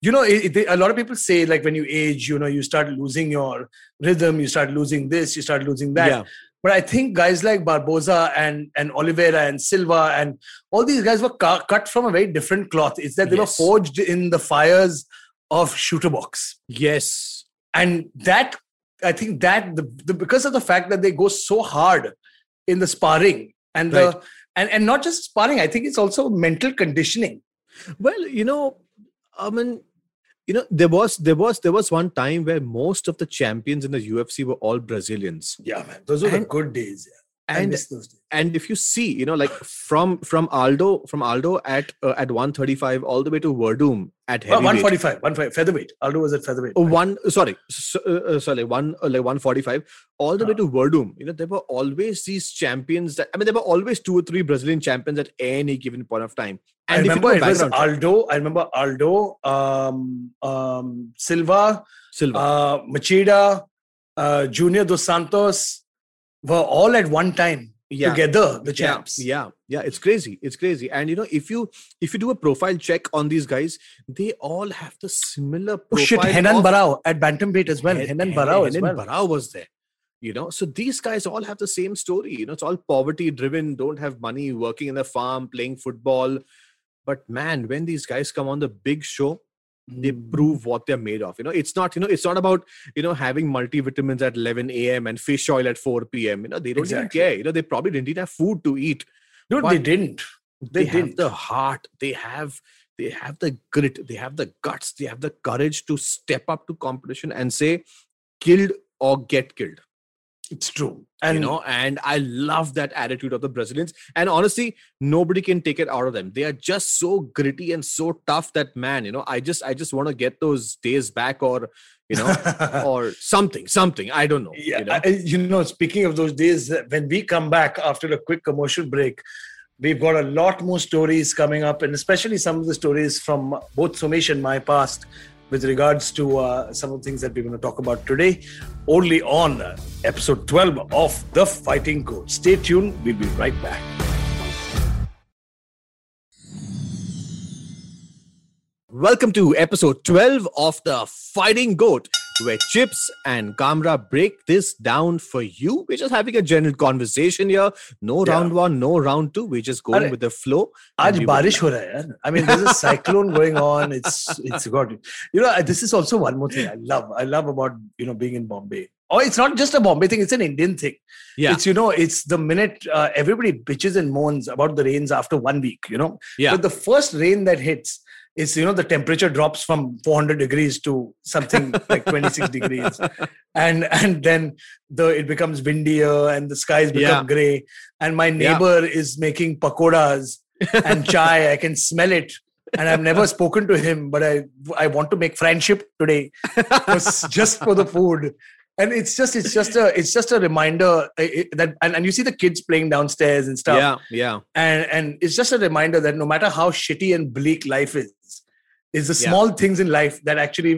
you 0.00 0.10
know 0.10 0.22
it, 0.22 0.56
it- 0.56 0.66
a 0.68 0.76
lot 0.76 0.90
of 0.90 0.96
people 0.96 1.14
say 1.14 1.44
like 1.46 1.64
when 1.64 1.74
you 1.74 1.84
age 1.88 2.28
you 2.28 2.38
know 2.38 2.46
you 2.46 2.62
start 2.62 2.88
losing 2.92 3.30
your 3.30 3.68
rhythm 4.00 4.40
you 4.40 4.48
start 4.48 4.70
losing 4.70 5.08
this 5.08 5.36
you 5.36 5.42
start 5.42 5.64
losing 5.64 5.92
that 5.94 6.08
Yeah. 6.08 6.22
but 6.62 6.72
i 6.72 6.80
think 6.80 7.14
guys 7.14 7.44
like 7.44 7.62
barboza 7.64 8.32
and 8.36 8.70
and 8.76 8.90
oliveira 8.92 9.42
and 9.46 9.60
silva 9.60 10.12
and 10.16 10.38
all 10.70 10.84
these 10.84 11.02
guys 11.02 11.20
were 11.20 11.28
cu- 11.44 11.64
cut 11.68 11.88
from 11.88 12.06
a 12.06 12.10
very 12.10 12.26
different 12.26 12.70
cloth 12.70 12.94
it's 12.98 13.16
that 13.16 13.28
they 13.30 13.36
Yes. 13.36 13.58
were 13.58 13.64
forged 13.66 13.98
in 13.98 14.30
the 14.30 14.38
fires 14.38 15.06
of 15.50 15.74
chute 15.76 16.10
boxe 16.10 16.58
Yes. 16.68 17.44
and 17.74 18.06
that 18.14 18.56
i 19.04 19.12
think 19.12 19.40
that 19.40 19.74
the, 19.76 19.82
the 20.04 20.14
because 20.14 20.44
of 20.44 20.52
the 20.52 20.60
fact 20.60 20.90
that 20.90 21.02
they 21.02 21.10
go 21.10 21.28
so 21.28 21.62
hard 21.62 22.12
in 22.66 22.78
the 22.78 22.86
sparring 22.86 23.52
and 23.74 23.92
the 23.92 24.20
and, 24.56 24.70
and 24.70 24.86
not 24.86 25.02
just 25.02 25.24
sparring 25.24 25.60
i 25.60 25.66
think 25.66 25.84
it's 25.86 25.98
also 25.98 26.28
mental 26.30 26.72
conditioning 26.72 27.42
Well, 27.98 28.26
you 28.26 28.44
know, 28.44 28.78
I 29.38 29.50
mean, 29.50 29.82
you 30.46 30.54
know, 30.54 30.64
there 30.70 30.88
was 30.88 31.16
there 31.18 31.34
was 31.36 31.60
there 31.60 31.72
was 31.72 31.90
one 31.90 32.10
time 32.10 32.44
where 32.44 32.60
most 32.60 33.08
of 33.08 33.18
the 33.18 33.26
champions 33.26 33.84
in 33.84 33.90
the 33.96 34.00
UFC 34.10 34.44
were 34.44 34.54
all 34.54 34.78
Brazilians. 34.78 35.56
yeah 35.70 35.82
man 35.88 36.00
those 36.06 36.22
were 36.22 36.30
the 36.30 36.40
good 36.56 36.72
days 36.72 37.08
yeah. 37.10 37.22
I 37.48 37.60
And 37.60 37.70
miss 37.70 37.86
those 37.86 38.08
days. 38.08 38.20
and 38.32 38.56
if 38.56 38.68
you 38.68 38.74
see, 38.74 39.12
you 39.12 39.24
know, 39.24 39.34
like 39.34 39.50
from 39.50 40.18
from 40.30 40.48
Aldo 40.50 41.04
from 41.10 41.22
Aldo 41.22 41.60
at 41.64 41.92
uh, 42.02 42.14
at 42.18 42.30
135 42.32 43.04
all 43.04 43.22
the 43.22 43.30
way 43.30 43.38
to 43.38 43.54
Werdum 43.54 44.10
at 44.28 44.44
Well, 44.44 44.60
heavyweight. 44.60 44.82
145 44.82 45.22
145 45.22 45.54
featherweight 45.54 45.92
aldo 46.02 46.18
was 46.24 46.32
at 46.32 46.44
featherweight 46.44 46.72
Oh, 46.74 46.82
one 46.84 47.16
sorry 47.30 47.56
so, 47.70 48.00
uh, 48.04 48.34
uh, 48.34 48.40
sorry 48.40 48.64
one 48.64 48.96
uh, 49.00 49.08
like 49.08 49.22
145 49.22 49.84
all 50.18 50.36
the 50.36 50.44
way 50.44 50.54
Ah. 50.56 50.60
to 50.62 50.68
Werdum 50.68 51.12
you 51.18 51.26
know 51.26 51.32
there 51.32 51.46
were 51.46 51.62
always 51.78 52.24
these 52.24 52.50
champions 52.50 53.14
that 53.14 53.28
I 53.32 53.38
mean 53.38 53.44
there 53.44 53.54
were 53.54 53.60
always 53.76 54.00
two 54.00 54.18
or 54.18 54.22
three 54.22 54.42
Brazilian 54.42 54.80
champions 54.80 55.20
at 55.20 55.30
any 55.38 55.76
given 55.76 56.04
point 56.04 56.24
of 56.24 56.34
time 56.34 56.58
I 56.88 56.98
if 56.98 57.04
you 57.04 57.10
remember 57.14 57.34
it 57.36 57.42
was 57.46 57.62
Aldo. 57.62 58.26
I 58.26 58.34
remember 58.36 58.66
Aldo, 58.74 59.38
um, 59.44 60.32
um, 60.42 61.12
Silva, 61.16 61.84
Silva 62.12 62.38
uh, 62.38 62.78
Machida, 62.84 63.64
uh, 64.16 64.46
Junior 64.48 64.84
Dos 64.84 65.02
Santos 65.04 65.82
were 66.46 66.66
all 66.78 66.94
at 66.96 67.06
one 67.08 67.32
time 67.32 67.72
yeah 67.88 68.10
together, 68.10 68.60
the 68.64 68.72
champs. 68.72 69.16
yeah 69.24 69.48
yeah 69.68 69.80
it's 69.80 69.98
crazy 69.98 70.38
it's 70.42 70.56
crazy 70.56 70.90
and 70.90 71.08
you 71.10 71.14
know 71.14 71.26
if 71.30 71.48
you 71.50 71.70
if 72.00 72.12
you 72.12 72.18
do 72.18 72.30
a 72.30 72.34
profile 72.34 72.76
check 72.76 73.02
on 73.12 73.28
these 73.28 73.46
guys 73.46 73.78
they 74.08 74.32
all 74.50 74.68
have 74.70 74.96
the 75.00 75.08
similar 75.08 75.74
Oh 75.74 75.78
profile 75.90 76.06
shit, 76.06 76.20
Henan 76.20 76.58
of- 76.58 76.64
Barao 76.64 76.98
at 77.04 77.20
bantamweight 77.20 77.68
as 77.68 77.82
well. 77.84 77.94
Hen- 77.96 78.08
Henan 78.18 78.28
Hen- 78.30 78.38
Barao 78.40 78.66
as 78.66 78.74
Henan 78.76 78.82
well. 78.96 79.06
Barao 79.06 79.28
was 79.28 79.52
there. 79.52 79.68
You 80.20 80.32
know, 80.32 80.48
so 80.50 80.64
these 80.66 81.00
guys 81.00 81.26
all 81.26 81.44
have 81.44 81.58
the 81.58 81.66
same 81.68 81.94
story. 81.94 82.34
You 82.34 82.46
know, 82.46 82.54
it's 82.54 82.62
all 82.62 82.76
poverty 82.76 83.30
driven, 83.30 83.76
don't 83.76 83.98
have 83.98 84.20
money, 84.20 84.52
working 84.52 84.88
in 84.88 84.94
the 84.96 85.04
farm, 85.04 85.46
playing 85.46 85.76
football. 85.76 86.38
But 87.04 87.28
man, 87.28 87.68
when 87.68 87.84
these 87.84 88.06
guys 88.06 88.32
come 88.32 88.48
on 88.48 88.58
the 88.58 88.68
big 88.68 89.04
show, 89.04 89.42
they 89.88 90.10
Mm. 90.12 90.32
prove 90.32 90.66
what 90.66 90.84
they're 90.86 90.96
made 90.96 91.22
of. 91.22 91.38
You 91.38 91.44
know, 91.44 91.50
it's 91.50 91.76
not, 91.76 91.94
you 91.94 92.00
know, 92.00 92.08
it's 92.08 92.24
not 92.24 92.36
about, 92.36 92.66
you 92.96 93.02
know, 93.02 93.14
having 93.14 93.46
multivitamins 93.46 94.20
at 94.20 94.36
11 94.36 94.70
a.m. 94.70 95.06
and 95.06 95.20
fish 95.20 95.48
oil 95.48 95.68
at 95.68 95.78
4 95.78 96.04
p.m. 96.06 96.42
You 96.42 96.48
know, 96.48 96.58
they 96.58 96.72
don't 96.72 96.84
Exactly. 96.84 97.20
even 97.20 97.28
care. 97.30 97.38
You 97.38 97.44
know, 97.44 97.52
they 97.52 97.62
probably 97.62 97.92
didn't 97.92 98.08
even 98.08 98.22
have 98.22 98.30
food 98.30 98.64
to 98.64 98.76
eat. 98.76 99.04
But 99.48 99.70
they 99.70 99.78
didn't. 99.78 100.22
They, 100.60 100.80
They 100.80 100.84
have 100.86 101.04
didn't. 101.04 101.16
the 101.16 101.28
heart. 101.28 101.86
They 102.00 102.12
have 102.12 102.60
they 102.98 103.10
have 103.10 103.38
the 103.38 103.58
grit. 103.70 104.08
They 104.08 104.14
have 104.14 104.36
the 104.36 104.52
guts. 104.62 104.92
They 104.92 105.04
have 105.04 105.20
the 105.20 105.30
courage 105.30 105.84
to 105.86 105.96
step 105.98 106.44
up 106.48 106.66
to 106.66 106.74
competition 106.74 107.30
and 107.30 107.52
say, 107.52 107.84
killed 108.40 108.72
or 108.98 109.24
get 109.26 109.54
killed 109.54 109.80
It's 110.50 110.68
true. 110.70 111.04
and 111.22 111.34
you 111.36 111.40
know 111.44 111.60
and 111.66 111.98
i 112.04 112.18
love 112.18 112.74
that 112.74 112.92
attitude 112.92 113.32
of 113.36 113.40
the 113.44 113.48
brazilians 113.48 113.92
and 114.14 114.28
honestly 114.28 114.66
nobody 115.00 115.42
can 115.48 115.60
take 115.68 115.78
it 115.84 115.88
out 115.88 116.06
of 116.06 116.12
them 116.16 116.30
they 116.36 116.44
are 116.48 116.52
just 116.52 116.98
so 117.00 117.20
gritty 117.38 117.72
and 117.72 117.84
so 117.84 118.06
tough 118.26 118.52
that 118.52 118.76
man 118.76 119.04
you 119.06 119.12
know 119.16 119.24
i 119.26 119.40
just 119.40 119.62
i 119.70 119.72
just 119.82 119.92
want 119.98 120.06
to 120.08 120.14
get 120.14 120.38
those 120.40 120.76
days 120.76 121.10
back 121.10 121.42
or 121.42 121.70
you 122.08 122.16
know 122.20 122.30
or 122.90 123.10
something 123.34 123.66
something 123.66 124.12
i 124.12 124.24
don't 124.26 124.44
know 124.44 124.54
Yeah, 124.56 124.78
you 124.80 124.84
know? 124.84 125.00
I- 125.04 125.22
you 125.32 125.38
know, 125.38 125.62
speaking 125.64 126.04
of 126.04 126.14
those 126.20 126.32
days, 126.44 126.70
when 126.90 127.08
we 127.08 127.22
come 127.34 127.50
back 127.50 127.78
after 127.90 128.06
a 128.12 128.18
quick 128.28 128.44
commercial 128.44 128.86
break, 128.86 129.16
we've 129.80 130.00
got 130.00 130.14
a 130.16 130.26
lot 130.40 130.62
more 130.68 130.78
stories 130.78 131.34
coming 131.34 131.62
up, 131.70 131.82
and 131.82 131.92
especially 131.94 132.38
some 132.38 132.56
of 132.60 132.66
the 132.66 132.74
stories 132.82 133.18
from 133.26 133.40
both 133.74 133.92
Somesh 134.00 134.28
and 134.34 134.40
my 134.50 134.58
past 134.58 135.06
with 135.50 135.64
regards 135.64 136.10
to 136.12 136.38
uh, 136.38 136.72
some 136.72 136.92
of 136.92 137.02
the 137.02 137.04
things 137.04 137.20
that 137.20 137.34
we're 137.34 137.42
going 137.42 137.54
to 137.54 137.60
talk 137.60 137.78
about 137.78 138.04
today, 138.06 138.42
only 138.88 139.22
on 139.22 139.62
episode 140.04 140.46
12 140.48 140.92
of 140.92 141.32
The 141.32 141.46
Fighting 141.46 142.02
Goat. 142.02 142.30
Stay 142.30 142.56
tuned, 142.56 142.94
we'll 143.04 143.16
be 143.16 143.26
right 143.38 143.54
back. 143.62 143.80
Welcome 148.90 149.32
to 149.32 149.54
episode 149.56 150.04
12 150.04 150.48
of 150.56 150.80
The 150.84 151.04
Fighting 151.06 151.76
Goat, 151.76 152.08
where 152.40 152.58
Chips 152.70 153.10
and 153.24 153.56
Kamra 153.56 154.10
break 154.10 154.44
this 154.46 154.74
down 154.74 155.18
for 155.18 155.42
you. 155.42 155.84
We're 155.88 155.98
just 155.98 156.14
having 156.14 156.36
a 156.36 156.42
general 156.42 156.74
conversation 156.74 157.48
here. 157.48 157.70
No 158.00 158.24
yeah. 158.24 158.32
round 158.32 158.52
one, 158.52 158.78
no 158.78 158.98
round 158.98 159.34
two. 159.34 159.44
We're 159.44 159.62
just 159.62 159.82
going 159.82 160.10
with 160.10 160.20
the 160.20 160.30
flow. 160.30 160.70
Aaj 160.98 161.24
barish 161.26 161.58
ho 161.58 161.70
hai, 161.70 162.04
I 162.24 162.30
mean, 162.30 162.46
there's 162.46 162.62
a 162.62 162.74
cyclone 162.74 163.32
going 163.32 163.56
on. 163.56 163.92
It's 163.92 164.38
it's 164.40 164.66
got 164.66 164.90
you 164.90 165.40
know. 165.40 165.62
This 165.62 165.82
is 165.82 165.94
also 165.94 166.18
one 166.18 166.38
more 166.38 166.48
thing 166.48 166.68
I 166.68 166.76
love. 166.78 167.10
I 167.12 167.24
love 167.24 167.48
about 167.48 167.72
you 167.98 168.06
know 168.06 168.14
being 168.14 168.34
in 168.34 168.46
Bombay. 168.46 168.88
Or 169.08 169.22
it's 169.22 169.38
not 169.38 169.56
just 169.56 169.74
a 169.74 169.80
Bombay 169.80 170.08
thing. 170.08 170.20
It's 170.20 170.32
an 170.32 170.40
Indian 170.40 170.76
thing. 170.76 170.94
Yeah. 171.38 171.52
It's 171.52 171.64
you 171.64 171.74
know. 171.74 171.90
It's 171.90 172.24
the 172.24 172.38
minute 172.38 172.84
uh, 172.92 173.10
everybody 173.14 173.52
bitches 173.52 173.96
and 173.96 174.10
moans 174.10 174.48
about 174.48 174.74
the 174.76 174.84
rains 174.84 175.12
after 175.12 175.36
one 175.36 175.60
week. 175.60 175.84
You 175.88 175.98
know. 175.98 176.18
Yeah. 176.38 176.52
But 176.52 176.62
the 176.62 176.70
first 176.70 177.14
rain 177.14 177.44
that 177.44 177.60
hits 177.60 178.00
is 178.36 178.56
you 178.56 178.64
know 178.64 178.72
the 178.72 178.84
temperature 178.84 179.28
drops 179.28 179.62
from 179.64 179.98
400 180.04 180.38
degrees 180.38 180.80
to 180.82 181.14
something 181.22 181.72
like 181.88 182.04
26 182.04 182.48
degrees, 182.50 183.00
and 183.54 183.84
and 183.84 184.22
then 184.22 184.56
the 184.90 185.06
it 185.08 185.26
becomes 185.26 185.62
windier 185.62 186.28
and 186.28 186.50
the 186.50 186.56
skies 186.56 186.92
become 186.92 187.26
Yeah. 187.26 187.34
gray, 187.34 187.64
and 188.00 188.16
my 188.16 188.26
Yeah. 188.26 188.52
neighbor 188.52 188.84
is 188.84 189.18
making 189.18 189.58
pakoras 189.60 190.38
and 190.84 191.04
chai. 191.14 191.52
I 191.52 191.56
can 191.56 191.76
smell 191.76 192.12
it. 192.12 192.32
And 192.76 192.88
I've 192.88 193.00
never 193.00 193.26
spoken 193.28 193.66
to 193.68 193.78
him, 193.78 194.10
but 194.10 194.22
I 194.24 194.44
I 194.76 194.88
want 194.88 195.10
to 195.12 195.16
make 195.16 195.36
friendship 195.36 195.84
today 196.00 196.30
just- 197.30 197.62
for 197.62 197.74
the 197.74 197.86
food. 197.86 198.34
And 198.78 198.92
it's 198.92 199.16
just 199.16 199.34
it's 199.36 199.54
just 199.54 199.74
a 199.76 199.98
it's 199.98 200.12
just 200.12 200.32
a 200.32 200.38
reminder 200.38 201.08
that 201.16 201.74
and, 201.80 201.96
and 201.96 202.04
you 202.04 202.12
see 202.12 202.22
the 202.22 202.32
kids 202.32 202.60
playing 202.60 202.90
downstairs 202.90 203.48
and 203.48 203.58
stuff 203.58 203.78
Yeah, 203.78 203.96
yeah. 204.10 204.40
and 204.54 204.84
and 204.92 205.18
it's 205.22 205.34
just 205.34 205.52
a 205.52 205.56
reminder 205.58 205.98
that 206.00 206.14
no 206.14 206.26
matter 206.26 206.50
how 206.50 206.70
shitty 206.70 207.14
and 207.14 207.32
bleak 207.32 207.64
life 207.64 207.96
is 207.96 208.12
is 208.98 209.08
the 209.12 209.18
Yeah. 209.22 209.30
small 209.30 209.48
things 209.62 209.80
in 209.84 209.88
life 210.00 210.20
that 210.28 210.38
actually 210.46 210.74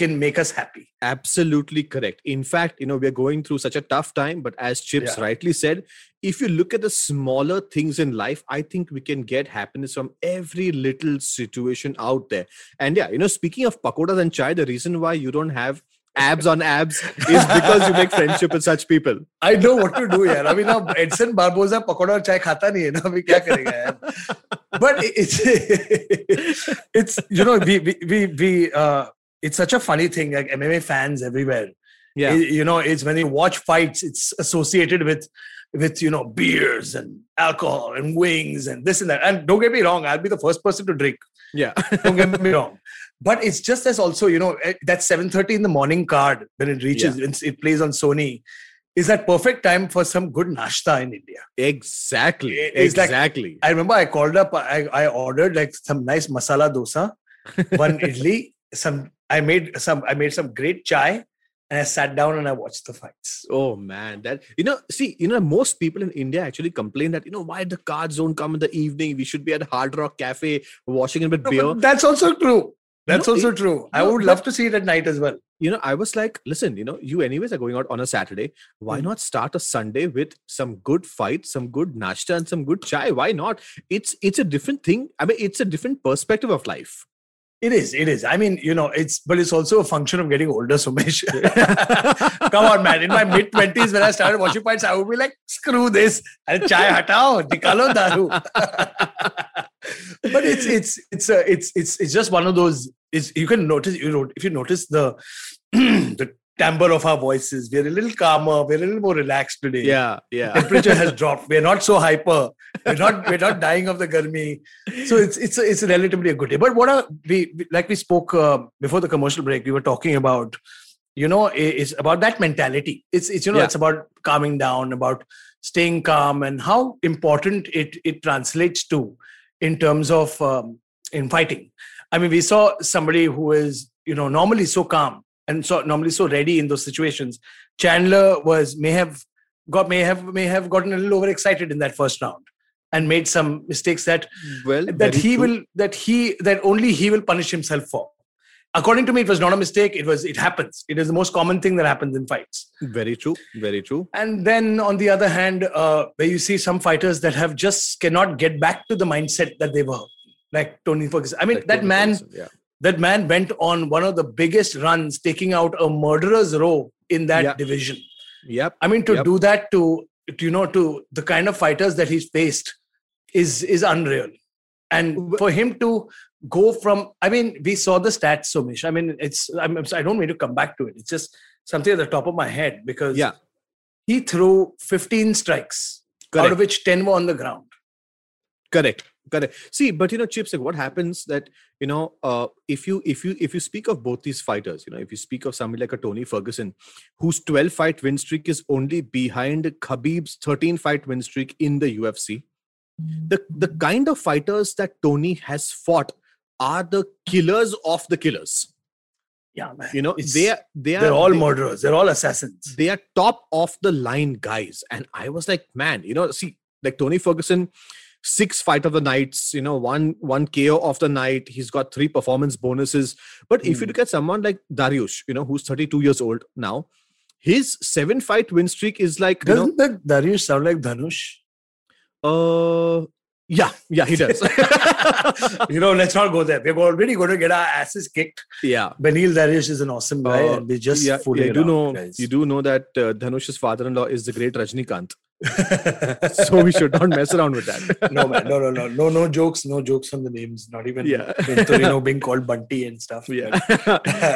can 0.00 0.12
make 0.18 0.38
us 0.42 0.50
happy 0.58 0.84
Absolutely 1.02 1.82
correct. 1.94 2.20
In 2.24 2.42
fact, 2.44 2.80
you 2.82 2.86
know, 2.88 2.96
we're 3.02 3.10
going 3.18 3.42
through 3.42 3.58
such 3.64 3.76
a 3.80 3.80
tough 3.92 4.08
time, 4.18 4.42
but 4.46 4.54
as 4.70 4.80
Chips 4.88 5.14
Yeah. 5.16 5.22
rightly 5.24 5.52
said, 5.60 5.82
if 6.30 6.40
you 6.42 6.48
look 6.48 6.74
at 6.74 6.82
the 6.82 6.90
smaller 6.90 7.60
things 7.76 7.98
in 8.04 8.10
life, 8.12 8.42
I 8.56 8.60
think 8.74 8.90
we 8.90 9.00
can 9.00 9.22
get 9.22 9.48
happiness 9.48 9.94
from 9.94 10.10
every 10.22 10.66
little 10.72 11.18
situation 11.18 11.96
out 12.08 12.28
there. 12.34 12.46
And 12.78 12.98
yeah, 13.00 13.08
you 13.10 13.20
know, 13.22 13.30
speaking 13.38 13.64
of 13.70 13.80
pakodas 13.86 14.20
and 14.24 14.32
chai, 14.40 14.52
the 14.60 14.66
reason 14.66 15.00
why 15.00 15.14
you 15.14 15.30
don't 15.38 15.56
have 15.62 15.82
abs 16.16 16.46
on 16.46 16.62
abs 16.62 17.02
is 17.28 17.44
because 17.46 17.86
you 17.86 17.94
make 17.94 18.10
friendship 18.10 18.52
with 18.52 18.62
such 18.62 18.88
people. 18.88 19.20
I 19.40 19.56
know 19.56 19.76
what 19.76 19.94
to 19.96 20.08
do, 20.08 20.24
yeah. 20.24 20.42
I 20.42 20.54
mean, 20.54 20.66
now 20.66 20.84
Edson 20.86 21.34
Barboza 21.34 21.80
pakoda 21.80 22.24
chai 22.24 22.38
khata 22.38 22.70
nahi 22.72 22.84
hai 22.84 22.90
na, 22.90 23.00
abhi 23.00 23.24
kya 23.24 23.46
karega 23.46 23.72
yaar? 23.72 24.56
But 24.80 24.96
it's 25.00 25.40
it's 26.94 27.18
you 27.30 27.44
know 27.44 27.58
we 27.58 27.78
we 27.78 27.96
we, 28.06 28.26
we 28.26 28.72
uh, 28.72 29.06
it's 29.42 29.56
such 29.56 29.72
a 29.72 29.80
funny 29.80 30.08
thing 30.08 30.32
like 30.32 30.48
MMA 30.48 30.82
fans 30.82 31.22
everywhere. 31.22 31.70
Yeah, 32.16 32.34
it, 32.34 32.50
you 32.50 32.64
know 32.64 32.78
it's 32.78 33.04
when 33.04 33.16
you 33.16 33.26
watch 33.26 33.58
fights, 33.58 34.02
it's 34.02 34.32
associated 34.38 35.02
with 35.04 35.28
with 35.72 36.02
you 36.02 36.10
know 36.10 36.24
beers 36.24 36.94
and 36.94 37.20
alcohol 37.38 37.94
and 37.94 38.16
wings 38.16 38.66
and 38.66 38.84
this 38.84 39.00
and 39.00 39.10
that. 39.10 39.22
And 39.22 39.46
don't 39.46 39.60
get 39.60 39.72
me 39.72 39.82
wrong, 39.82 40.04
I'll 40.06 40.18
be 40.18 40.28
the 40.28 40.38
first 40.38 40.62
person 40.62 40.86
to 40.86 40.94
drink. 40.94 41.16
Yeah, 41.54 41.72
don't 42.02 42.16
get 42.16 42.40
me 42.40 42.50
wrong. 42.50 42.78
but 43.20 43.42
it's 43.44 43.60
just 43.60 43.86
as 43.86 43.98
also 43.98 44.26
you 44.26 44.38
know 44.38 44.52
eh, 44.64 44.74
that 44.90 45.00
7.30 45.00 45.50
in 45.50 45.62
the 45.62 45.68
morning 45.68 46.06
card 46.06 46.46
when 46.56 46.68
it 46.74 46.82
reaches 46.82 47.18
it's- 47.18 47.42
it 47.42 47.60
plays 47.60 47.80
on 47.80 47.90
sony 47.90 48.42
is 48.96 49.06
that 49.06 49.26
perfect 49.26 49.62
time 49.62 49.88
for 49.94 50.04
some 50.04 50.30
good 50.36 50.48
nashta 50.58 50.94
in 51.02 51.12
india 51.20 51.42
exactly. 51.70 52.54
It's 52.58 52.96
like- 52.96 53.10
exactly. 53.10 53.58
i 53.62 53.70
remember 53.70 53.94
i 53.94 54.06
called 54.06 54.36
up 54.36 54.54
i, 54.54 54.78
I 55.00 55.06
ordered 55.06 55.54
like 55.60 55.74
some 55.74 56.04
nice 56.04 56.26
masala 56.38 56.68
dosa 56.78 57.04
one 57.86 57.98
idli 58.10 58.36
some 58.84 59.10
i 59.36 59.40
made 59.50 59.66
some 59.88 60.02
i 60.08 60.14
made 60.22 60.32
some 60.38 60.48
great 60.60 60.84
chai 60.84 61.10
and 61.70 61.78
i 61.82 61.84
sat 61.94 62.16
down 62.20 62.32
and 62.38 62.48
i 62.48 62.52
watched 62.62 62.84
the 62.88 62.92
fights 63.02 63.30
Oh 63.58 63.74
man, 63.76 64.22
that 64.22 64.42
you 64.58 64.64
know, 64.64 64.78
see, 64.96 65.16
you 65.18 65.28
know, 65.30 65.38
most 65.40 65.72
people 65.82 66.02
in 66.06 66.10
India 66.24 66.40
actually 66.48 66.70
complain 66.70 67.10
that 67.14 67.24
you 67.26 67.32
know 67.34 67.40
why 67.50 67.60
the 67.72 67.76
cards 67.90 68.16
don't 68.20 68.36
come 68.40 68.54
in 68.56 68.60
the 68.64 68.70
evening. 68.82 69.16
We 69.20 69.24
should 69.30 69.44
be 69.48 69.54
at 69.56 69.62
Hard 69.72 69.96
Rock 70.00 70.18
Cafe 70.22 70.52
washing 70.86 71.22
it 71.26 71.30
with 71.34 71.44
No, 71.46 71.50
beer. 71.52 71.74
that's 71.86 72.04
also 72.10 72.28
true 72.42 72.74
that's 73.06 73.26
No, 73.26 73.34
also 73.34 73.48
it- 73.50 73.56
true 73.56 73.88
i 73.92 74.00
no, 74.02 74.12
would 74.12 74.24
love 74.24 74.42
to 74.42 74.52
see 74.52 74.66
it 74.66 74.74
at 74.74 74.84
night 74.84 75.06
as 75.06 75.20
well 75.20 75.38
you 75.62 75.70
know, 75.70 75.78
I 75.82 75.92
was 75.94 76.16
like, 76.16 76.40
listen, 76.46 76.78
you 76.78 76.84
know, 76.84 76.98
you 77.02 77.20
anyways 77.20 77.52
are 77.52 77.58
going 77.58 77.76
out 77.76 77.86
on 77.90 78.00
a 78.00 78.06
Saturday. 78.06 78.54
Why 78.78 78.98
Mm. 78.98 79.02
not 79.02 79.20
start 79.20 79.54
a 79.54 79.60
Sunday 79.60 80.06
with 80.06 80.32
some 80.46 80.76
good 80.76 81.04
fight, 81.04 81.44
some 81.44 81.68
good 81.68 81.90
nashta, 82.04 82.34
and 82.36 82.48
some 82.48 82.64
good 82.64 82.80
chai? 82.82 83.10
Why 83.10 83.32
not? 83.32 83.60
It's 83.90 84.16
it's 84.22 84.38
a 84.38 84.44
different 84.54 84.82
thing. 84.82 85.10
I 85.18 85.26
mean, 85.26 85.36
it's 85.38 85.60
a 85.60 85.66
different 85.66 86.02
perspective 86.02 86.48
of 86.48 86.66
life. 86.66 87.04
It 87.60 87.74
is. 87.74 87.92
It 87.92 88.08
is. 88.08 88.24
I 88.24 88.38
mean, 88.38 88.58
you 88.62 88.74
know, 88.74 88.86
it's 88.86 89.18
but 89.18 89.38
it's 89.38 89.52
also 89.52 89.80
a 89.80 89.84
function 89.84 90.18
of 90.18 90.30
getting 90.30 90.48
older, 90.48 90.76
Somesh. 90.76 91.24
Come 92.50 92.64
on, 92.64 92.82
man. 92.82 93.02
In 93.02 93.10
my 93.10 93.24
mid 93.24 93.52
twenties, 93.52 93.92
when 93.92 94.02
I 94.02 94.12
started 94.12 94.40
watching 94.40 94.62
fights, 94.62 94.82
I 94.82 94.94
would 94.94 95.10
be 95.10 95.16
like, 95.16 95.36
"Screw 95.46 95.90
this! 95.90 96.22
And 96.46 96.66
chai 96.66 96.88
hatao, 96.88 97.42
nikalo 97.42 97.92
daru." 97.92 98.28
but 100.32 100.44
it's 100.44 100.64
it's 100.64 100.98
it's 101.12 101.28
it's 101.28 101.72
it's 101.74 102.00
it's 102.00 102.12
just 102.14 102.30
one 102.32 102.46
of 102.46 102.54
those. 102.54 102.90
It's 103.12 103.30
you 103.36 103.46
can 103.46 103.68
notice 103.68 103.94
you 103.94 104.10
know 104.10 104.30
if 104.36 104.42
you 104.42 104.50
notice 104.50 104.86
the 104.86 105.16
the 105.72 106.32
timbre 106.60 106.90
of 106.96 107.04
our 107.10 107.16
voices, 107.16 107.68
we're 107.72 107.86
a 107.86 107.90
little 107.96 108.12
calmer, 108.22 108.56
we're 108.68 108.76
a 108.76 108.84
little 108.84 109.00
more 109.06 109.14
relaxed 109.14 109.58
today 109.62 109.82
Yeah, 109.82 110.18
yeah. 110.30 110.52
temperature 110.52 110.94
has 111.02 111.12
dropped. 111.20 111.48
We're 111.48 111.66
not 111.68 111.82
so 111.82 111.98
hyper. 112.06 112.50
We're 112.86 113.00
not 113.04 113.28
we're 113.28 113.38
not 113.46 113.60
dying 113.60 113.88
of 113.92 113.98
the 114.02 114.08
garmi. 114.14 114.48
So 115.06 115.16
it's 115.16 115.36
it's 115.46 115.58
a, 115.58 115.62
it's 115.70 115.82
a 115.82 115.88
relatively 115.94 116.30
a 116.30 116.34
good 116.42 116.50
day. 116.50 116.56
But 116.64 116.74
what 116.80 116.88
are 116.94 117.04
we 117.28 117.38
like 117.76 117.88
we 117.88 117.98
spoke 118.02 118.34
uh, 118.34 118.58
before 118.80 119.00
the 119.06 119.08
commercial 119.14 119.42
break? 119.48 119.64
We 119.64 119.72
were 119.78 119.86
talking 119.92 120.16
about 120.22 120.56
you 121.22 121.28
know 121.34 121.46
it's 121.46 121.94
about 122.04 122.20
that 122.26 122.40
mentality. 122.40 122.94
It's 123.12 123.30
it's 123.30 123.46
you 123.46 123.52
know 123.52 123.58
Yeah. 123.58 123.64
it's 123.70 123.74
about 123.82 124.06
calming 124.30 124.58
down, 124.58 124.92
about 124.92 125.24
staying 125.62 126.02
calm, 126.02 126.42
and 126.50 126.60
how 126.68 126.78
important 127.02 127.68
it 127.82 127.96
it 128.12 128.22
translates 128.28 128.86
to 128.94 129.00
in 129.60 129.78
terms 129.86 130.10
of 130.10 130.40
um, 130.52 130.78
in 131.12 131.28
fighting. 131.38 131.64
I 132.12 132.18
mean, 132.18 132.30
we 132.30 132.40
saw 132.52 132.60
somebody 132.82 133.24
who 133.26 133.50
is 133.52 133.90
you 134.06 134.14
know 134.14 134.28
normally 134.28 134.64
so 134.76 134.84
calm 134.84 135.24
and 135.50 135.66
so 135.70 135.80
normally 135.92 136.10
so 136.20 136.28
ready 136.36 136.54
in 136.62 136.68
those 136.72 136.84
situations. 136.90 137.38
Chandler 137.84 138.28
was 138.50 138.76
may 138.86 138.92
have 139.00 139.24
got 139.78 139.88
may 139.94 140.00
have 140.10 140.22
may 140.38 140.46
have 140.54 140.70
gotten 140.76 140.92
a 140.92 140.98
little 141.02 141.18
overexcited 141.18 141.70
in 141.74 141.78
that 141.84 141.94
first 142.00 142.22
round 142.26 142.44
and 142.92 143.08
made 143.14 143.26
some 143.36 143.50
mistakes 143.72 144.04
that 144.10 144.26
Well, 144.70 144.86
that 145.02 145.14
he 145.24 145.34
true. 145.36 145.42
will 145.42 145.58
that 145.82 145.94
he 146.06 146.18
that 146.48 146.64
only 146.72 146.92
he 147.02 147.10
will 147.16 147.22
punish 147.32 147.50
himself 147.58 147.84
for. 147.96 148.06
According 148.78 149.06
to 149.06 149.12
me, 149.14 149.20
it 149.22 149.28
was 149.32 149.40
not 149.44 149.52
a 149.52 149.56
mistake. 149.60 149.94
It 150.00 150.06
was 150.10 150.24
it 150.32 150.36
happens. 150.46 150.84
It 150.92 150.96
is 151.02 151.08
the 151.12 151.12
most 151.20 151.32
common 151.38 151.60
thing 151.62 151.74
that 151.78 151.86
happens 151.92 152.16
in 152.18 152.26
fights. 152.32 152.58
Very 152.98 153.14
true. 153.22 153.34
Very 153.66 153.82
true. 153.88 154.02
And 154.20 154.46
then 154.50 154.78
on 154.88 154.96
the 155.02 155.08
other 155.14 155.28
hand, 155.28 155.64
uh, 155.64 156.06
where 156.16 156.28
you 156.34 156.38
see 156.48 156.56
some 156.66 156.78
fighters 156.88 157.20
that 157.24 157.34
have 157.42 157.56
just 157.66 157.98
cannot 158.04 158.38
get 158.44 158.60
back 158.66 158.86
to 158.90 158.94
the 159.00 159.08
mindset 159.14 159.58
that 159.62 159.74
they 159.74 159.82
were, 159.92 160.04
like 160.58 160.78
Tony 160.84 161.08
Ferguson. 161.14 161.38
I 161.42 161.46
mean, 161.50 161.58
that 161.66 161.78
Tony 161.80 161.88
man 161.94 162.08
Yeah. 162.40 162.46
That 162.82 162.98
man 162.98 163.28
went 163.28 163.52
on 163.58 163.88
one 163.90 164.04
of 164.04 164.16
the 164.16 164.24
biggest 164.24 164.74
runs, 164.76 165.18
taking 165.20 165.52
out 165.52 165.74
a 165.80 165.88
murderer's 165.90 166.56
row 166.56 166.90
in 167.10 167.26
that 167.26 167.44
Yeah. 167.44 167.54
division. 167.54 167.98
Yep. 168.46 168.76
I 168.80 168.88
mean, 168.88 169.04
to 169.04 169.14
Yep. 169.16 169.24
do 169.24 169.38
that 169.40 169.70
to, 169.72 170.06
to 170.38 170.44
you 170.44 170.50
know 170.50 170.66
to 170.66 171.04
the 171.12 171.22
kind 171.22 171.48
of 171.48 171.56
fighters 171.56 171.96
that 171.96 172.08
he's 172.08 172.28
faced 172.30 172.74
is 173.34 173.62
is 173.62 173.82
unreal, 173.82 174.28
and 174.90 175.36
for 175.38 175.50
him 175.50 175.78
to 175.80 176.08
go 176.48 176.72
from 176.72 177.10
I 177.20 177.28
mean, 177.28 177.60
we 177.64 177.74
saw 177.74 177.98
the 177.98 178.08
stats, 178.10 178.46
Somesh. 178.54 178.84
I 178.84 178.90
mean, 178.90 179.14
it's 179.18 179.50
I'm, 179.60 179.76
I 179.92 180.02
don't 180.02 180.18
mean 180.18 180.28
to 180.28 180.34
come 180.34 180.54
back 180.54 180.78
to 180.78 180.86
it. 180.86 180.94
It's 180.96 181.10
just 181.10 181.36
something 181.64 181.92
at 181.92 181.98
the 181.98 182.06
top 182.06 182.26
of 182.26 182.34
my 182.34 182.48
head 182.48 182.82
because 182.86 183.16
Yeah. 183.18 183.32
he 184.06 184.20
threw 184.20 184.72
15 184.80 185.34
strikes, 185.34 186.02
out 186.36 186.50
of 186.52 186.58
which 186.58 186.82
10 186.84 187.04
were 187.04 187.12
on 187.12 187.26
the 187.26 187.34
ground. 187.34 187.64
correct 188.72 189.02
correct 189.30 189.54
see 189.72 189.90
but 189.90 190.12
you 190.12 190.18
know 190.18 190.26
chips 190.26 190.52
like 190.52 190.62
what 190.62 190.74
happens 190.74 191.24
that 191.26 191.48
you 191.80 191.86
know 191.86 192.12
uh, 192.22 192.46
if 192.68 192.86
you 192.86 193.00
if 193.04 193.24
you 193.24 193.36
if 193.40 193.54
you 193.54 193.60
speak 193.60 193.88
of 193.88 194.02
both 194.02 194.22
these 194.22 194.40
fighters 194.40 194.84
you 194.86 194.92
know 194.94 194.98
if 195.00 195.10
you 195.10 195.16
speak 195.16 195.44
of 195.44 195.54
somebody 195.54 195.80
like 195.82 195.92
a 195.92 195.96
tony 195.96 196.24
ferguson 196.24 196.74
whose 197.18 197.40
12 197.44 197.72
fight 197.72 198.02
win 198.02 198.18
streak 198.18 198.48
is 198.48 198.64
only 198.68 199.00
behind 199.00 199.64
khabib's 199.80 200.36
13 200.44 200.76
fight 200.76 201.06
win 201.06 201.22
streak 201.22 201.54
in 201.58 201.78
the 201.78 201.98
ufc 201.98 202.42
the 203.34 203.38
the 203.64 203.68
kind 203.86 204.08
of 204.08 204.18
fighters 204.18 204.74
that 204.74 204.92
tony 205.02 205.34
has 205.34 205.70
fought 205.72 206.12
are 206.58 206.82
the 206.82 207.04
killers 207.26 207.74
of 207.84 208.04
the 208.10 208.16
killers 208.26 208.54
Yeah, 209.58 209.72
man. 209.78 209.88
you 209.96 210.02
know 210.02 210.12
It's- 210.18 210.34
they 210.34 210.48
are 210.50 210.58
they 210.74 210.96
are 210.96 211.00
they're 211.04 211.12
all 211.20 211.30
they- 211.34 211.38
murderers. 211.44 211.80
They're 211.82 211.94
all 212.00 212.08
assassins. 212.08 212.74
they 212.80 212.88
are 212.94 212.98
top 213.20 213.38
of 213.52 213.76
the 213.86 213.92
line 214.08 214.34
guys 214.48 214.82
and 214.90 215.08
i 215.22 215.28
was 215.36 215.48
like 215.52 215.64
man 215.74 216.02
you 216.10 216.14
know 216.18 216.26
see 216.40 216.50
like 216.84 216.98
tony 216.98 217.18
ferguson 217.18 217.64
six 218.22 218.60
fight 218.60 218.84
of 218.84 218.92
the 218.92 219.00
nights 219.00 219.54
you 219.54 219.62
know 219.62 219.76
one 219.76 220.14
one 220.20 220.46
ko 220.46 220.78
of 220.78 220.98
the 220.98 221.08
night 221.08 221.48
he's 221.48 221.70
got 221.70 221.92
three 221.94 222.08
performance 222.08 222.54
bonuses 222.56 223.16
but 223.48 223.60
if 223.64 223.80
you 223.80 223.86
Hmm. 223.86 223.88
look 223.88 223.98
at 223.98 224.08
someone 224.10 224.42
like 224.42 224.58
dariush 224.72 225.22
you 225.28 225.34
know 225.34 225.44
who's 225.44 225.62
32 225.62 226.00
years 226.02 226.20
old 226.20 226.44
now 226.56 226.86
his 227.38 227.78
seven 227.80 228.20
fight 228.20 228.52
win 228.52 228.68
streak 228.68 229.00
is 229.00 229.18
like 229.20 229.42
you 229.48 229.54
know, 229.54 229.60
Doesn't 229.60 229.78
that 229.78 230.06
Dariush 230.06 230.42
sound 230.42 230.64
like 230.66 230.76
Dhanush? 230.78 231.20
uh 232.22 233.06
yeah 233.48 233.70
yeah 233.88 234.04
he 234.04 234.14
does 234.16 234.40
you 235.70 235.80
know, 235.80 235.92
let's 235.92 236.14
not 236.14 236.30
go 236.32 236.44
there. 236.44 236.60
We're 236.62 236.78
already 236.78 237.14
going 237.14 237.30
to 237.30 237.36
get 237.38 237.50
our 237.50 237.64
asses 237.80 238.08
kicked. 238.08 238.44
yeah 238.62 238.92
Beneil 239.00 239.32
Dariush 239.34 239.70
is 239.70 239.80
an 239.80 239.90
awesome 239.90 240.22
guy, 240.22 240.42
Uh, 240.48 240.56
and 240.58 240.68
we 240.68 240.78
just 240.78 241.02
yeah, 241.02 241.18
yeah, 241.34 241.44
you 241.46 241.52
do 241.52 241.64
know 241.64 241.92
guys. 241.92 242.18
you 242.18 242.28
do 242.28 242.44
know 242.46 242.60
that 242.62 242.82
uh, 242.96 243.12
Dhanush's 243.14 243.56
father-in-law 243.56 244.04
is 244.04 244.24
the 244.26 244.32
great 244.32 244.52
Rajnikant 244.54 245.14
so 246.32 246.62
we 246.62 246.72
should 246.72 246.92
not 246.92 247.08
mess 247.08 247.32
around 247.34 247.52
with 247.52 247.66
that 247.66 248.12
no 248.12 248.26
man, 248.28 248.44
no, 248.46 248.58
no, 248.58 248.70
no, 248.70 248.88
no, 248.88 249.08
no 249.08 249.28
jokes, 249.28 249.64
no 249.64 249.80
jokes 249.80 250.12
on 250.12 250.22
the 250.24 250.30
names. 250.30 250.68
Not 250.70 250.86
even 250.86 251.06
Yeah. 251.06 251.32
Torino 251.64 252.00
being 252.00 252.20
called 252.20 252.46
Bunty 252.46 252.84
and 252.86 253.00
stuff. 253.00 253.28
yeah 253.28 253.58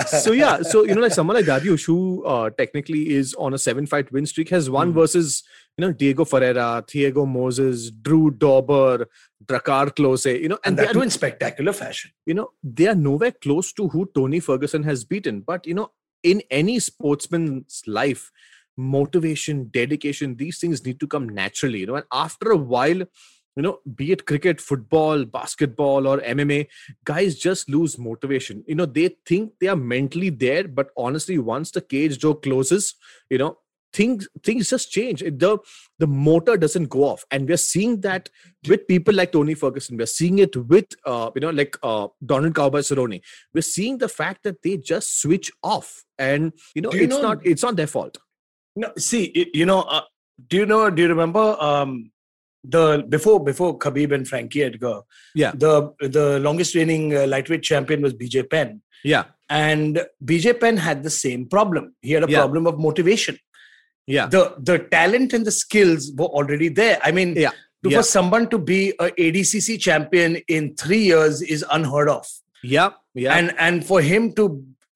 so 0.05 0.33
yeah 0.33 0.63
so 0.63 0.85
you 0.85 0.95
know 0.95 1.01
like 1.03 1.13
someone 1.13 1.37
like 1.37 1.45
Dariush 1.47 1.85
who 1.87 2.25
uh, 2.25 2.51
technically 2.51 3.11
is 3.15 3.35
on 3.35 3.55
a 3.55 3.59
seven 3.59 3.87
fight 3.87 4.11
win 4.13 4.27
streak 4.27 4.49
has 4.51 4.71
won 4.71 4.89
Hmm. 4.89 4.95
versus 5.01 5.43
you 5.77 5.85
know 5.87 5.93
Diego 5.93 6.25
Ferreira 6.25 6.85
Thiago 6.87 7.27
Moisés 7.27 7.91
Drew 8.03 8.31
Dober 8.31 9.07
Drakkar 9.45 9.91
Klose 9.95 10.41
you 10.41 10.49
know 10.49 10.59
and 10.65 10.77
they 10.77 10.85
that 10.87 10.93
too 10.93 11.03
in 11.03 11.11
spectacular 11.11 11.73
fashion. 11.73 12.11
you 12.27 12.35
know 12.35 12.51
they 12.63 12.87
are 12.87 12.95
nowhere 12.95 13.33
close 13.33 13.73
to 13.75 13.89
who 13.89 14.09
Tony 14.15 14.41
Ferguson 14.41 14.83
has 14.85 15.05
beaten 15.05 15.41
but 15.41 15.67
you 15.67 15.75
know 15.75 15.91
in 16.23 16.43
any 16.51 16.79
sportsman's 16.79 17.83
life 17.87 18.31
motivation 18.77 19.69
dedication 19.73 20.37
these 20.37 20.59
things 20.59 20.85
need 20.85 20.99
to 21.01 21.07
come 21.07 21.29
naturally 21.29 21.81
you 21.81 21.87
know? 21.87 21.97
And 21.97 22.07
after 22.13 22.51
a 22.51 22.57
while 22.57 23.03
you 23.57 23.63
know 23.63 23.79
be 23.95 24.11
it 24.13 24.27
cricket 24.27 24.61
football 24.61 25.25
basketball 25.25 26.09
or 26.09 26.19
mma 26.19 26.67
guys 27.05 27.39
just 27.39 27.69
lose 27.69 27.99
motivation. 27.99 28.65
You 28.67 28.75
know 28.75 28.87
they 28.87 29.17
think 29.27 29.53
they 29.61 29.69
are 29.69 29.77
mentally 29.77 30.31
there 30.31 30.67
but 30.67 30.89
honestly 30.97 31.39
once 31.39 31.71
the 31.71 31.81
cage 31.81 32.19
door 32.19 32.35
closes 32.39 32.95
you 33.31 33.39
know 33.39 33.59
things 33.93 34.27
things 34.43 34.69
just 34.69 34.91
change. 34.91 35.21
The 35.21 35.59
the 36.01 36.07
motor 36.09 36.57
doesn't 36.57 36.89
go 36.89 37.05
off. 37.05 37.25
And 37.31 37.49
we're 37.49 37.57
seeing 37.57 38.01
that 38.01 38.29
with 38.69 38.89
people 38.89 39.15
like 39.15 39.31
tony 39.31 39.55
ferguson. 39.55 39.97
We're 39.97 40.07
seeing 40.07 40.41
it 40.41 40.57
with 40.57 40.87
uh, 41.07 41.31
you 41.37 41.41
know 41.41 41.51
like 41.51 41.77
uh, 41.83 42.09
donald 42.27 42.57
cowboy 42.57 42.81
cerrone. 42.81 43.21
We're 43.55 43.63
seeing 43.63 43.99
the 43.99 44.09
fact 44.09 44.43
that 44.43 44.63
they 44.63 44.77
just 44.79 45.21
switch 45.21 45.53
off. 45.63 46.03
And 46.19 46.53
you 46.75 46.83
know 46.83 46.93
you 46.93 47.05
it's 47.05 47.15
know- 47.15 47.23
not 47.23 47.47
it's 47.47 47.63
not 47.63 47.77
their 47.77 47.87
fault 47.87 48.19
No, 48.77 48.93
see, 48.99 49.51
you 49.55 49.67
know, 49.67 49.83
uh, 49.83 50.03
do 50.49 50.57
you 50.57 50.67
know? 50.67 50.91
Do 50.91 51.03
you 51.03 51.09
remember 51.09 51.57
um, 51.61 52.11
the 52.65 53.05
before 53.09 53.43
before 53.43 53.79
Khabib 53.79 54.13
and 54.13 54.27
Frankie 54.27 54.63
Edgar? 54.65 55.03
Yeah. 55.35 55.53
The 55.55 55.93
the 56.01 56.41
longest 56.41 56.75
reigning 56.75 57.17
uh, 57.17 57.27
lightweight 57.27 57.63
champion 57.63 58.03
was 58.03 58.15
BJ 58.15 58.49
Penn, 58.51 58.83
yeah 59.05 59.25
and 59.51 60.05
BJ 60.25 60.59
Penn 60.59 60.77
had 60.79 61.03
the 61.03 61.11
same 61.11 61.47
problem. 61.47 61.95
He 62.03 62.13
had 62.13 62.25
a 62.25 62.31
Yeah. 62.31 62.39
problem 62.41 62.67
of 62.67 62.79
motivation. 62.79 63.39
yeah 64.07 64.27
The 64.27 64.55
the 64.59 64.79
talent 64.95 65.33
and 65.37 65.45
the 65.47 65.53
skills 65.53 66.11
were 66.19 66.27
already 66.39 66.69
there. 66.69 66.99
I 67.03 67.11
mean, 67.13 67.35
Yeah. 67.37 67.51
to- 67.85 67.91
Yeah. 67.91 67.99
for 67.99 68.03
someone 68.03 68.49
to 68.55 68.59
be 68.59 68.81
a 68.99 69.07
ADCC 69.25 69.77
champion 69.79 70.37
in 70.49 70.75
three 70.83 71.03
years 71.13 71.43
is 71.43 71.65
unheard 71.79 72.09
of. 72.19 72.27
yeah 72.75 72.91
yeah 73.23 73.35
and 73.39 73.49
and 73.67 73.85
for 73.89 73.99
him 74.11 74.23
to 74.39 74.45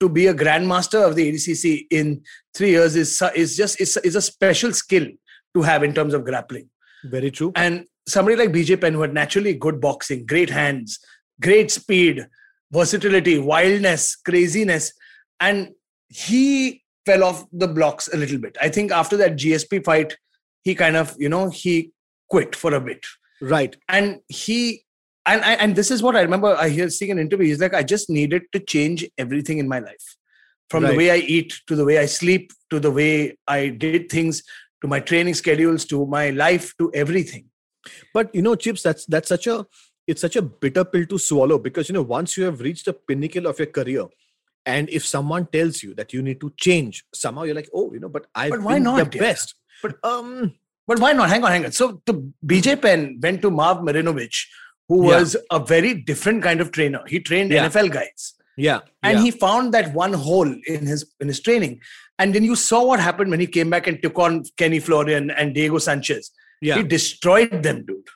to 0.00 0.08
be 0.08 0.26
a 0.26 0.34
grandmaster 0.34 1.06
of 1.06 1.16
the 1.16 1.32
ADCC 1.32 1.86
in 1.90 2.22
three 2.54 2.70
years 2.70 2.96
is 2.96 3.22
is 3.34 3.56
just 3.56 3.80
is, 3.80 3.96
is 3.98 4.16
a 4.16 4.22
special 4.22 4.72
skill 4.72 5.06
to 5.54 5.62
have 5.62 5.82
in 5.82 5.92
terms 5.92 6.14
of 6.14 6.24
grappling. 6.24 6.68
very 7.04 7.30
true 7.30 7.52
And 7.56 7.86
somebody 8.06 8.36
like 8.36 8.50
BJ 8.50 8.80
Penn, 8.80 8.94
who 8.94 9.02
had 9.02 9.14
naturally 9.14 9.54
good 9.54 9.80
boxing, 9.80 10.26
great 10.26 10.50
hands, 10.50 10.98
great 11.40 11.70
speed, 11.70 12.26
versatility, 12.72 13.38
wildness, 13.38 14.16
craziness, 14.16 14.92
and 15.40 15.70
he 16.08 16.82
fell 17.06 17.24
off 17.24 17.44
the 17.52 17.68
blocks 17.68 18.08
a 18.12 18.16
little 18.16 18.38
bit. 18.38 18.56
I 18.60 18.68
think 18.68 18.92
after 18.92 19.16
that 19.18 19.36
GSP 19.36 19.84
fight, 19.84 20.16
he 20.62 20.74
kind 20.74 20.96
of 20.96 21.14
you 21.18 21.28
know 21.28 21.50
he 21.50 21.92
quit 22.30 22.54
for 22.54 22.74
a 22.74 22.80
bit 22.80 23.04
right 23.40 23.76
and 23.88 24.18
he 24.28 24.82
and 25.32 25.42
and 25.48 25.60
and 25.62 25.76
this 25.76 25.90
is 25.90 26.02
what 26.02 26.16
I 26.16 26.22
remember. 26.22 26.54
I 26.64 26.68
hear 26.68 26.88
seeing 26.90 27.10
an 27.12 27.18
interview. 27.18 27.46
He's 27.48 27.60
like, 27.60 27.74
I 27.74 27.82
just 27.82 28.10
needed 28.10 28.42
to 28.52 28.60
change 28.60 29.04
everything 29.24 29.58
in 29.58 29.68
my 29.74 29.78
life, 29.88 30.06
from 30.70 30.84
Right. 30.84 30.90
the 30.92 30.96
way 31.00 31.10
I 31.10 31.16
eat 31.36 31.54
to 31.68 31.76
the 31.80 31.84
way 31.90 31.98
I 31.98 32.06
sleep 32.06 32.52
to 32.70 32.80
the 32.86 32.90
way 33.00 33.36
I 33.46 33.68
did 33.68 34.08
things 34.10 34.42
to 34.82 34.88
my 34.94 35.00
training 35.00 35.34
schedules 35.34 35.84
to 35.92 36.06
my 36.06 36.30
life 36.30 36.72
to 36.78 36.90
everything. 37.04 37.44
but 38.14 38.32
you 38.36 38.42
know 38.44 38.52
chips 38.62 38.82
that's 38.86 39.04
that's 39.12 39.28
such 39.32 39.46
a 39.52 39.54
it's 40.12 40.22
such 40.24 40.36
a 40.40 40.42
bitter 40.64 40.82
pill 40.92 41.04
to 41.12 41.18
swallow 41.26 41.56
because 41.66 41.88
you 41.88 41.94
know 41.96 42.02
once 42.10 42.36
you 42.38 42.44
have 42.48 42.58
reached 42.66 42.86
the 42.88 42.92
pinnacle 43.10 43.46
of 43.50 43.60
your 43.62 43.68
career 43.78 44.04
and 44.74 44.90
if 44.98 45.06
someone 45.12 45.46
tells 45.56 45.82
you 45.84 45.90
that 46.00 46.12
you 46.16 46.20
need 46.28 46.40
to 46.44 46.50
change 46.66 46.98
somehow 47.22 47.44
you're 47.48 47.58
like 47.60 47.70
oh 47.80 47.86
you 47.94 48.00
know 48.04 48.10
but 48.16 48.26
i've 48.42 48.52
But 48.56 48.62
why 48.66 48.74
been 48.74 48.86
not, 48.88 48.98
the 49.12 49.16
yeah? 49.18 49.24
best 49.26 49.54
But- 49.84 49.96
um 50.12 50.32
But 50.90 51.00
why 51.04 51.08
not? 51.16 51.28
Hang 51.30 51.42
on, 51.46 51.50
hang 51.54 51.64
on. 51.68 51.72
So 51.78 51.86
the 52.10 52.14
BJ 52.50 52.74
Penn 52.84 53.00
went 53.24 53.40
to 53.46 53.48
Marv 53.56 53.80
Marinovich, 53.88 54.36
who 54.88 55.08
Yeah. 55.08 55.18
was 55.20 55.36
a 55.50 55.58
very 55.58 55.94
different 55.94 56.42
kind 56.42 56.60
of 56.60 56.72
trainer. 56.72 57.02
He 57.06 57.20
trained 57.20 57.50
Yeah. 57.52 57.66
NFL 57.68 57.88
guys. 57.92 58.34
yeah. 58.56 58.80
And 59.02 59.18
yeah, 59.18 59.24
he 59.24 59.30
found 59.30 59.72
that 59.74 59.92
one 59.94 60.12
hole 60.12 60.50
in 60.66 60.86
his 60.92 61.04
in 61.20 61.28
his 61.28 61.40
training. 61.40 61.80
And 62.18 62.34
then 62.34 62.42
you 62.44 62.56
saw 62.56 62.84
what 62.84 62.98
happened 63.08 63.30
when 63.30 63.38
he 63.38 63.46
came 63.46 63.70
back 63.70 63.86
and 63.86 64.02
took 64.02 64.18
on 64.18 64.42
kenny 64.56 64.80
florian 64.86 65.30
and 65.30 65.54
diego 65.58 65.78
sanchez. 65.78 66.30
Yeah. 66.60 66.76
He 66.78 66.82
destroyed 66.82 67.62
them 67.66 67.84
dude. 67.86 68.08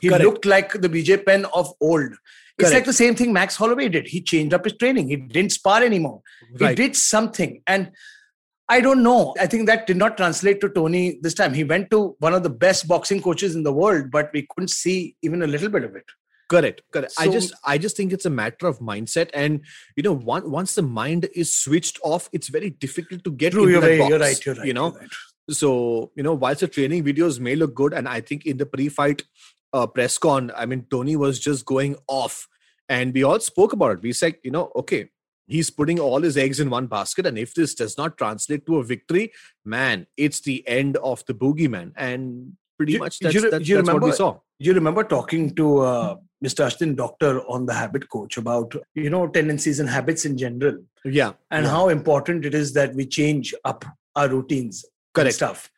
He 0.00 0.08
Correct. 0.08 0.24
looked 0.24 0.46
like 0.54 0.72
the 0.86 0.88
bj 0.88 1.24
penn 1.28 1.44
of 1.60 1.72
old. 1.80 2.12
It's 2.58 2.72
like 2.72 2.86
the 2.86 2.92
same 2.92 3.14
thing 3.14 3.32
max 3.32 3.54
holloway 3.54 3.88
did. 3.88 4.08
He 4.08 4.20
changed 4.20 4.52
up 4.52 4.64
his 4.64 4.76
training. 4.76 5.08
He 5.10 5.16
didn't 5.16 5.52
spar 5.52 5.80
anymore. 5.84 6.22
He 6.58 6.74
did 6.74 6.96
something. 6.96 7.62
And 7.68 7.92
i 8.68 8.80
don't 8.80 9.02
know. 9.02 9.34
I 9.40 9.46
think 9.46 9.66
that 9.66 9.86
did 9.86 9.96
not 9.96 10.16
translate 10.16 10.60
to 10.60 10.68
tony 10.68 11.18
this 11.22 11.34
time. 11.34 11.54
He 11.54 11.64
went 11.64 11.90
to 11.90 12.16
one 12.18 12.34
of 12.34 12.42
the 12.42 12.50
best 12.50 12.86
boxing 12.86 13.22
coaches 13.22 13.54
in 13.54 13.62
the 13.62 13.72
world 13.72 14.10
but 14.10 14.30
we 14.32 14.46
couldn't 14.50 14.68
see 14.68 15.16
even 15.22 15.42
a 15.42 15.46
little 15.46 15.68
bit 15.68 15.84
of 15.84 15.96
it. 15.96 16.04
Correct 16.48 16.82
correct. 16.92 17.12
I 17.18 17.28
just 17.28 17.52
i 17.64 17.78
just 17.78 17.96
think 17.96 18.12
it's 18.12 18.24
a 18.24 18.30
matter 18.30 18.66
of 18.66 18.78
mindset 18.78 19.30
and 19.34 19.60
you 19.96 20.02
know 20.02 20.14
one, 20.14 20.50
once 20.50 20.74
the 20.74 20.82
mind 20.82 21.28
is 21.34 21.52
switched 21.56 21.98
off 22.02 22.28
it's 22.32 22.48
very 22.48 22.70
difficult 22.70 23.24
to 23.24 23.30
get 23.30 23.52
into 23.52 23.68
you're, 23.68 23.82
you're 23.88 24.00
right 24.00 24.08
you're 24.08 24.18
right 24.18 24.64
you 24.64 24.72
know? 24.72 24.92
right. 24.92 25.10
so 25.50 26.10
you 26.14 26.22
know 26.22 26.32
whilst 26.32 26.60
the 26.60 26.68
training 26.68 27.04
videos 27.04 27.38
may 27.38 27.54
look 27.54 27.74
good 27.74 27.92
and 27.92 28.08
i 28.08 28.20
think 28.20 28.46
in 28.46 28.56
the 28.56 28.64
pre-fight 28.64 29.22
uh, 29.74 29.86
press 29.86 30.16
con 30.16 30.50
i 30.56 30.64
mean 30.64 30.86
tony 30.90 31.16
was 31.16 31.38
just 31.38 31.64
going 31.64 31.96
off. 32.06 32.46
And 32.90 33.12
we 33.12 33.22
all 33.22 33.38
spoke 33.38 33.74
about 33.74 33.98
it. 33.98 34.02
We 34.02 34.14
said 34.14 34.36
you 34.42 34.50
know 34.50 34.72
okay 34.74 35.10
he's 35.48 35.70
putting 35.70 35.98
all 35.98 36.20
his 36.20 36.36
eggs 36.36 36.60
in 36.60 36.68
one 36.70 36.86
basket 36.86 37.26
and 37.26 37.38
if 37.38 37.54
this 37.54 37.74
does 37.74 37.96
not 37.98 38.16
translate 38.18 38.64
to 38.66 38.76
a 38.78 38.84
victory 38.84 39.32
man 39.64 40.06
it's 40.16 40.40
the 40.40 40.56
end 40.68 40.96
of 40.98 41.24
the 41.26 41.34
boogeyman 41.34 41.92
and 41.96 42.52
pretty 42.76 42.92
You- 42.94 42.98
much 43.04 43.20
you 43.20 43.24
that's, 43.30 43.42
re- 43.44 43.50
that's, 43.50 43.68
you 43.68 43.76
that's 43.76 43.86
what 43.88 43.94
we 43.94 43.98
remember- 44.00 44.16
saw 44.16 44.38
you 44.60 44.74
remember 44.74 45.04
talking 45.04 45.54
to 45.54 45.78
uh, 45.80 46.16
Mr. 46.44 46.64
Ashdin 46.66 46.94
Doctor 46.96 47.30
on 47.48 47.64
the 47.66 47.74
Habit 47.74 48.08
Coach 48.08 48.36
about 48.36 48.74
you 48.94 49.10
know 49.10 49.26
tendencies 49.28 49.78
and 49.80 49.88
habits 49.88 50.24
in 50.24 50.36
general, 50.36 50.76
yeah 51.04 51.32
and 51.52 51.64
yeah, 51.64 51.70
how 51.70 51.88
important 51.88 52.44
it 52.44 52.54
is 52.54 52.72
that 52.74 52.94
we 52.94 53.06
change 53.06 53.54
up 53.64 53.84
our 54.16 54.28
routines 54.28 54.84
correct 55.14 55.34
stuff, 55.36 55.70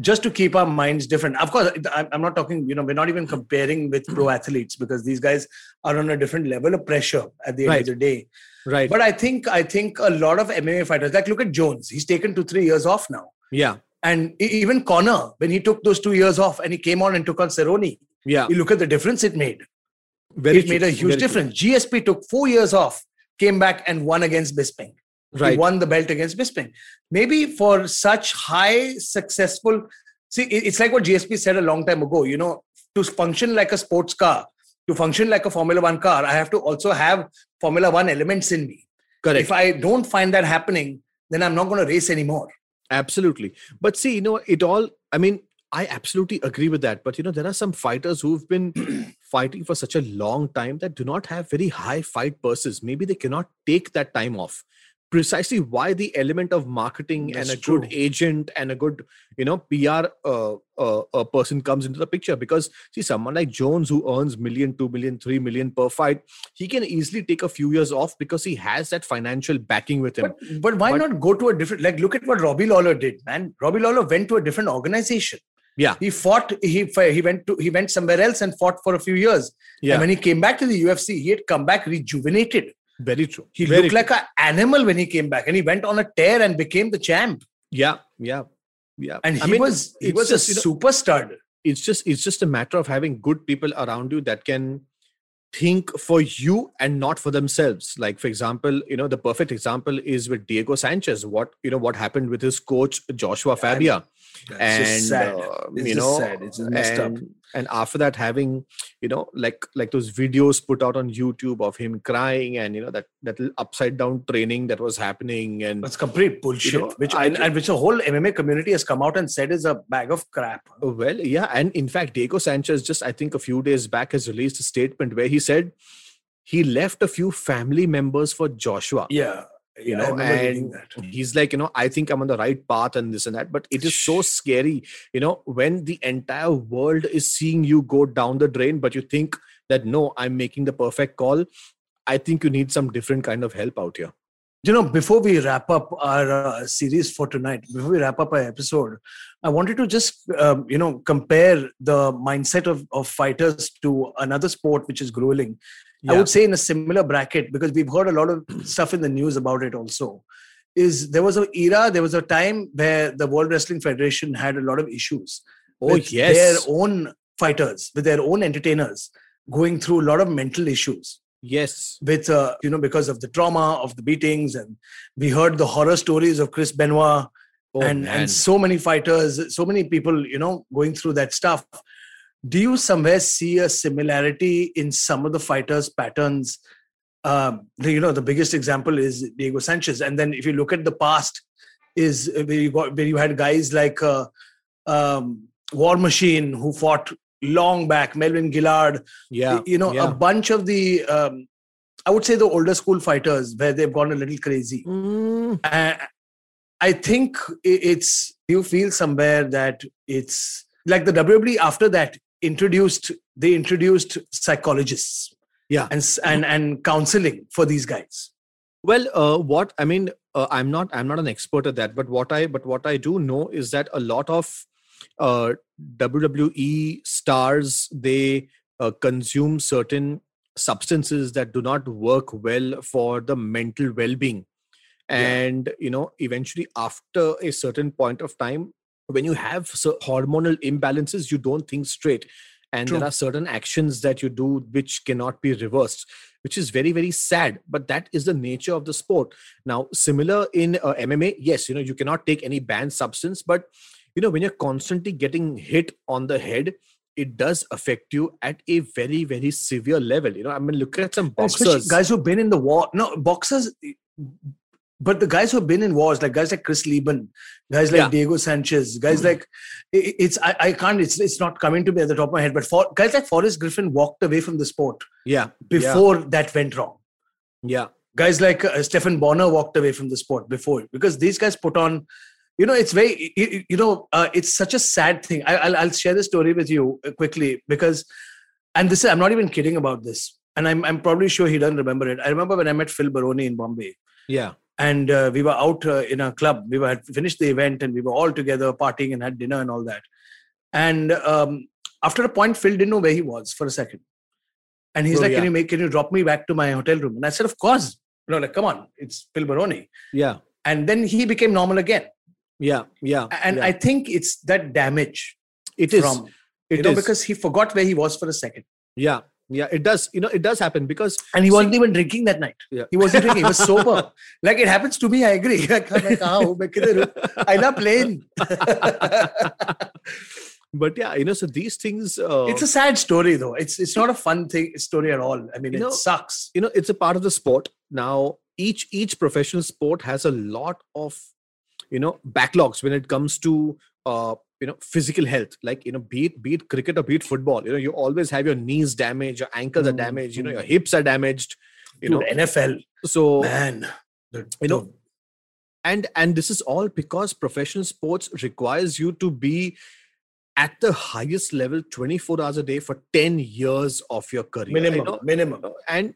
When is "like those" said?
109.74-110.10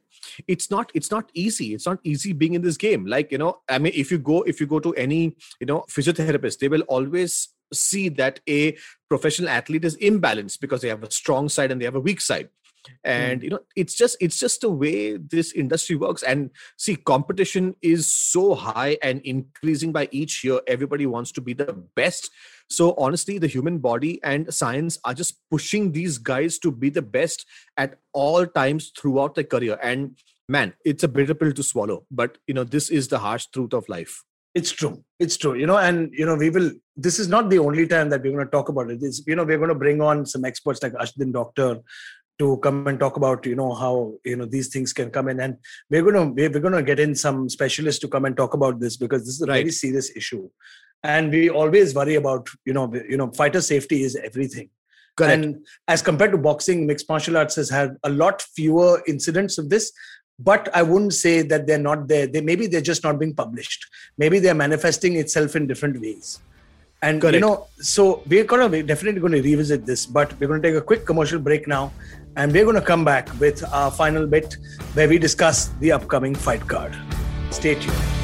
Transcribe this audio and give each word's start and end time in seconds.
it's 0.49 0.71
not 0.71 0.91
it's 0.95 1.11
not 1.11 1.31
easy 1.35 1.73
it's 1.75 1.87
not 1.87 1.99
easy 2.05 2.33
being 2.33 2.55
in 2.55 2.63
this 2.63 2.77
game 2.77 3.07
like 3.07 3.33
you 3.33 3.39
know 3.39 3.61
i 3.69 3.79
mean 3.79 3.93
if 3.95 4.11
you 4.11 4.19
go 4.19 4.43
if 4.43 4.61
you 4.61 4.67
go 4.67 4.79
to 4.79 4.93
any 4.95 5.37
you 5.61 5.67
know 5.67 5.85
physiotherapist 5.89 6.59
they 6.59 6.69
will 6.69 6.83
always 6.83 7.54
see 7.73 8.09
that 8.11 8.41
a 8.49 8.77
professional 9.09 9.49
athlete 9.49 9.85
is 9.85 9.97
imbalanced 9.99 10.61
because 10.61 10.83
they 10.83 10.89
have 10.89 11.03
a 11.03 11.11
strong 11.11 11.49
side 11.49 11.71
and 11.71 11.81
they 11.81 11.85
have 11.85 11.95
a 11.95 12.01
weak 12.01 12.21
side. 12.21 12.49
And 13.03 13.41
Hmm. 13.41 13.45
you 13.45 13.51
know 13.51 13.61
it's 13.77 13.95
just 13.95 14.17
it's 14.21 14.39
just 14.39 14.61
the 14.61 14.71
way 14.71 15.17
this 15.17 15.53
industry 15.53 15.97
works. 15.97 16.23
And 16.23 16.51
see 16.77 16.97
competition 16.97 17.77
is 17.81 18.13
so 18.13 18.55
high 18.55 18.99
and 19.03 19.23
increasing 19.23 19.93
by 19.93 20.09
each 20.11 20.45
year 20.45 20.61
everybody 20.67 21.07
wants 21.07 21.33
to 21.33 21.41
be 21.41 21.55
the 21.55 21.73
best. 21.97 22.31
So 22.69 22.95
honestly 22.99 23.39
the 23.39 23.47
human 23.47 23.79
body 23.79 24.23
and 24.23 24.53
science 24.53 24.99
are 25.05 25.15
just 25.15 25.41
pushing 25.51 25.93
these 25.93 26.19
guys 26.19 26.59
to 26.59 26.71
be 26.71 26.91
the 26.91 27.03
best 27.03 27.47
at 27.77 27.99
all 28.13 28.47
times 28.47 28.93
throughout 28.99 29.35
their 29.35 29.45
career. 29.45 29.79
And 29.83 30.19
man 30.47 30.75
it's 30.85 31.05
a 31.05 31.09
bitter 31.09 31.35
pill 31.35 31.53
to 31.53 31.63
swallow. 31.63 32.05
But 32.11 32.37
you 32.47 32.53
know 32.53 32.65
this 32.65 32.91
is 32.91 33.09
the 33.09 33.21
harsh 33.21 33.47
truth 33.47 33.73
of 33.73 33.89
life 33.89 34.23
it's 34.55 34.71
true. 34.71 35.03
It's 35.19 35.37
true. 35.37 35.55
You 35.55 35.67
know 35.67 35.79
and 35.79 36.11
you 36.13 36.27
know 36.27 36.37
we 36.37 36.51
will 36.51 36.71
this 36.97 37.19
is 37.19 37.29
not 37.29 37.51
the 37.51 37.59
only 37.59 37.87
time 37.87 38.09
that 38.11 38.23
we're 38.23 38.33
going 38.33 38.45
to 38.45 38.51
talk 38.51 38.69
about 38.69 38.91
it. 38.91 38.99
It's, 39.03 39.23
you 39.27 39.35
know 39.37 39.45
we're 39.45 39.59
going 39.59 39.69
to 39.71 39.75
bring 39.75 40.01
on 40.01 40.25
some 40.27 40.45
experts 40.45 40.83
like 40.83 40.93
ashdin 40.95 41.33
doctor 41.33 41.81
to 42.39 42.57
come 42.59 42.87
and 42.89 42.99
talk 42.99 43.17
about 43.17 43.47
you 43.47 43.55
know 43.55 43.73
how 43.75 44.15
you 44.25 44.37
know 44.37 44.45
these 44.45 44.69
things 44.69 44.93
can 44.93 45.11
come 45.11 45.29
in. 45.29 45.41
And 45.41 45.57
we're 45.91 46.03
going 46.03 46.15
to 46.15 46.49
we're, 46.49 46.61
going 46.61 46.73
to 46.75 46.83
get 46.83 47.01
in 47.01 47.15
some 47.15 47.49
specialists 47.49 48.01
to 48.01 48.09
come 48.09 48.25
and 48.25 48.37
talk 48.37 48.55
about 48.55 48.81
this 48.81 48.97
because 48.97 49.25
this 49.25 49.35
is 49.37 49.43
a 49.43 49.47
Right. 49.47 49.61
very 49.61 49.71
serious 49.73 50.15
issue. 50.17 50.49
And 51.03 51.31
we 51.31 51.51
always 51.51 51.95
worry 51.95 52.15
about 52.15 52.49
you 52.65 52.73
know 52.73 52.93
you 53.09 53.17
know 53.17 53.31
fighter 53.33 53.61
safety 53.61 54.03
is 54.05 54.17
everything. 54.17 54.71
Correct. 55.17 55.45
and 55.45 55.65
as 55.87 56.03
compared 56.03 56.33
to 56.33 56.39
boxing 56.39 56.89
mixed 56.89 57.09
martial 57.09 57.37
arts 57.37 57.55
has 57.55 57.71
had 57.71 57.97
a 58.03 58.09
lot 58.09 58.43
fewer 58.43 59.01
incidents 59.07 59.59
of 59.59 59.71
this 59.71 59.93
but 60.39 60.69
i 60.75 60.83
wouldn't 60.83 61.15
say 61.15 61.43
that 61.43 61.67
they're 61.67 61.79
not 61.79 62.09
there. 62.09 62.27
They 62.27 62.41
maybe 62.41 62.67
they're 62.67 62.81
just 62.81 63.05
not 63.05 63.19
being 63.19 63.35
published. 63.35 63.87
Maybe 64.19 64.39
they're 64.39 64.55
manifesting 64.55 65.17
itself 65.17 65.55
in 65.57 65.67
different 65.67 66.01
ways. 66.01 66.41
And 67.03 67.23
you 67.23 67.41
know 67.41 67.67
so 67.79 68.23
we're 68.27 68.45
gonna 68.45 68.69
we're 68.69 68.83
definitely 68.83 69.21
going 69.21 69.33
to 69.33 69.43
revisit 69.43 69.85
this 69.87 70.07
but 70.07 70.33
we're 70.41 70.49
going 70.49 70.63
to 70.63 70.69
take 70.69 70.77
a 70.77 70.81
quick 70.81 71.07
commercial 71.07 71.39
break 71.39 71.69
now. 71.69 71.93
And 72.37 72.53
we're 72.53 72.65
going 72.65 72.75
to 72.75 72.83
come 72.83 73.05
back 73.05 73.29
with 73.39 73.63
our 73.73 73.93
final 73.93 74.27
bit 74.27 74.57
where 74.95 75.09
we 75.09 75.19
discuss 75.19 75.69
the 75.79 75.93
upcoming 75.93 76.35
fight 76.35 76.67
card. 76.67 76.97
Stay 77.51 77.77
tuned 77.77 78.24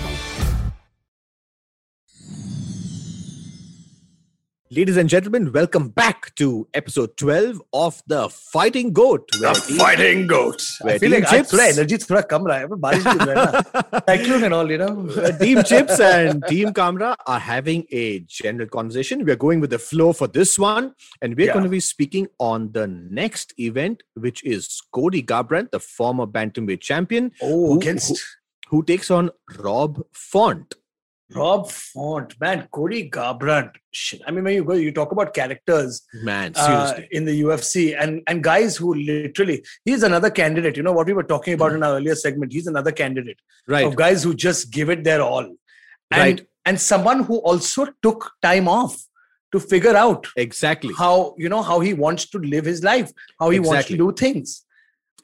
Ladies 4.72 4.98
and 4.98 5.08
gentlemen, 5.08 5.52
welcome 5.52 5.90
back 5.90 6.34
to 6.36 6.68
episode 6.74 7.16
12 7.18 7.62
of 7.72 8.02
The 8.08 8.30
Fighting 8.30 8.94
Goat. 8.94 9.30
where 9.40 9.54
the 9.54 9.60
Team- 9.60 9.78
fighting 9.78 10.26
goat 10.28 10.60
where 10.82 10.96
i 10.96 10.98
feel 10.98 11.12
Team 11.12 11.20
like 11.22 11.30
आज 11.30 11.36
Chips- 11.38 11.52
थोड़ा 11.52 11.66
energy 11.74 11.98
थोड़ा 12.10 12.22
कम 12.32 12.48
रहा 12.48 12.58
है 12.58 12.68
पर 12.68 12.76
बारिश 12.86 13.04
भी 13.04 13.12
हो 13.20 13.26
रहा 13.32 13.44
है 13.44 13.62
ना 13.62 14.02
cyclone 14.08 14.44
and 14.48 14.56
all 14.60 14.72
you 14.74 14.80
know 14.82 14.90
Uh, 15.26 15.32
Team 15.42 15.62
Chips 15.72 16.00
and 16.08 16.44
Team 16.48 16.74
Kamra 16.80 17.12
are 17.34 17.40
having 17.48 17.84
a 17.92 18.06
general 18.40 18.68
conversation. 18.78 19.24
We're 19.30 19.40
going 19.44 19.62
with 19.66 19.70
the 19.76 19.80
flow 19.88 20.08
for 20.22 20.28
this 20.40 20.56
one, 20.66 20.90
and 21.22 21.36
we're 21.38 21.48
Yeah. 21.50 21.58
going 21.60 21.68
to 21.70 21.74
be 21.76 21.82
speaking 21.90 22.28
on 22.40 22.72
the 22.80 22.88
next 23.22 23.54
event, 23.68 24.02
which 24.26 24.44
is 24.56 24.70
Cody 25.00 25.22
Garbrandt, 25.34 25.70
the 25.78 25.82
former 25.90 26.26
bantamweight 26.40 26.82
champion, 26.92 27.30
oh 27.42 27.54
Who- 27.68 27.78
against 27.78 28.26
who 28.74 28.82
takes 28.92 29.12
on 29.20 29.30
Rob 29.70 30.02
Font. 30.32 30.74
Rob 31.35 31.71
Font, 31.71 32.35
man, 32.41 32.69
Cody 32.73 33.09
Garbrandt. 33.11 33.73
Shit. 33.93 34.21
I 34.27 34.31
mean, 34.31 34.45
when 34.45 34.55
you 34.55 34.65
go, 34.65 34.75
you 34.75 34.93
talk 34.93 35.13
about 35.13 35.33
characters 35.35 36.03
Man, 36.23 36.53
uh, 36.57 37.01
in 37.11 37.25
the 37.25 37.41
UFC 37.43 37.97
and 38.01 38.23
and 38.27 38.43
guys 38.43 38.77
who 38.77 38.95
literally, 38.95 39.65
he's 39.85 40.03
another 40.03 40.31
candidate. 40.31 40.77
You 40.77 40.83
know 40.83 40.93
what 40.93 41.07
we 41.07 41.13
were 41.13 41.23
talking 41.25 41.55
about 41.55 41.73
in 41.73 41.83
our 41.83 41.97
earlier 41.97 42.15
segment. 42.15 42.53
He's 42.53 42.67
another 42.67 42.93
candidate 42.93 43.39
right. 43.69 43.87
of 43.87 43.97
guys 43.97 44.23
who 44.23 44.35
just 44.35 44.71
give 44.71 44.91
it 44.91 45.05
their 45.05 45.23
all, 45.23 45.45
and 45.45 45.59
Right. 46.11 46.47
and 46.67 46.81
someone 46.81 47.25
who 47.25 47.37
also 47.39 47.87
took 48.03 48.31
time 48.43 48.69
off 48.69 48.97
to 49.53 49.61
figure 49.61 49.97
out 49.97 50.27
Exactly. 50.37 50.95
how 50.97 51.35
you 51.39 51.49
know 51.49 51.63
how 51.63 51.81
he 51.81 51.95
wants 51.95 52.29
to 52.31 52.39
live 52.39 52.65
his 52.65 52.83
life, 52.85 53.11
how 53.39 53.51
he 53.51 53.61
wants 53.61 53.89
to 53.89 53.97
do 53.97 54.13
things. 54.13 54.65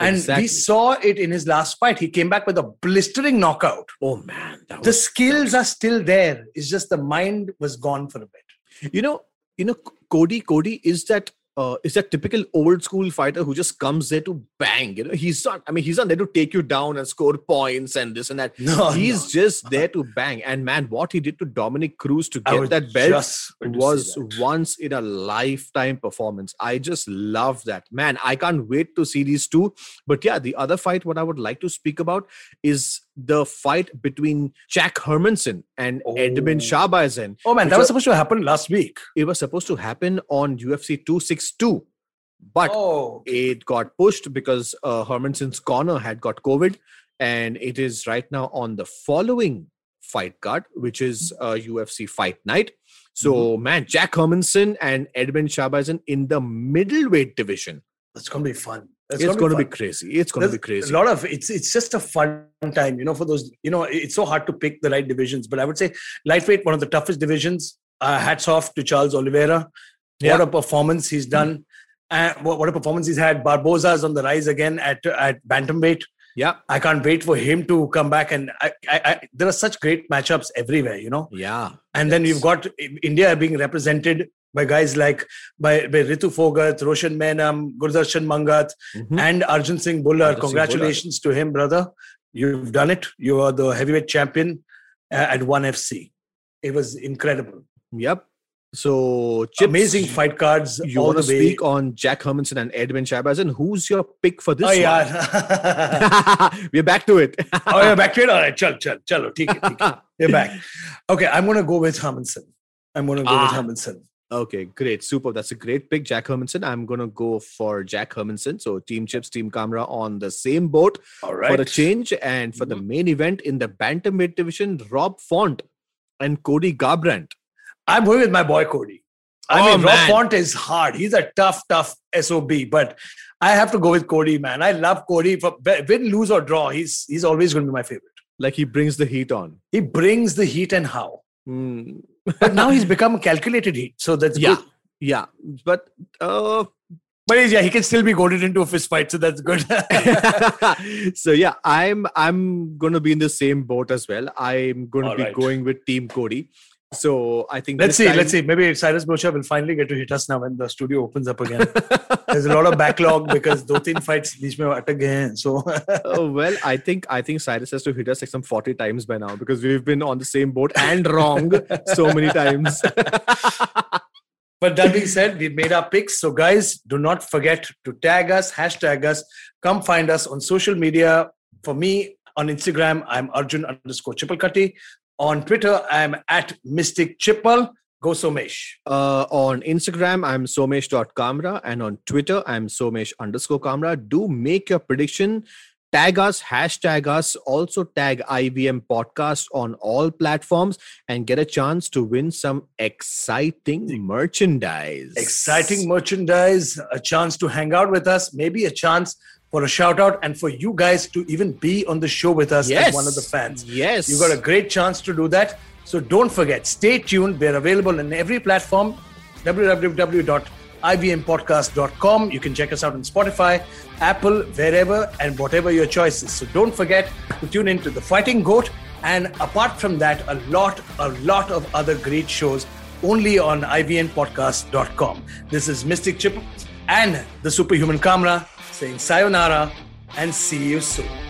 And 0.00 0.16
Exactly. 0.16 0.44
we 0.44 0.48
saw 0.48 0.92
it 0.92 1.18
in 1.18 1.30
his 1.30 1.46
last 1.46 1.78
fight. 1.78 1.98
He 1.98 2.08
came 2.08 2.28
back 2.28 2.46
with 2.46 2.58
a 2.58 2.62
blistering 2.62 3.40
knockout 3.40 3.88
Oh, 4.02 4.16
man. 4.16 4.60
That 4.68 4.82
the 4.82 4.92
skills 4.92 5.54
are 5.54 5.64
still 5.64 6.02
there 6.02 6.44
it's 6.54 6.68
just 6.68 6.88
the 6.90 6.98
mind 6.98 7.52
was 7.58 7.76
gone 7.76 8.08
for 8.08 8.18
a 8.22 8.26
bit 8.26 8.92
you 8.92 9.00
know 9.00 9.20
you 9.56 9.64
know 9.64 9.76
cody 10.10 10.40
cody 10.40 10.80
is 10.84 11.04
that 11.04 11.30
uh, 11.56 11.76
is 11.82 11.94
that 11.94 12.10
typical 12.10 12.44
old 12.52 12.82
school 12.82 13.10
fighter 13.10 13.42
who 13.42 13.54
just 13.54 13.78
comes 13.78 14.10
there 14.10 14.20
to 14.20 14.42
bang 14.58 14.96
you 14.96 15.04
know? 15.04 15.14
He's 15.14 15.44
not 15.44 15.62
i 15.66 15.70
mean 15.70 15.84
he's 15.84 15.96
not 15.96 16.08
there 16.08 16.16
to 16.16 16.26
take 16.26 16.52
you 16.52 16.62
down 16.62 16.98
and 16.98 17.08
score 17.08 17.38
points 17.38 17.96
and 17.96 18.14
this 18.14 18.30
and 18.30 18.40
that. 18.40 18.58
No 18.66 18.90
he's 18.90 19.30
just 19.30 19.70
there 19.74 19.88
to 19.88 20.04
bang. 20.04 20.42
And 20.42 20.64
man 20.64 20.86
what 20.88 21.12
he 21.12 21.20
did 21.20 21.38
to 21.38 21.44
dominick 21.44 21.98
cruz 21.98 22.28
to 22.30 22.40
get 22.40 22.70
that 22.70 22.92
belt 22.92 23.10
just 23.10 23.58
going 23.60 23.72
to 23.72 23.80
say 23.80 23.86
was 23.86 24.14
that. 24.14 24.38
once 24.38 24.78
in 24.78 24.92
a 24.92 25.00
lifetime 25.00 25.96
performance. 25.96 26.54
I 26.60 26.78
just 26.78 27.08
love 27.08 27.64
that. 27.64 27.84
Man 27.90 28.18
i 28.22 28.36
can't 28.36 28.68
wait 28.68 28.94
to 28.96 29.04
see 29.04 29.22
these 29.22 29.46
two. 29.46 29.74
But 30.06 30.24
yeah 30.24 30.38
the 30.38 30.54
other 30.56 30.76
fight 30.76 31.04
what 31.04 31.18
i 31.18 31.22
would 31.22 31.38
like 31.38 31.60
to 31.60 31.68
speak 31.68 32.00
about 32.00 32.28
is 32.62 33.00
the 33.16 33.46
fight 33.46 33.90
between 34.02 34.52
jack 34.68 34.96
hermansson 34.96 35.62
and 35.78 36.02
edmen 36.18 36.60
Oh. 36.60 37.36
oh 37.46 37.54
man 37.54 37.68
that 37.70 37.78
was 37.78 37.86
supposed 37.86 38.04
to 38.04 38.14
happen 38.14 38.42
last 38.42 38.68
week 38.68 38.98
it 39.16 39.24
was 39.24 39.38
supposed 39.38 39.66
to 39.68 39.76
happen 39.76 40.20
on 40.28 40.58
UFC 40.58 40.96
262, 41.04 41.86
but 42.54 42.70
oh 42.74 43.22
it 43.26 43.64
got 43.64 43.96
pushed 43.96 44.32
because 44.32 44.74
uh, 44.82 45.04
Hermansson's 45.04 45.60
corner 45.60 45.98
had 45.98 46.20
got 46.20 46.42
COVID, 46.42 46.76
and 47.18 47.56
it 47.60 47.78
is 47.78 48.06
right 48.06 48.30
now 48.30 48.50
on 48.52 48.76
the 48.76 48.84
following 48.84 49.66
fight 50.02 50.40
card, 50.40 50.64
which 50.74 51.00
is 51.00 51.32
uh, 51.40 51.54
UFC 51.54 52.08
Fight 52.08 52.36
Night. 52.44 52.72
So, 53.14 53.32
Mm-hmm. 53.32 53.62
man, 53.62 53.86
Jack 53.88 54.12
Hermansson 54.12 54.76
and 54.80 55.08
Edmen 55.16 55.48
Shahbazyan 55.48 56.00
in 56.06 56.28
the 56.28 56.40
middleweight 56.40 57.34
division. 57.36 57.82
that's 58.14 58.28
gonna 58.28 58.44
be 58.44 58.52
fun 58.52 58.88
that's 59.08 59.22
it's 59.22 59.36
going 59.36 59.52
to 59.52 59.56
be 59.58 59.64
crazy. 59.64 60.12
It's 60.20 60.32
going 60.32 60.46
to 60.46 60.52
be 60.52 60.58
crazy. 60.58 60.92
a 60.92 60.96
lot 60.98 61.06
of 61.08 61.24
it's 61.24 61.48
it's 61.50 61.72
just 61.72 61.94
a 61.94 62.00
fun 62.00 62.46
time 62.74 62.98
you 62.98 63.04
know 63.04 63.14
for 63.14 63.24
those 63.24 63.50
you 63.62 63.70
know 63.70 63.84
it's 63.84 64.14
so 64.14 64.24
hard 64.24 64.46
to 64.48 64.52
pick 64.52 64.80
the 64.82 64.90
right 64.90 65.06
divisions 65.06 65.46
but 65.46 65.58
i 65.60 65.64
would 65.64 65.78
say 65.78 65.92
lightweight 66.24 66.64
one 66.64 66.74
of 66.74 66.80
the 66.80 66.86
toughest 66.86 67.20
divisions 67.20 67.78
uh, 68.00 68.18
hats 68.18 68.48
off 68.48 68.74
to 68.74 68.82
charles 68.82 69.14
oliveira 69.14 69.60
Yeah. 70.20 70.32
what 70.32 70.40
a 70.40 70.46
performance 70.58 71.08
he's 71.14 71.26
done 71.38 71.50
uh, 72.10 72.32
what, 72.46 72.58
what 72.58 72.68
a 72.68 72.72
performance 72.72 73.06
he's 73.06 73.16
had 73.28 73.44
barboza 73.44 73.92
is 73.92 74.02
on 74.08 74.14
the 74.14 74.22
rise 74.22 74.46
again 74.56 74.78
at 74.90 75.04
at 75.28 75.36
bantamweight 75.54 76.02
Yeah, 76.42 76.54
I 76.74 76.78
can't 76.84 77.02
wait 77.08 77.22
for 77.28 77.34
him 77.42 77.60
to 77.68 77.76
come 77.94 78.08
back. 78.14 78.28
And 78.36 78.50
I, 78.64 78.68
I, 78.94 78.96
I, 79.10 79.12
there 79.38 79.48
are 79.52 79.58
such 79.58 79.76
great 79.84 80.02
matchups 80.14 80.48
everywhere, 80.62 80.98
you 81.04 81.08
know. 81.14 81.22
yeah. 81.44 81.70
And 81.98 82.12
then 82.12 82.26
you've 82.30 82.42
got 82.48 82.66
India 83.10 83.28
being 83.42 83.56
represented 83.62 84.18
by 84.54 84.64
guys 84.64 84.96
like 84.96 85.26
by, 85.58 85.86
by 85.86 85.98
Ritu 86.10 86.30
Phogat, 86.30 86.82
Roshan 86.84 87.18
Mainam, 87.18 87.72
Gurdarshan 87.78 88.24
Mangat, 88.26 88.70
Mhm. 88.96 89.18
and 89.20 89.42
Arjan 89.42 89.80
Singh 89.80 90.02
Bhullar. 90.04 90.30
Arjan 90.30 90.32
Singh 90.34 90.40
Congratulations 90.40 91.20
to 91.20 91.30
him, 91.30 91.52
brother. 91.52 91.88
You've 92.32 92.72
done 92.72 92.90
it. 92.90 93.06
You 93.18 93.40
are 93.40 93.52
the 93.52 93.68
heavyweight 93.70 94.08
champion 94.08 94.64
uh, 95.12 95.16
at 95.34 95.42
ONE 95.42 95.62
FC. 95.64 96.12
It 96.62 96.74
was 96.74 96.96
incredible. 96.96 97.64
Yep. 97.92 98.24
So, 98.74 99.46
Chips, 99.52 99.68
Amazing 99.70 100.06
fight 100.06 100.36
cards 100.36 100.80
You 100.84 101.00
all 101.00 101.06
want 101.06 101.16
the 101.18 101.22
to 101.22 101.28
speak 101.28 101.62
on 101.62 101.94
Jack 101.94 102.22
Hermansson 102.22 102.58
and 102.60 102.70
Edmen 102.72 103.06
Shahbazyan? 103.06 103.54
Who's 103.56 103.88
your 103.88 104.04
pick 104.22 104.42
for 104.42 104.54
this 104.54 104.64
oh, 104.66 104.68
one? 104.68 104.76
yeah. 104.80 106.50
We're 106.72 106.82
back 106.82 107.06
to 107.06 107.18
it. 107.18 107.36
oh, 107.68 107.86
you're 107.86 107.96
back 107.96 108.12
to 108.14 108.22
it? 108.22 108.28
All 108.28 108.40
right, 108.40 108.54
chal, 108.54 108.76
chal, 108.76 108.96
chalo, 109.08 109.32
theek 109.34 109.48
hai, 109.50 109.58
theek 109.70 109.80
hai. 109.80 109.98
You're 110.18 110.30
back. 110.30 110.60
Okay, 111.08 111.26
I'm 111.26 111.44
going 111.46 111.56
to 111.56 111.62
go 111.62 111.78
with 111.78 111.98
Hermansson. 111.98 112.44
I'm 112.94 113.06
going 113.06 113.18
to 113.18 113.24
go 113.24 113.30
Ah. 113.32 113.42
with 113.44 113.52
Hermansson. 113.78 114.02
Okay, 114.30 114.64
great. 114.64 115.04
Super. 115.04 115.32
That's 115.32 115.52
a 115.52 115.54
great 115.54 115.88
pick, 115.88 116.04
Jack 116.04 116.26
Hermansson. 116.26 116.66
I'm 116.66 116.84
going 116.84 116.98
to 116.98 117.06
go 117.06 117.38
for 117.38 117.84
Jack 117.84 118.12
Hermansson. 118.12 118.60
So, 118.60 118.80
Team 118.80 119.06
Chips, 119.06 119.30
Team 119.30 119.50
Kamra 119.50 119.88
on 119.88 120.18
the 120.18 120.32
same 120.32 120.66
boat 120.68 120.98
All 121.22 121.30
for 121.30 121.36
right. 121.38 121.60
a 121.60 121.64
change. 121.64 122.12
And 122.22 122.54
for 122.54 122.66
the 122.66 122.74
mm-hmm. 122.74 122.88
main 122.88 123.08
event 123.08 123.40
in 123.42 123.58
the 123.58 123.68
Bantamweight 123.68 124.34
division, 124.34 124.80
Rob 124.90 125.20
Font 125.20 125.62
and 126.18 126.42
Cody 126.42 126.72
Garbrandt. 126.72 127.32
I'm 127.86 128.04
going 128.04 128.20
with 128.20 128.32
my 128.32 128.42
boy 128.42 128.64
Cody. 128.64 129.04
I 129.48 129.60
Oh, 129.60 129.76
mean, 129.76 129.86
Rob. 129.86 130.08
Font 130.08 130.32
is 130.32 130.52
hard. 130.54 130.96
He's 130.96 131.14
a 131.14 131.30
tough, 131.36 131.62
tough 131.68 131.94
SOB, 132.20 132.52
but 132.68 132.98
I 133.40 133.52
have 133.52 133.70
to 133.72 133.78
go 133.78 133.90
with 133.92 134.08
Cody, 134.08 134.38
man. 134.38 134.60
I 134.60 134.72
love 134.72 135.06
Cody. 135.06 135.38
For 135.38 135.56
win, 135.64 136.10
lose, 136.10 136.32
or 136.32 136.40
draw, 136.40 136.70
he's 136.70 137.04
he's 137.06 137.24
always 137.24 137.54
going 137.54 137.64
to 137.66 137.70
be 137.70 137.74
my 137.74 137.84
favorite. 137.84 138.10
Like 138.40 138.54
he 138.54 138.64
brings 138.64 138.96
the 138.96 139.06
heat 139.06 139.30
on. 139.30 139.60
He 139.70 139.80
brings 139.80 140.34
the 140.34 140.44
heat 140.44 140.72
and 140.72 140.86
how. 140.86 141.20
Hmm. 141.46 141.98
But 142.40 142.54
now 142.54 142.70
he's 142.70 142.84
become 142.84 143.18
calculated 143.20 143.76
heat. 143.76 143.94
So 143.98 144.16
that's 144.16 144.38
Yeah. 144.38 144.56
good. 144.56 144.64
Yeah. 145.00 145.26
But 145.64 145.88
uh, 146.20 146.64
But 147.28 147.48
yeah, 147.50 147.60
he 147.62 147.70
can 147.70 147.82
still 147.82 148.02
be 148.02 148.12
goaded 148.12 148.42
into 148.42 148.60
a 148.62 148.66
fist 148.66 148.88
fight, 148.88 149.10
so 149.10 149.18
that's 149.18 149.40
good. 149.40 149.64
so 151.16 151.32
yeah, 151.32 151.54
I'm 151.64 152.06
I'm 152.14 152.76
gonna 152.78 153.00
be 153.00 153.12
in 153.12 153.18
the 153.18 153.28
same 153.28 153.64
boat 153.64 153.90
as 153.90 154.06
well. 154.08 154.28
I'm 154.36 154.88
gonna 154.88 155.08
All 155.08 155.16
be 155.16 155.24
right. 155.24 155.34
going 155.34 155.64
with 155.64 155.84
Team 155.86 156.06
Cody. 156.08 156.50
So 156.92 157.46
I 157.50 157.60
think 157.60 157.80
let's 157.80 157.96
see, 157.96 158.06
time, 158.06 158.16
let's 158.16 158.30
see. 158.30 158.42
Maybe 158.42 158.72
Cyrus 158.74 159.04
Broacha 159.04 159.32
will 159.32 159.42
finally 159.42 159.74
get 159.74 159.88
to 159.88 159.96
hit 159.96 160.12
us 160.12 160.28
now 160.28 160.38
when 160.38 160.56
the 160.56 160.68
studio 160.68 161.02
opens 161.02 161.26
up 161.26 161.40
again. 161.40 161.66
There's 162.28 162.46
a 162.46 162.54
lot 162.54 162.64
of 162.66 162.78
backlog 162.78 163.28
because 163.28 163.64
do 163.64 163.80
teen 163.80 164.00
fights 164.00 164.36
beech 164.36 164.56
mein 164.58 164.68
atak 164.68 164.90
again. 164.90 165.36
So 165.36 165.64
oh, 166.04 166.30
well, 166.30 166.56
I 166.64 166.76
think 166.76 167.04
I 167.10 167.22
think 167.22 167.40
Cyrus 167.40 167.72
has 167.72 167.82
to 167.84 167.92
hit 167.92 168.08
us 168.08 168.22
like 168.22 168.28
some 168.28 168.42
40 168.42 168.74
times 168.74 169.04
by 169.04 169.18
now 169.18 169.34
because 169.34 169.64
we've 169.64 169.84
been 169.84 170.00
on 170.00 170.18
the 170.18 170.24
same 170.24 170.52
boat 170.52 170.72
and 170.76 171.06
wrong 171.08 171.50
so 171.86 172.12
many 172.12 172.28
times. 172.28 172.80
but 174.60 174.76
that 174.76 174.92
being 174.92 175.06
said, 175.06 175.38
we 175.38 175.48
made 175.48 175.72
our 175.72 175.88
picks. 175.88 176.20
So 176.20 176.30
guys, 176.30 176.78
do 176.78 176.98
not 176.98 177.28
forget 177.28 177.68
to 177.84 177.94
tag 177.94 178.30
us, 178.30 178.52
hashtag 178.52 179.04
us. 179.04 179.24
Come 179.60 179.82
find 179.82 180.08
us 180.08 180.28
on 180.28 180.40
social 180.40 180.76
media. 180.76 181.30
For 181.64 181.74
me, 181.74 182.16
on 182.36 182.46
Instagram, 182.48 183.04
I'm 183.08 183.28
Arjun 183.32 183.64
underscore 183.64 184.14
Chipalkatti. 184.14 184.74
On 185.18 185.42
Twitter, 185.42 185.82
I'm 185.90 186.16
at 186.28 186.58
Mystic 186.62 187.18
Chipal. 187.18 187.70
Go 188.02 188.10
Somesh. 188.10 188.74
Uh, 188.84 189.24
on 189.30 189.62
Instagram, 189.62 190.26
I'm 190.26 190.44
somesh.kamra 190.44 191.62
and 191.64 191.82
on 191.82 191.96
Twitter, 192.04 192.42
I'm 192.46 192.66
somesh 192.66 193.14
underscore 193.18 193.58
kamra. 193.58 193.96
Do 193.96 194.28
make 194.28 194.68
your 194.68 194.78
prediction. 194.78 195.44
Tag 195.90 196.18
us, 196.18 196.42
hashtag 196.42 197.06
us, 197.06 197.34
also 197.36 197.84
tag 197.84 198.20
IVM 198.28 198.82
podcast 198.90 199.46
on 199.54 199.74
all 199.74 200.10
platforms 200.10 200.76
and 201.08 201.26
get 201.26 201.38
a 201.38 201.44
chance 201.46 201.88
to 201.90 202.04
win 202.04 202.30
some 202.30 202.64
exciting 202.78 204.02
merchandise. 204.02 205.14
Exciting 205.16 205.88
merchandise, 205.88 206.78
a 206.92 207.00
chance 207.00 207.38
to 207.38 207.48
hang 207.48 207.72
out 207.72 207.90
with 207.90 208.06
us, 208.06 208.34
maybe 208.34 208.66
a 208.66 208.70
chance 208.70 209.16
for 209.50 209.64
a 209.64 209.68
shout 209.68 210.00
out 210.00 210.18
and 210.22 210.38
for 210.38 210.48
you 210.48 210.72
guys 210.74 211.06
to 211.08 211.24
even 211.28 211.52
be 211.52 211.84
on 211.86 212.00
the 212.00 212.08
show 212.08 212.32
with 212.32 212.52
us 212.52 212.68
Yes. 212.68 212.88
as 212.88 212.94
one 212.94 213.06
of 213.06 213.14
the 213.14 213.22
fans. 213.22 213.64
Yes. 213.64 214.08
You 214.08 214.18
got 214.18 214.32
a 214.32 214.36
great 214.40 214.68
chance 214.70 215.00
to 215.02 215.14
do 215.14 215.28
that. 215.28 215.58
So 215.84 216.00
don't 216.00 216.30
forget, 216.32 216.66
stay 216.66 216.98
tuned. 216.98 217.38
We're 217.38 217.54
available 217.56 217.98
in 218.00 218.12
every 218.12 218.40
platform 218.40 218.96
www.ivmpodcast.com. 219.44 222.30
You 222.30 222.40
can 222.40 222.54
check 222.54 222.72
us 222.72 222.82
out 222.84 222.94
on 222.94 223.02
Spotify, 223.02 223.62
Apple, 224.00 224.42
wherever, 224.42 225.10
and 225.20 225.38
whatever 225.38 225.70
your 225.70 225.86
choice 225.86 226.22
is. 226.22 226.32
So 226.32 226.46
don't 226.52 226.74
forget 226.74 227.08
to 227.40 227.46
tune 227.46 227.68
into 227.68 227.90
The 227.90 228.00
Fighting 228.00 228.42
Goat. 228.42 228.70
And 229.02 229.26
apart 229.40 229.78
from 229.80 229.98
that, 229.98 230.22
a 230.28 230.34
lot, 230.50 230.80
a 230.98 231.08
lot 231.32 231.50
of 231.52 231.72
other 231.74 231.94
great 231.96 232.28
shows 232.28 232.66
only 233.02 233.38
on 233.38 233.60
ivmpodcast.com. 233.62 235.22
This 235.50 235.68
is 235.68 235.84
Mystic 235.84 236.18
Chip 236.18 236.34
and 236.88 237.22
the 237.42 237.50
Superhuman 237.50 237.98
Kamra 237.98 238.46
saying 238.76 238.98
sayonara 238.98 239.72
and 240.18 240.34
see 240.34 240.68
you 240.68 240.82
soon. 240.82 241.25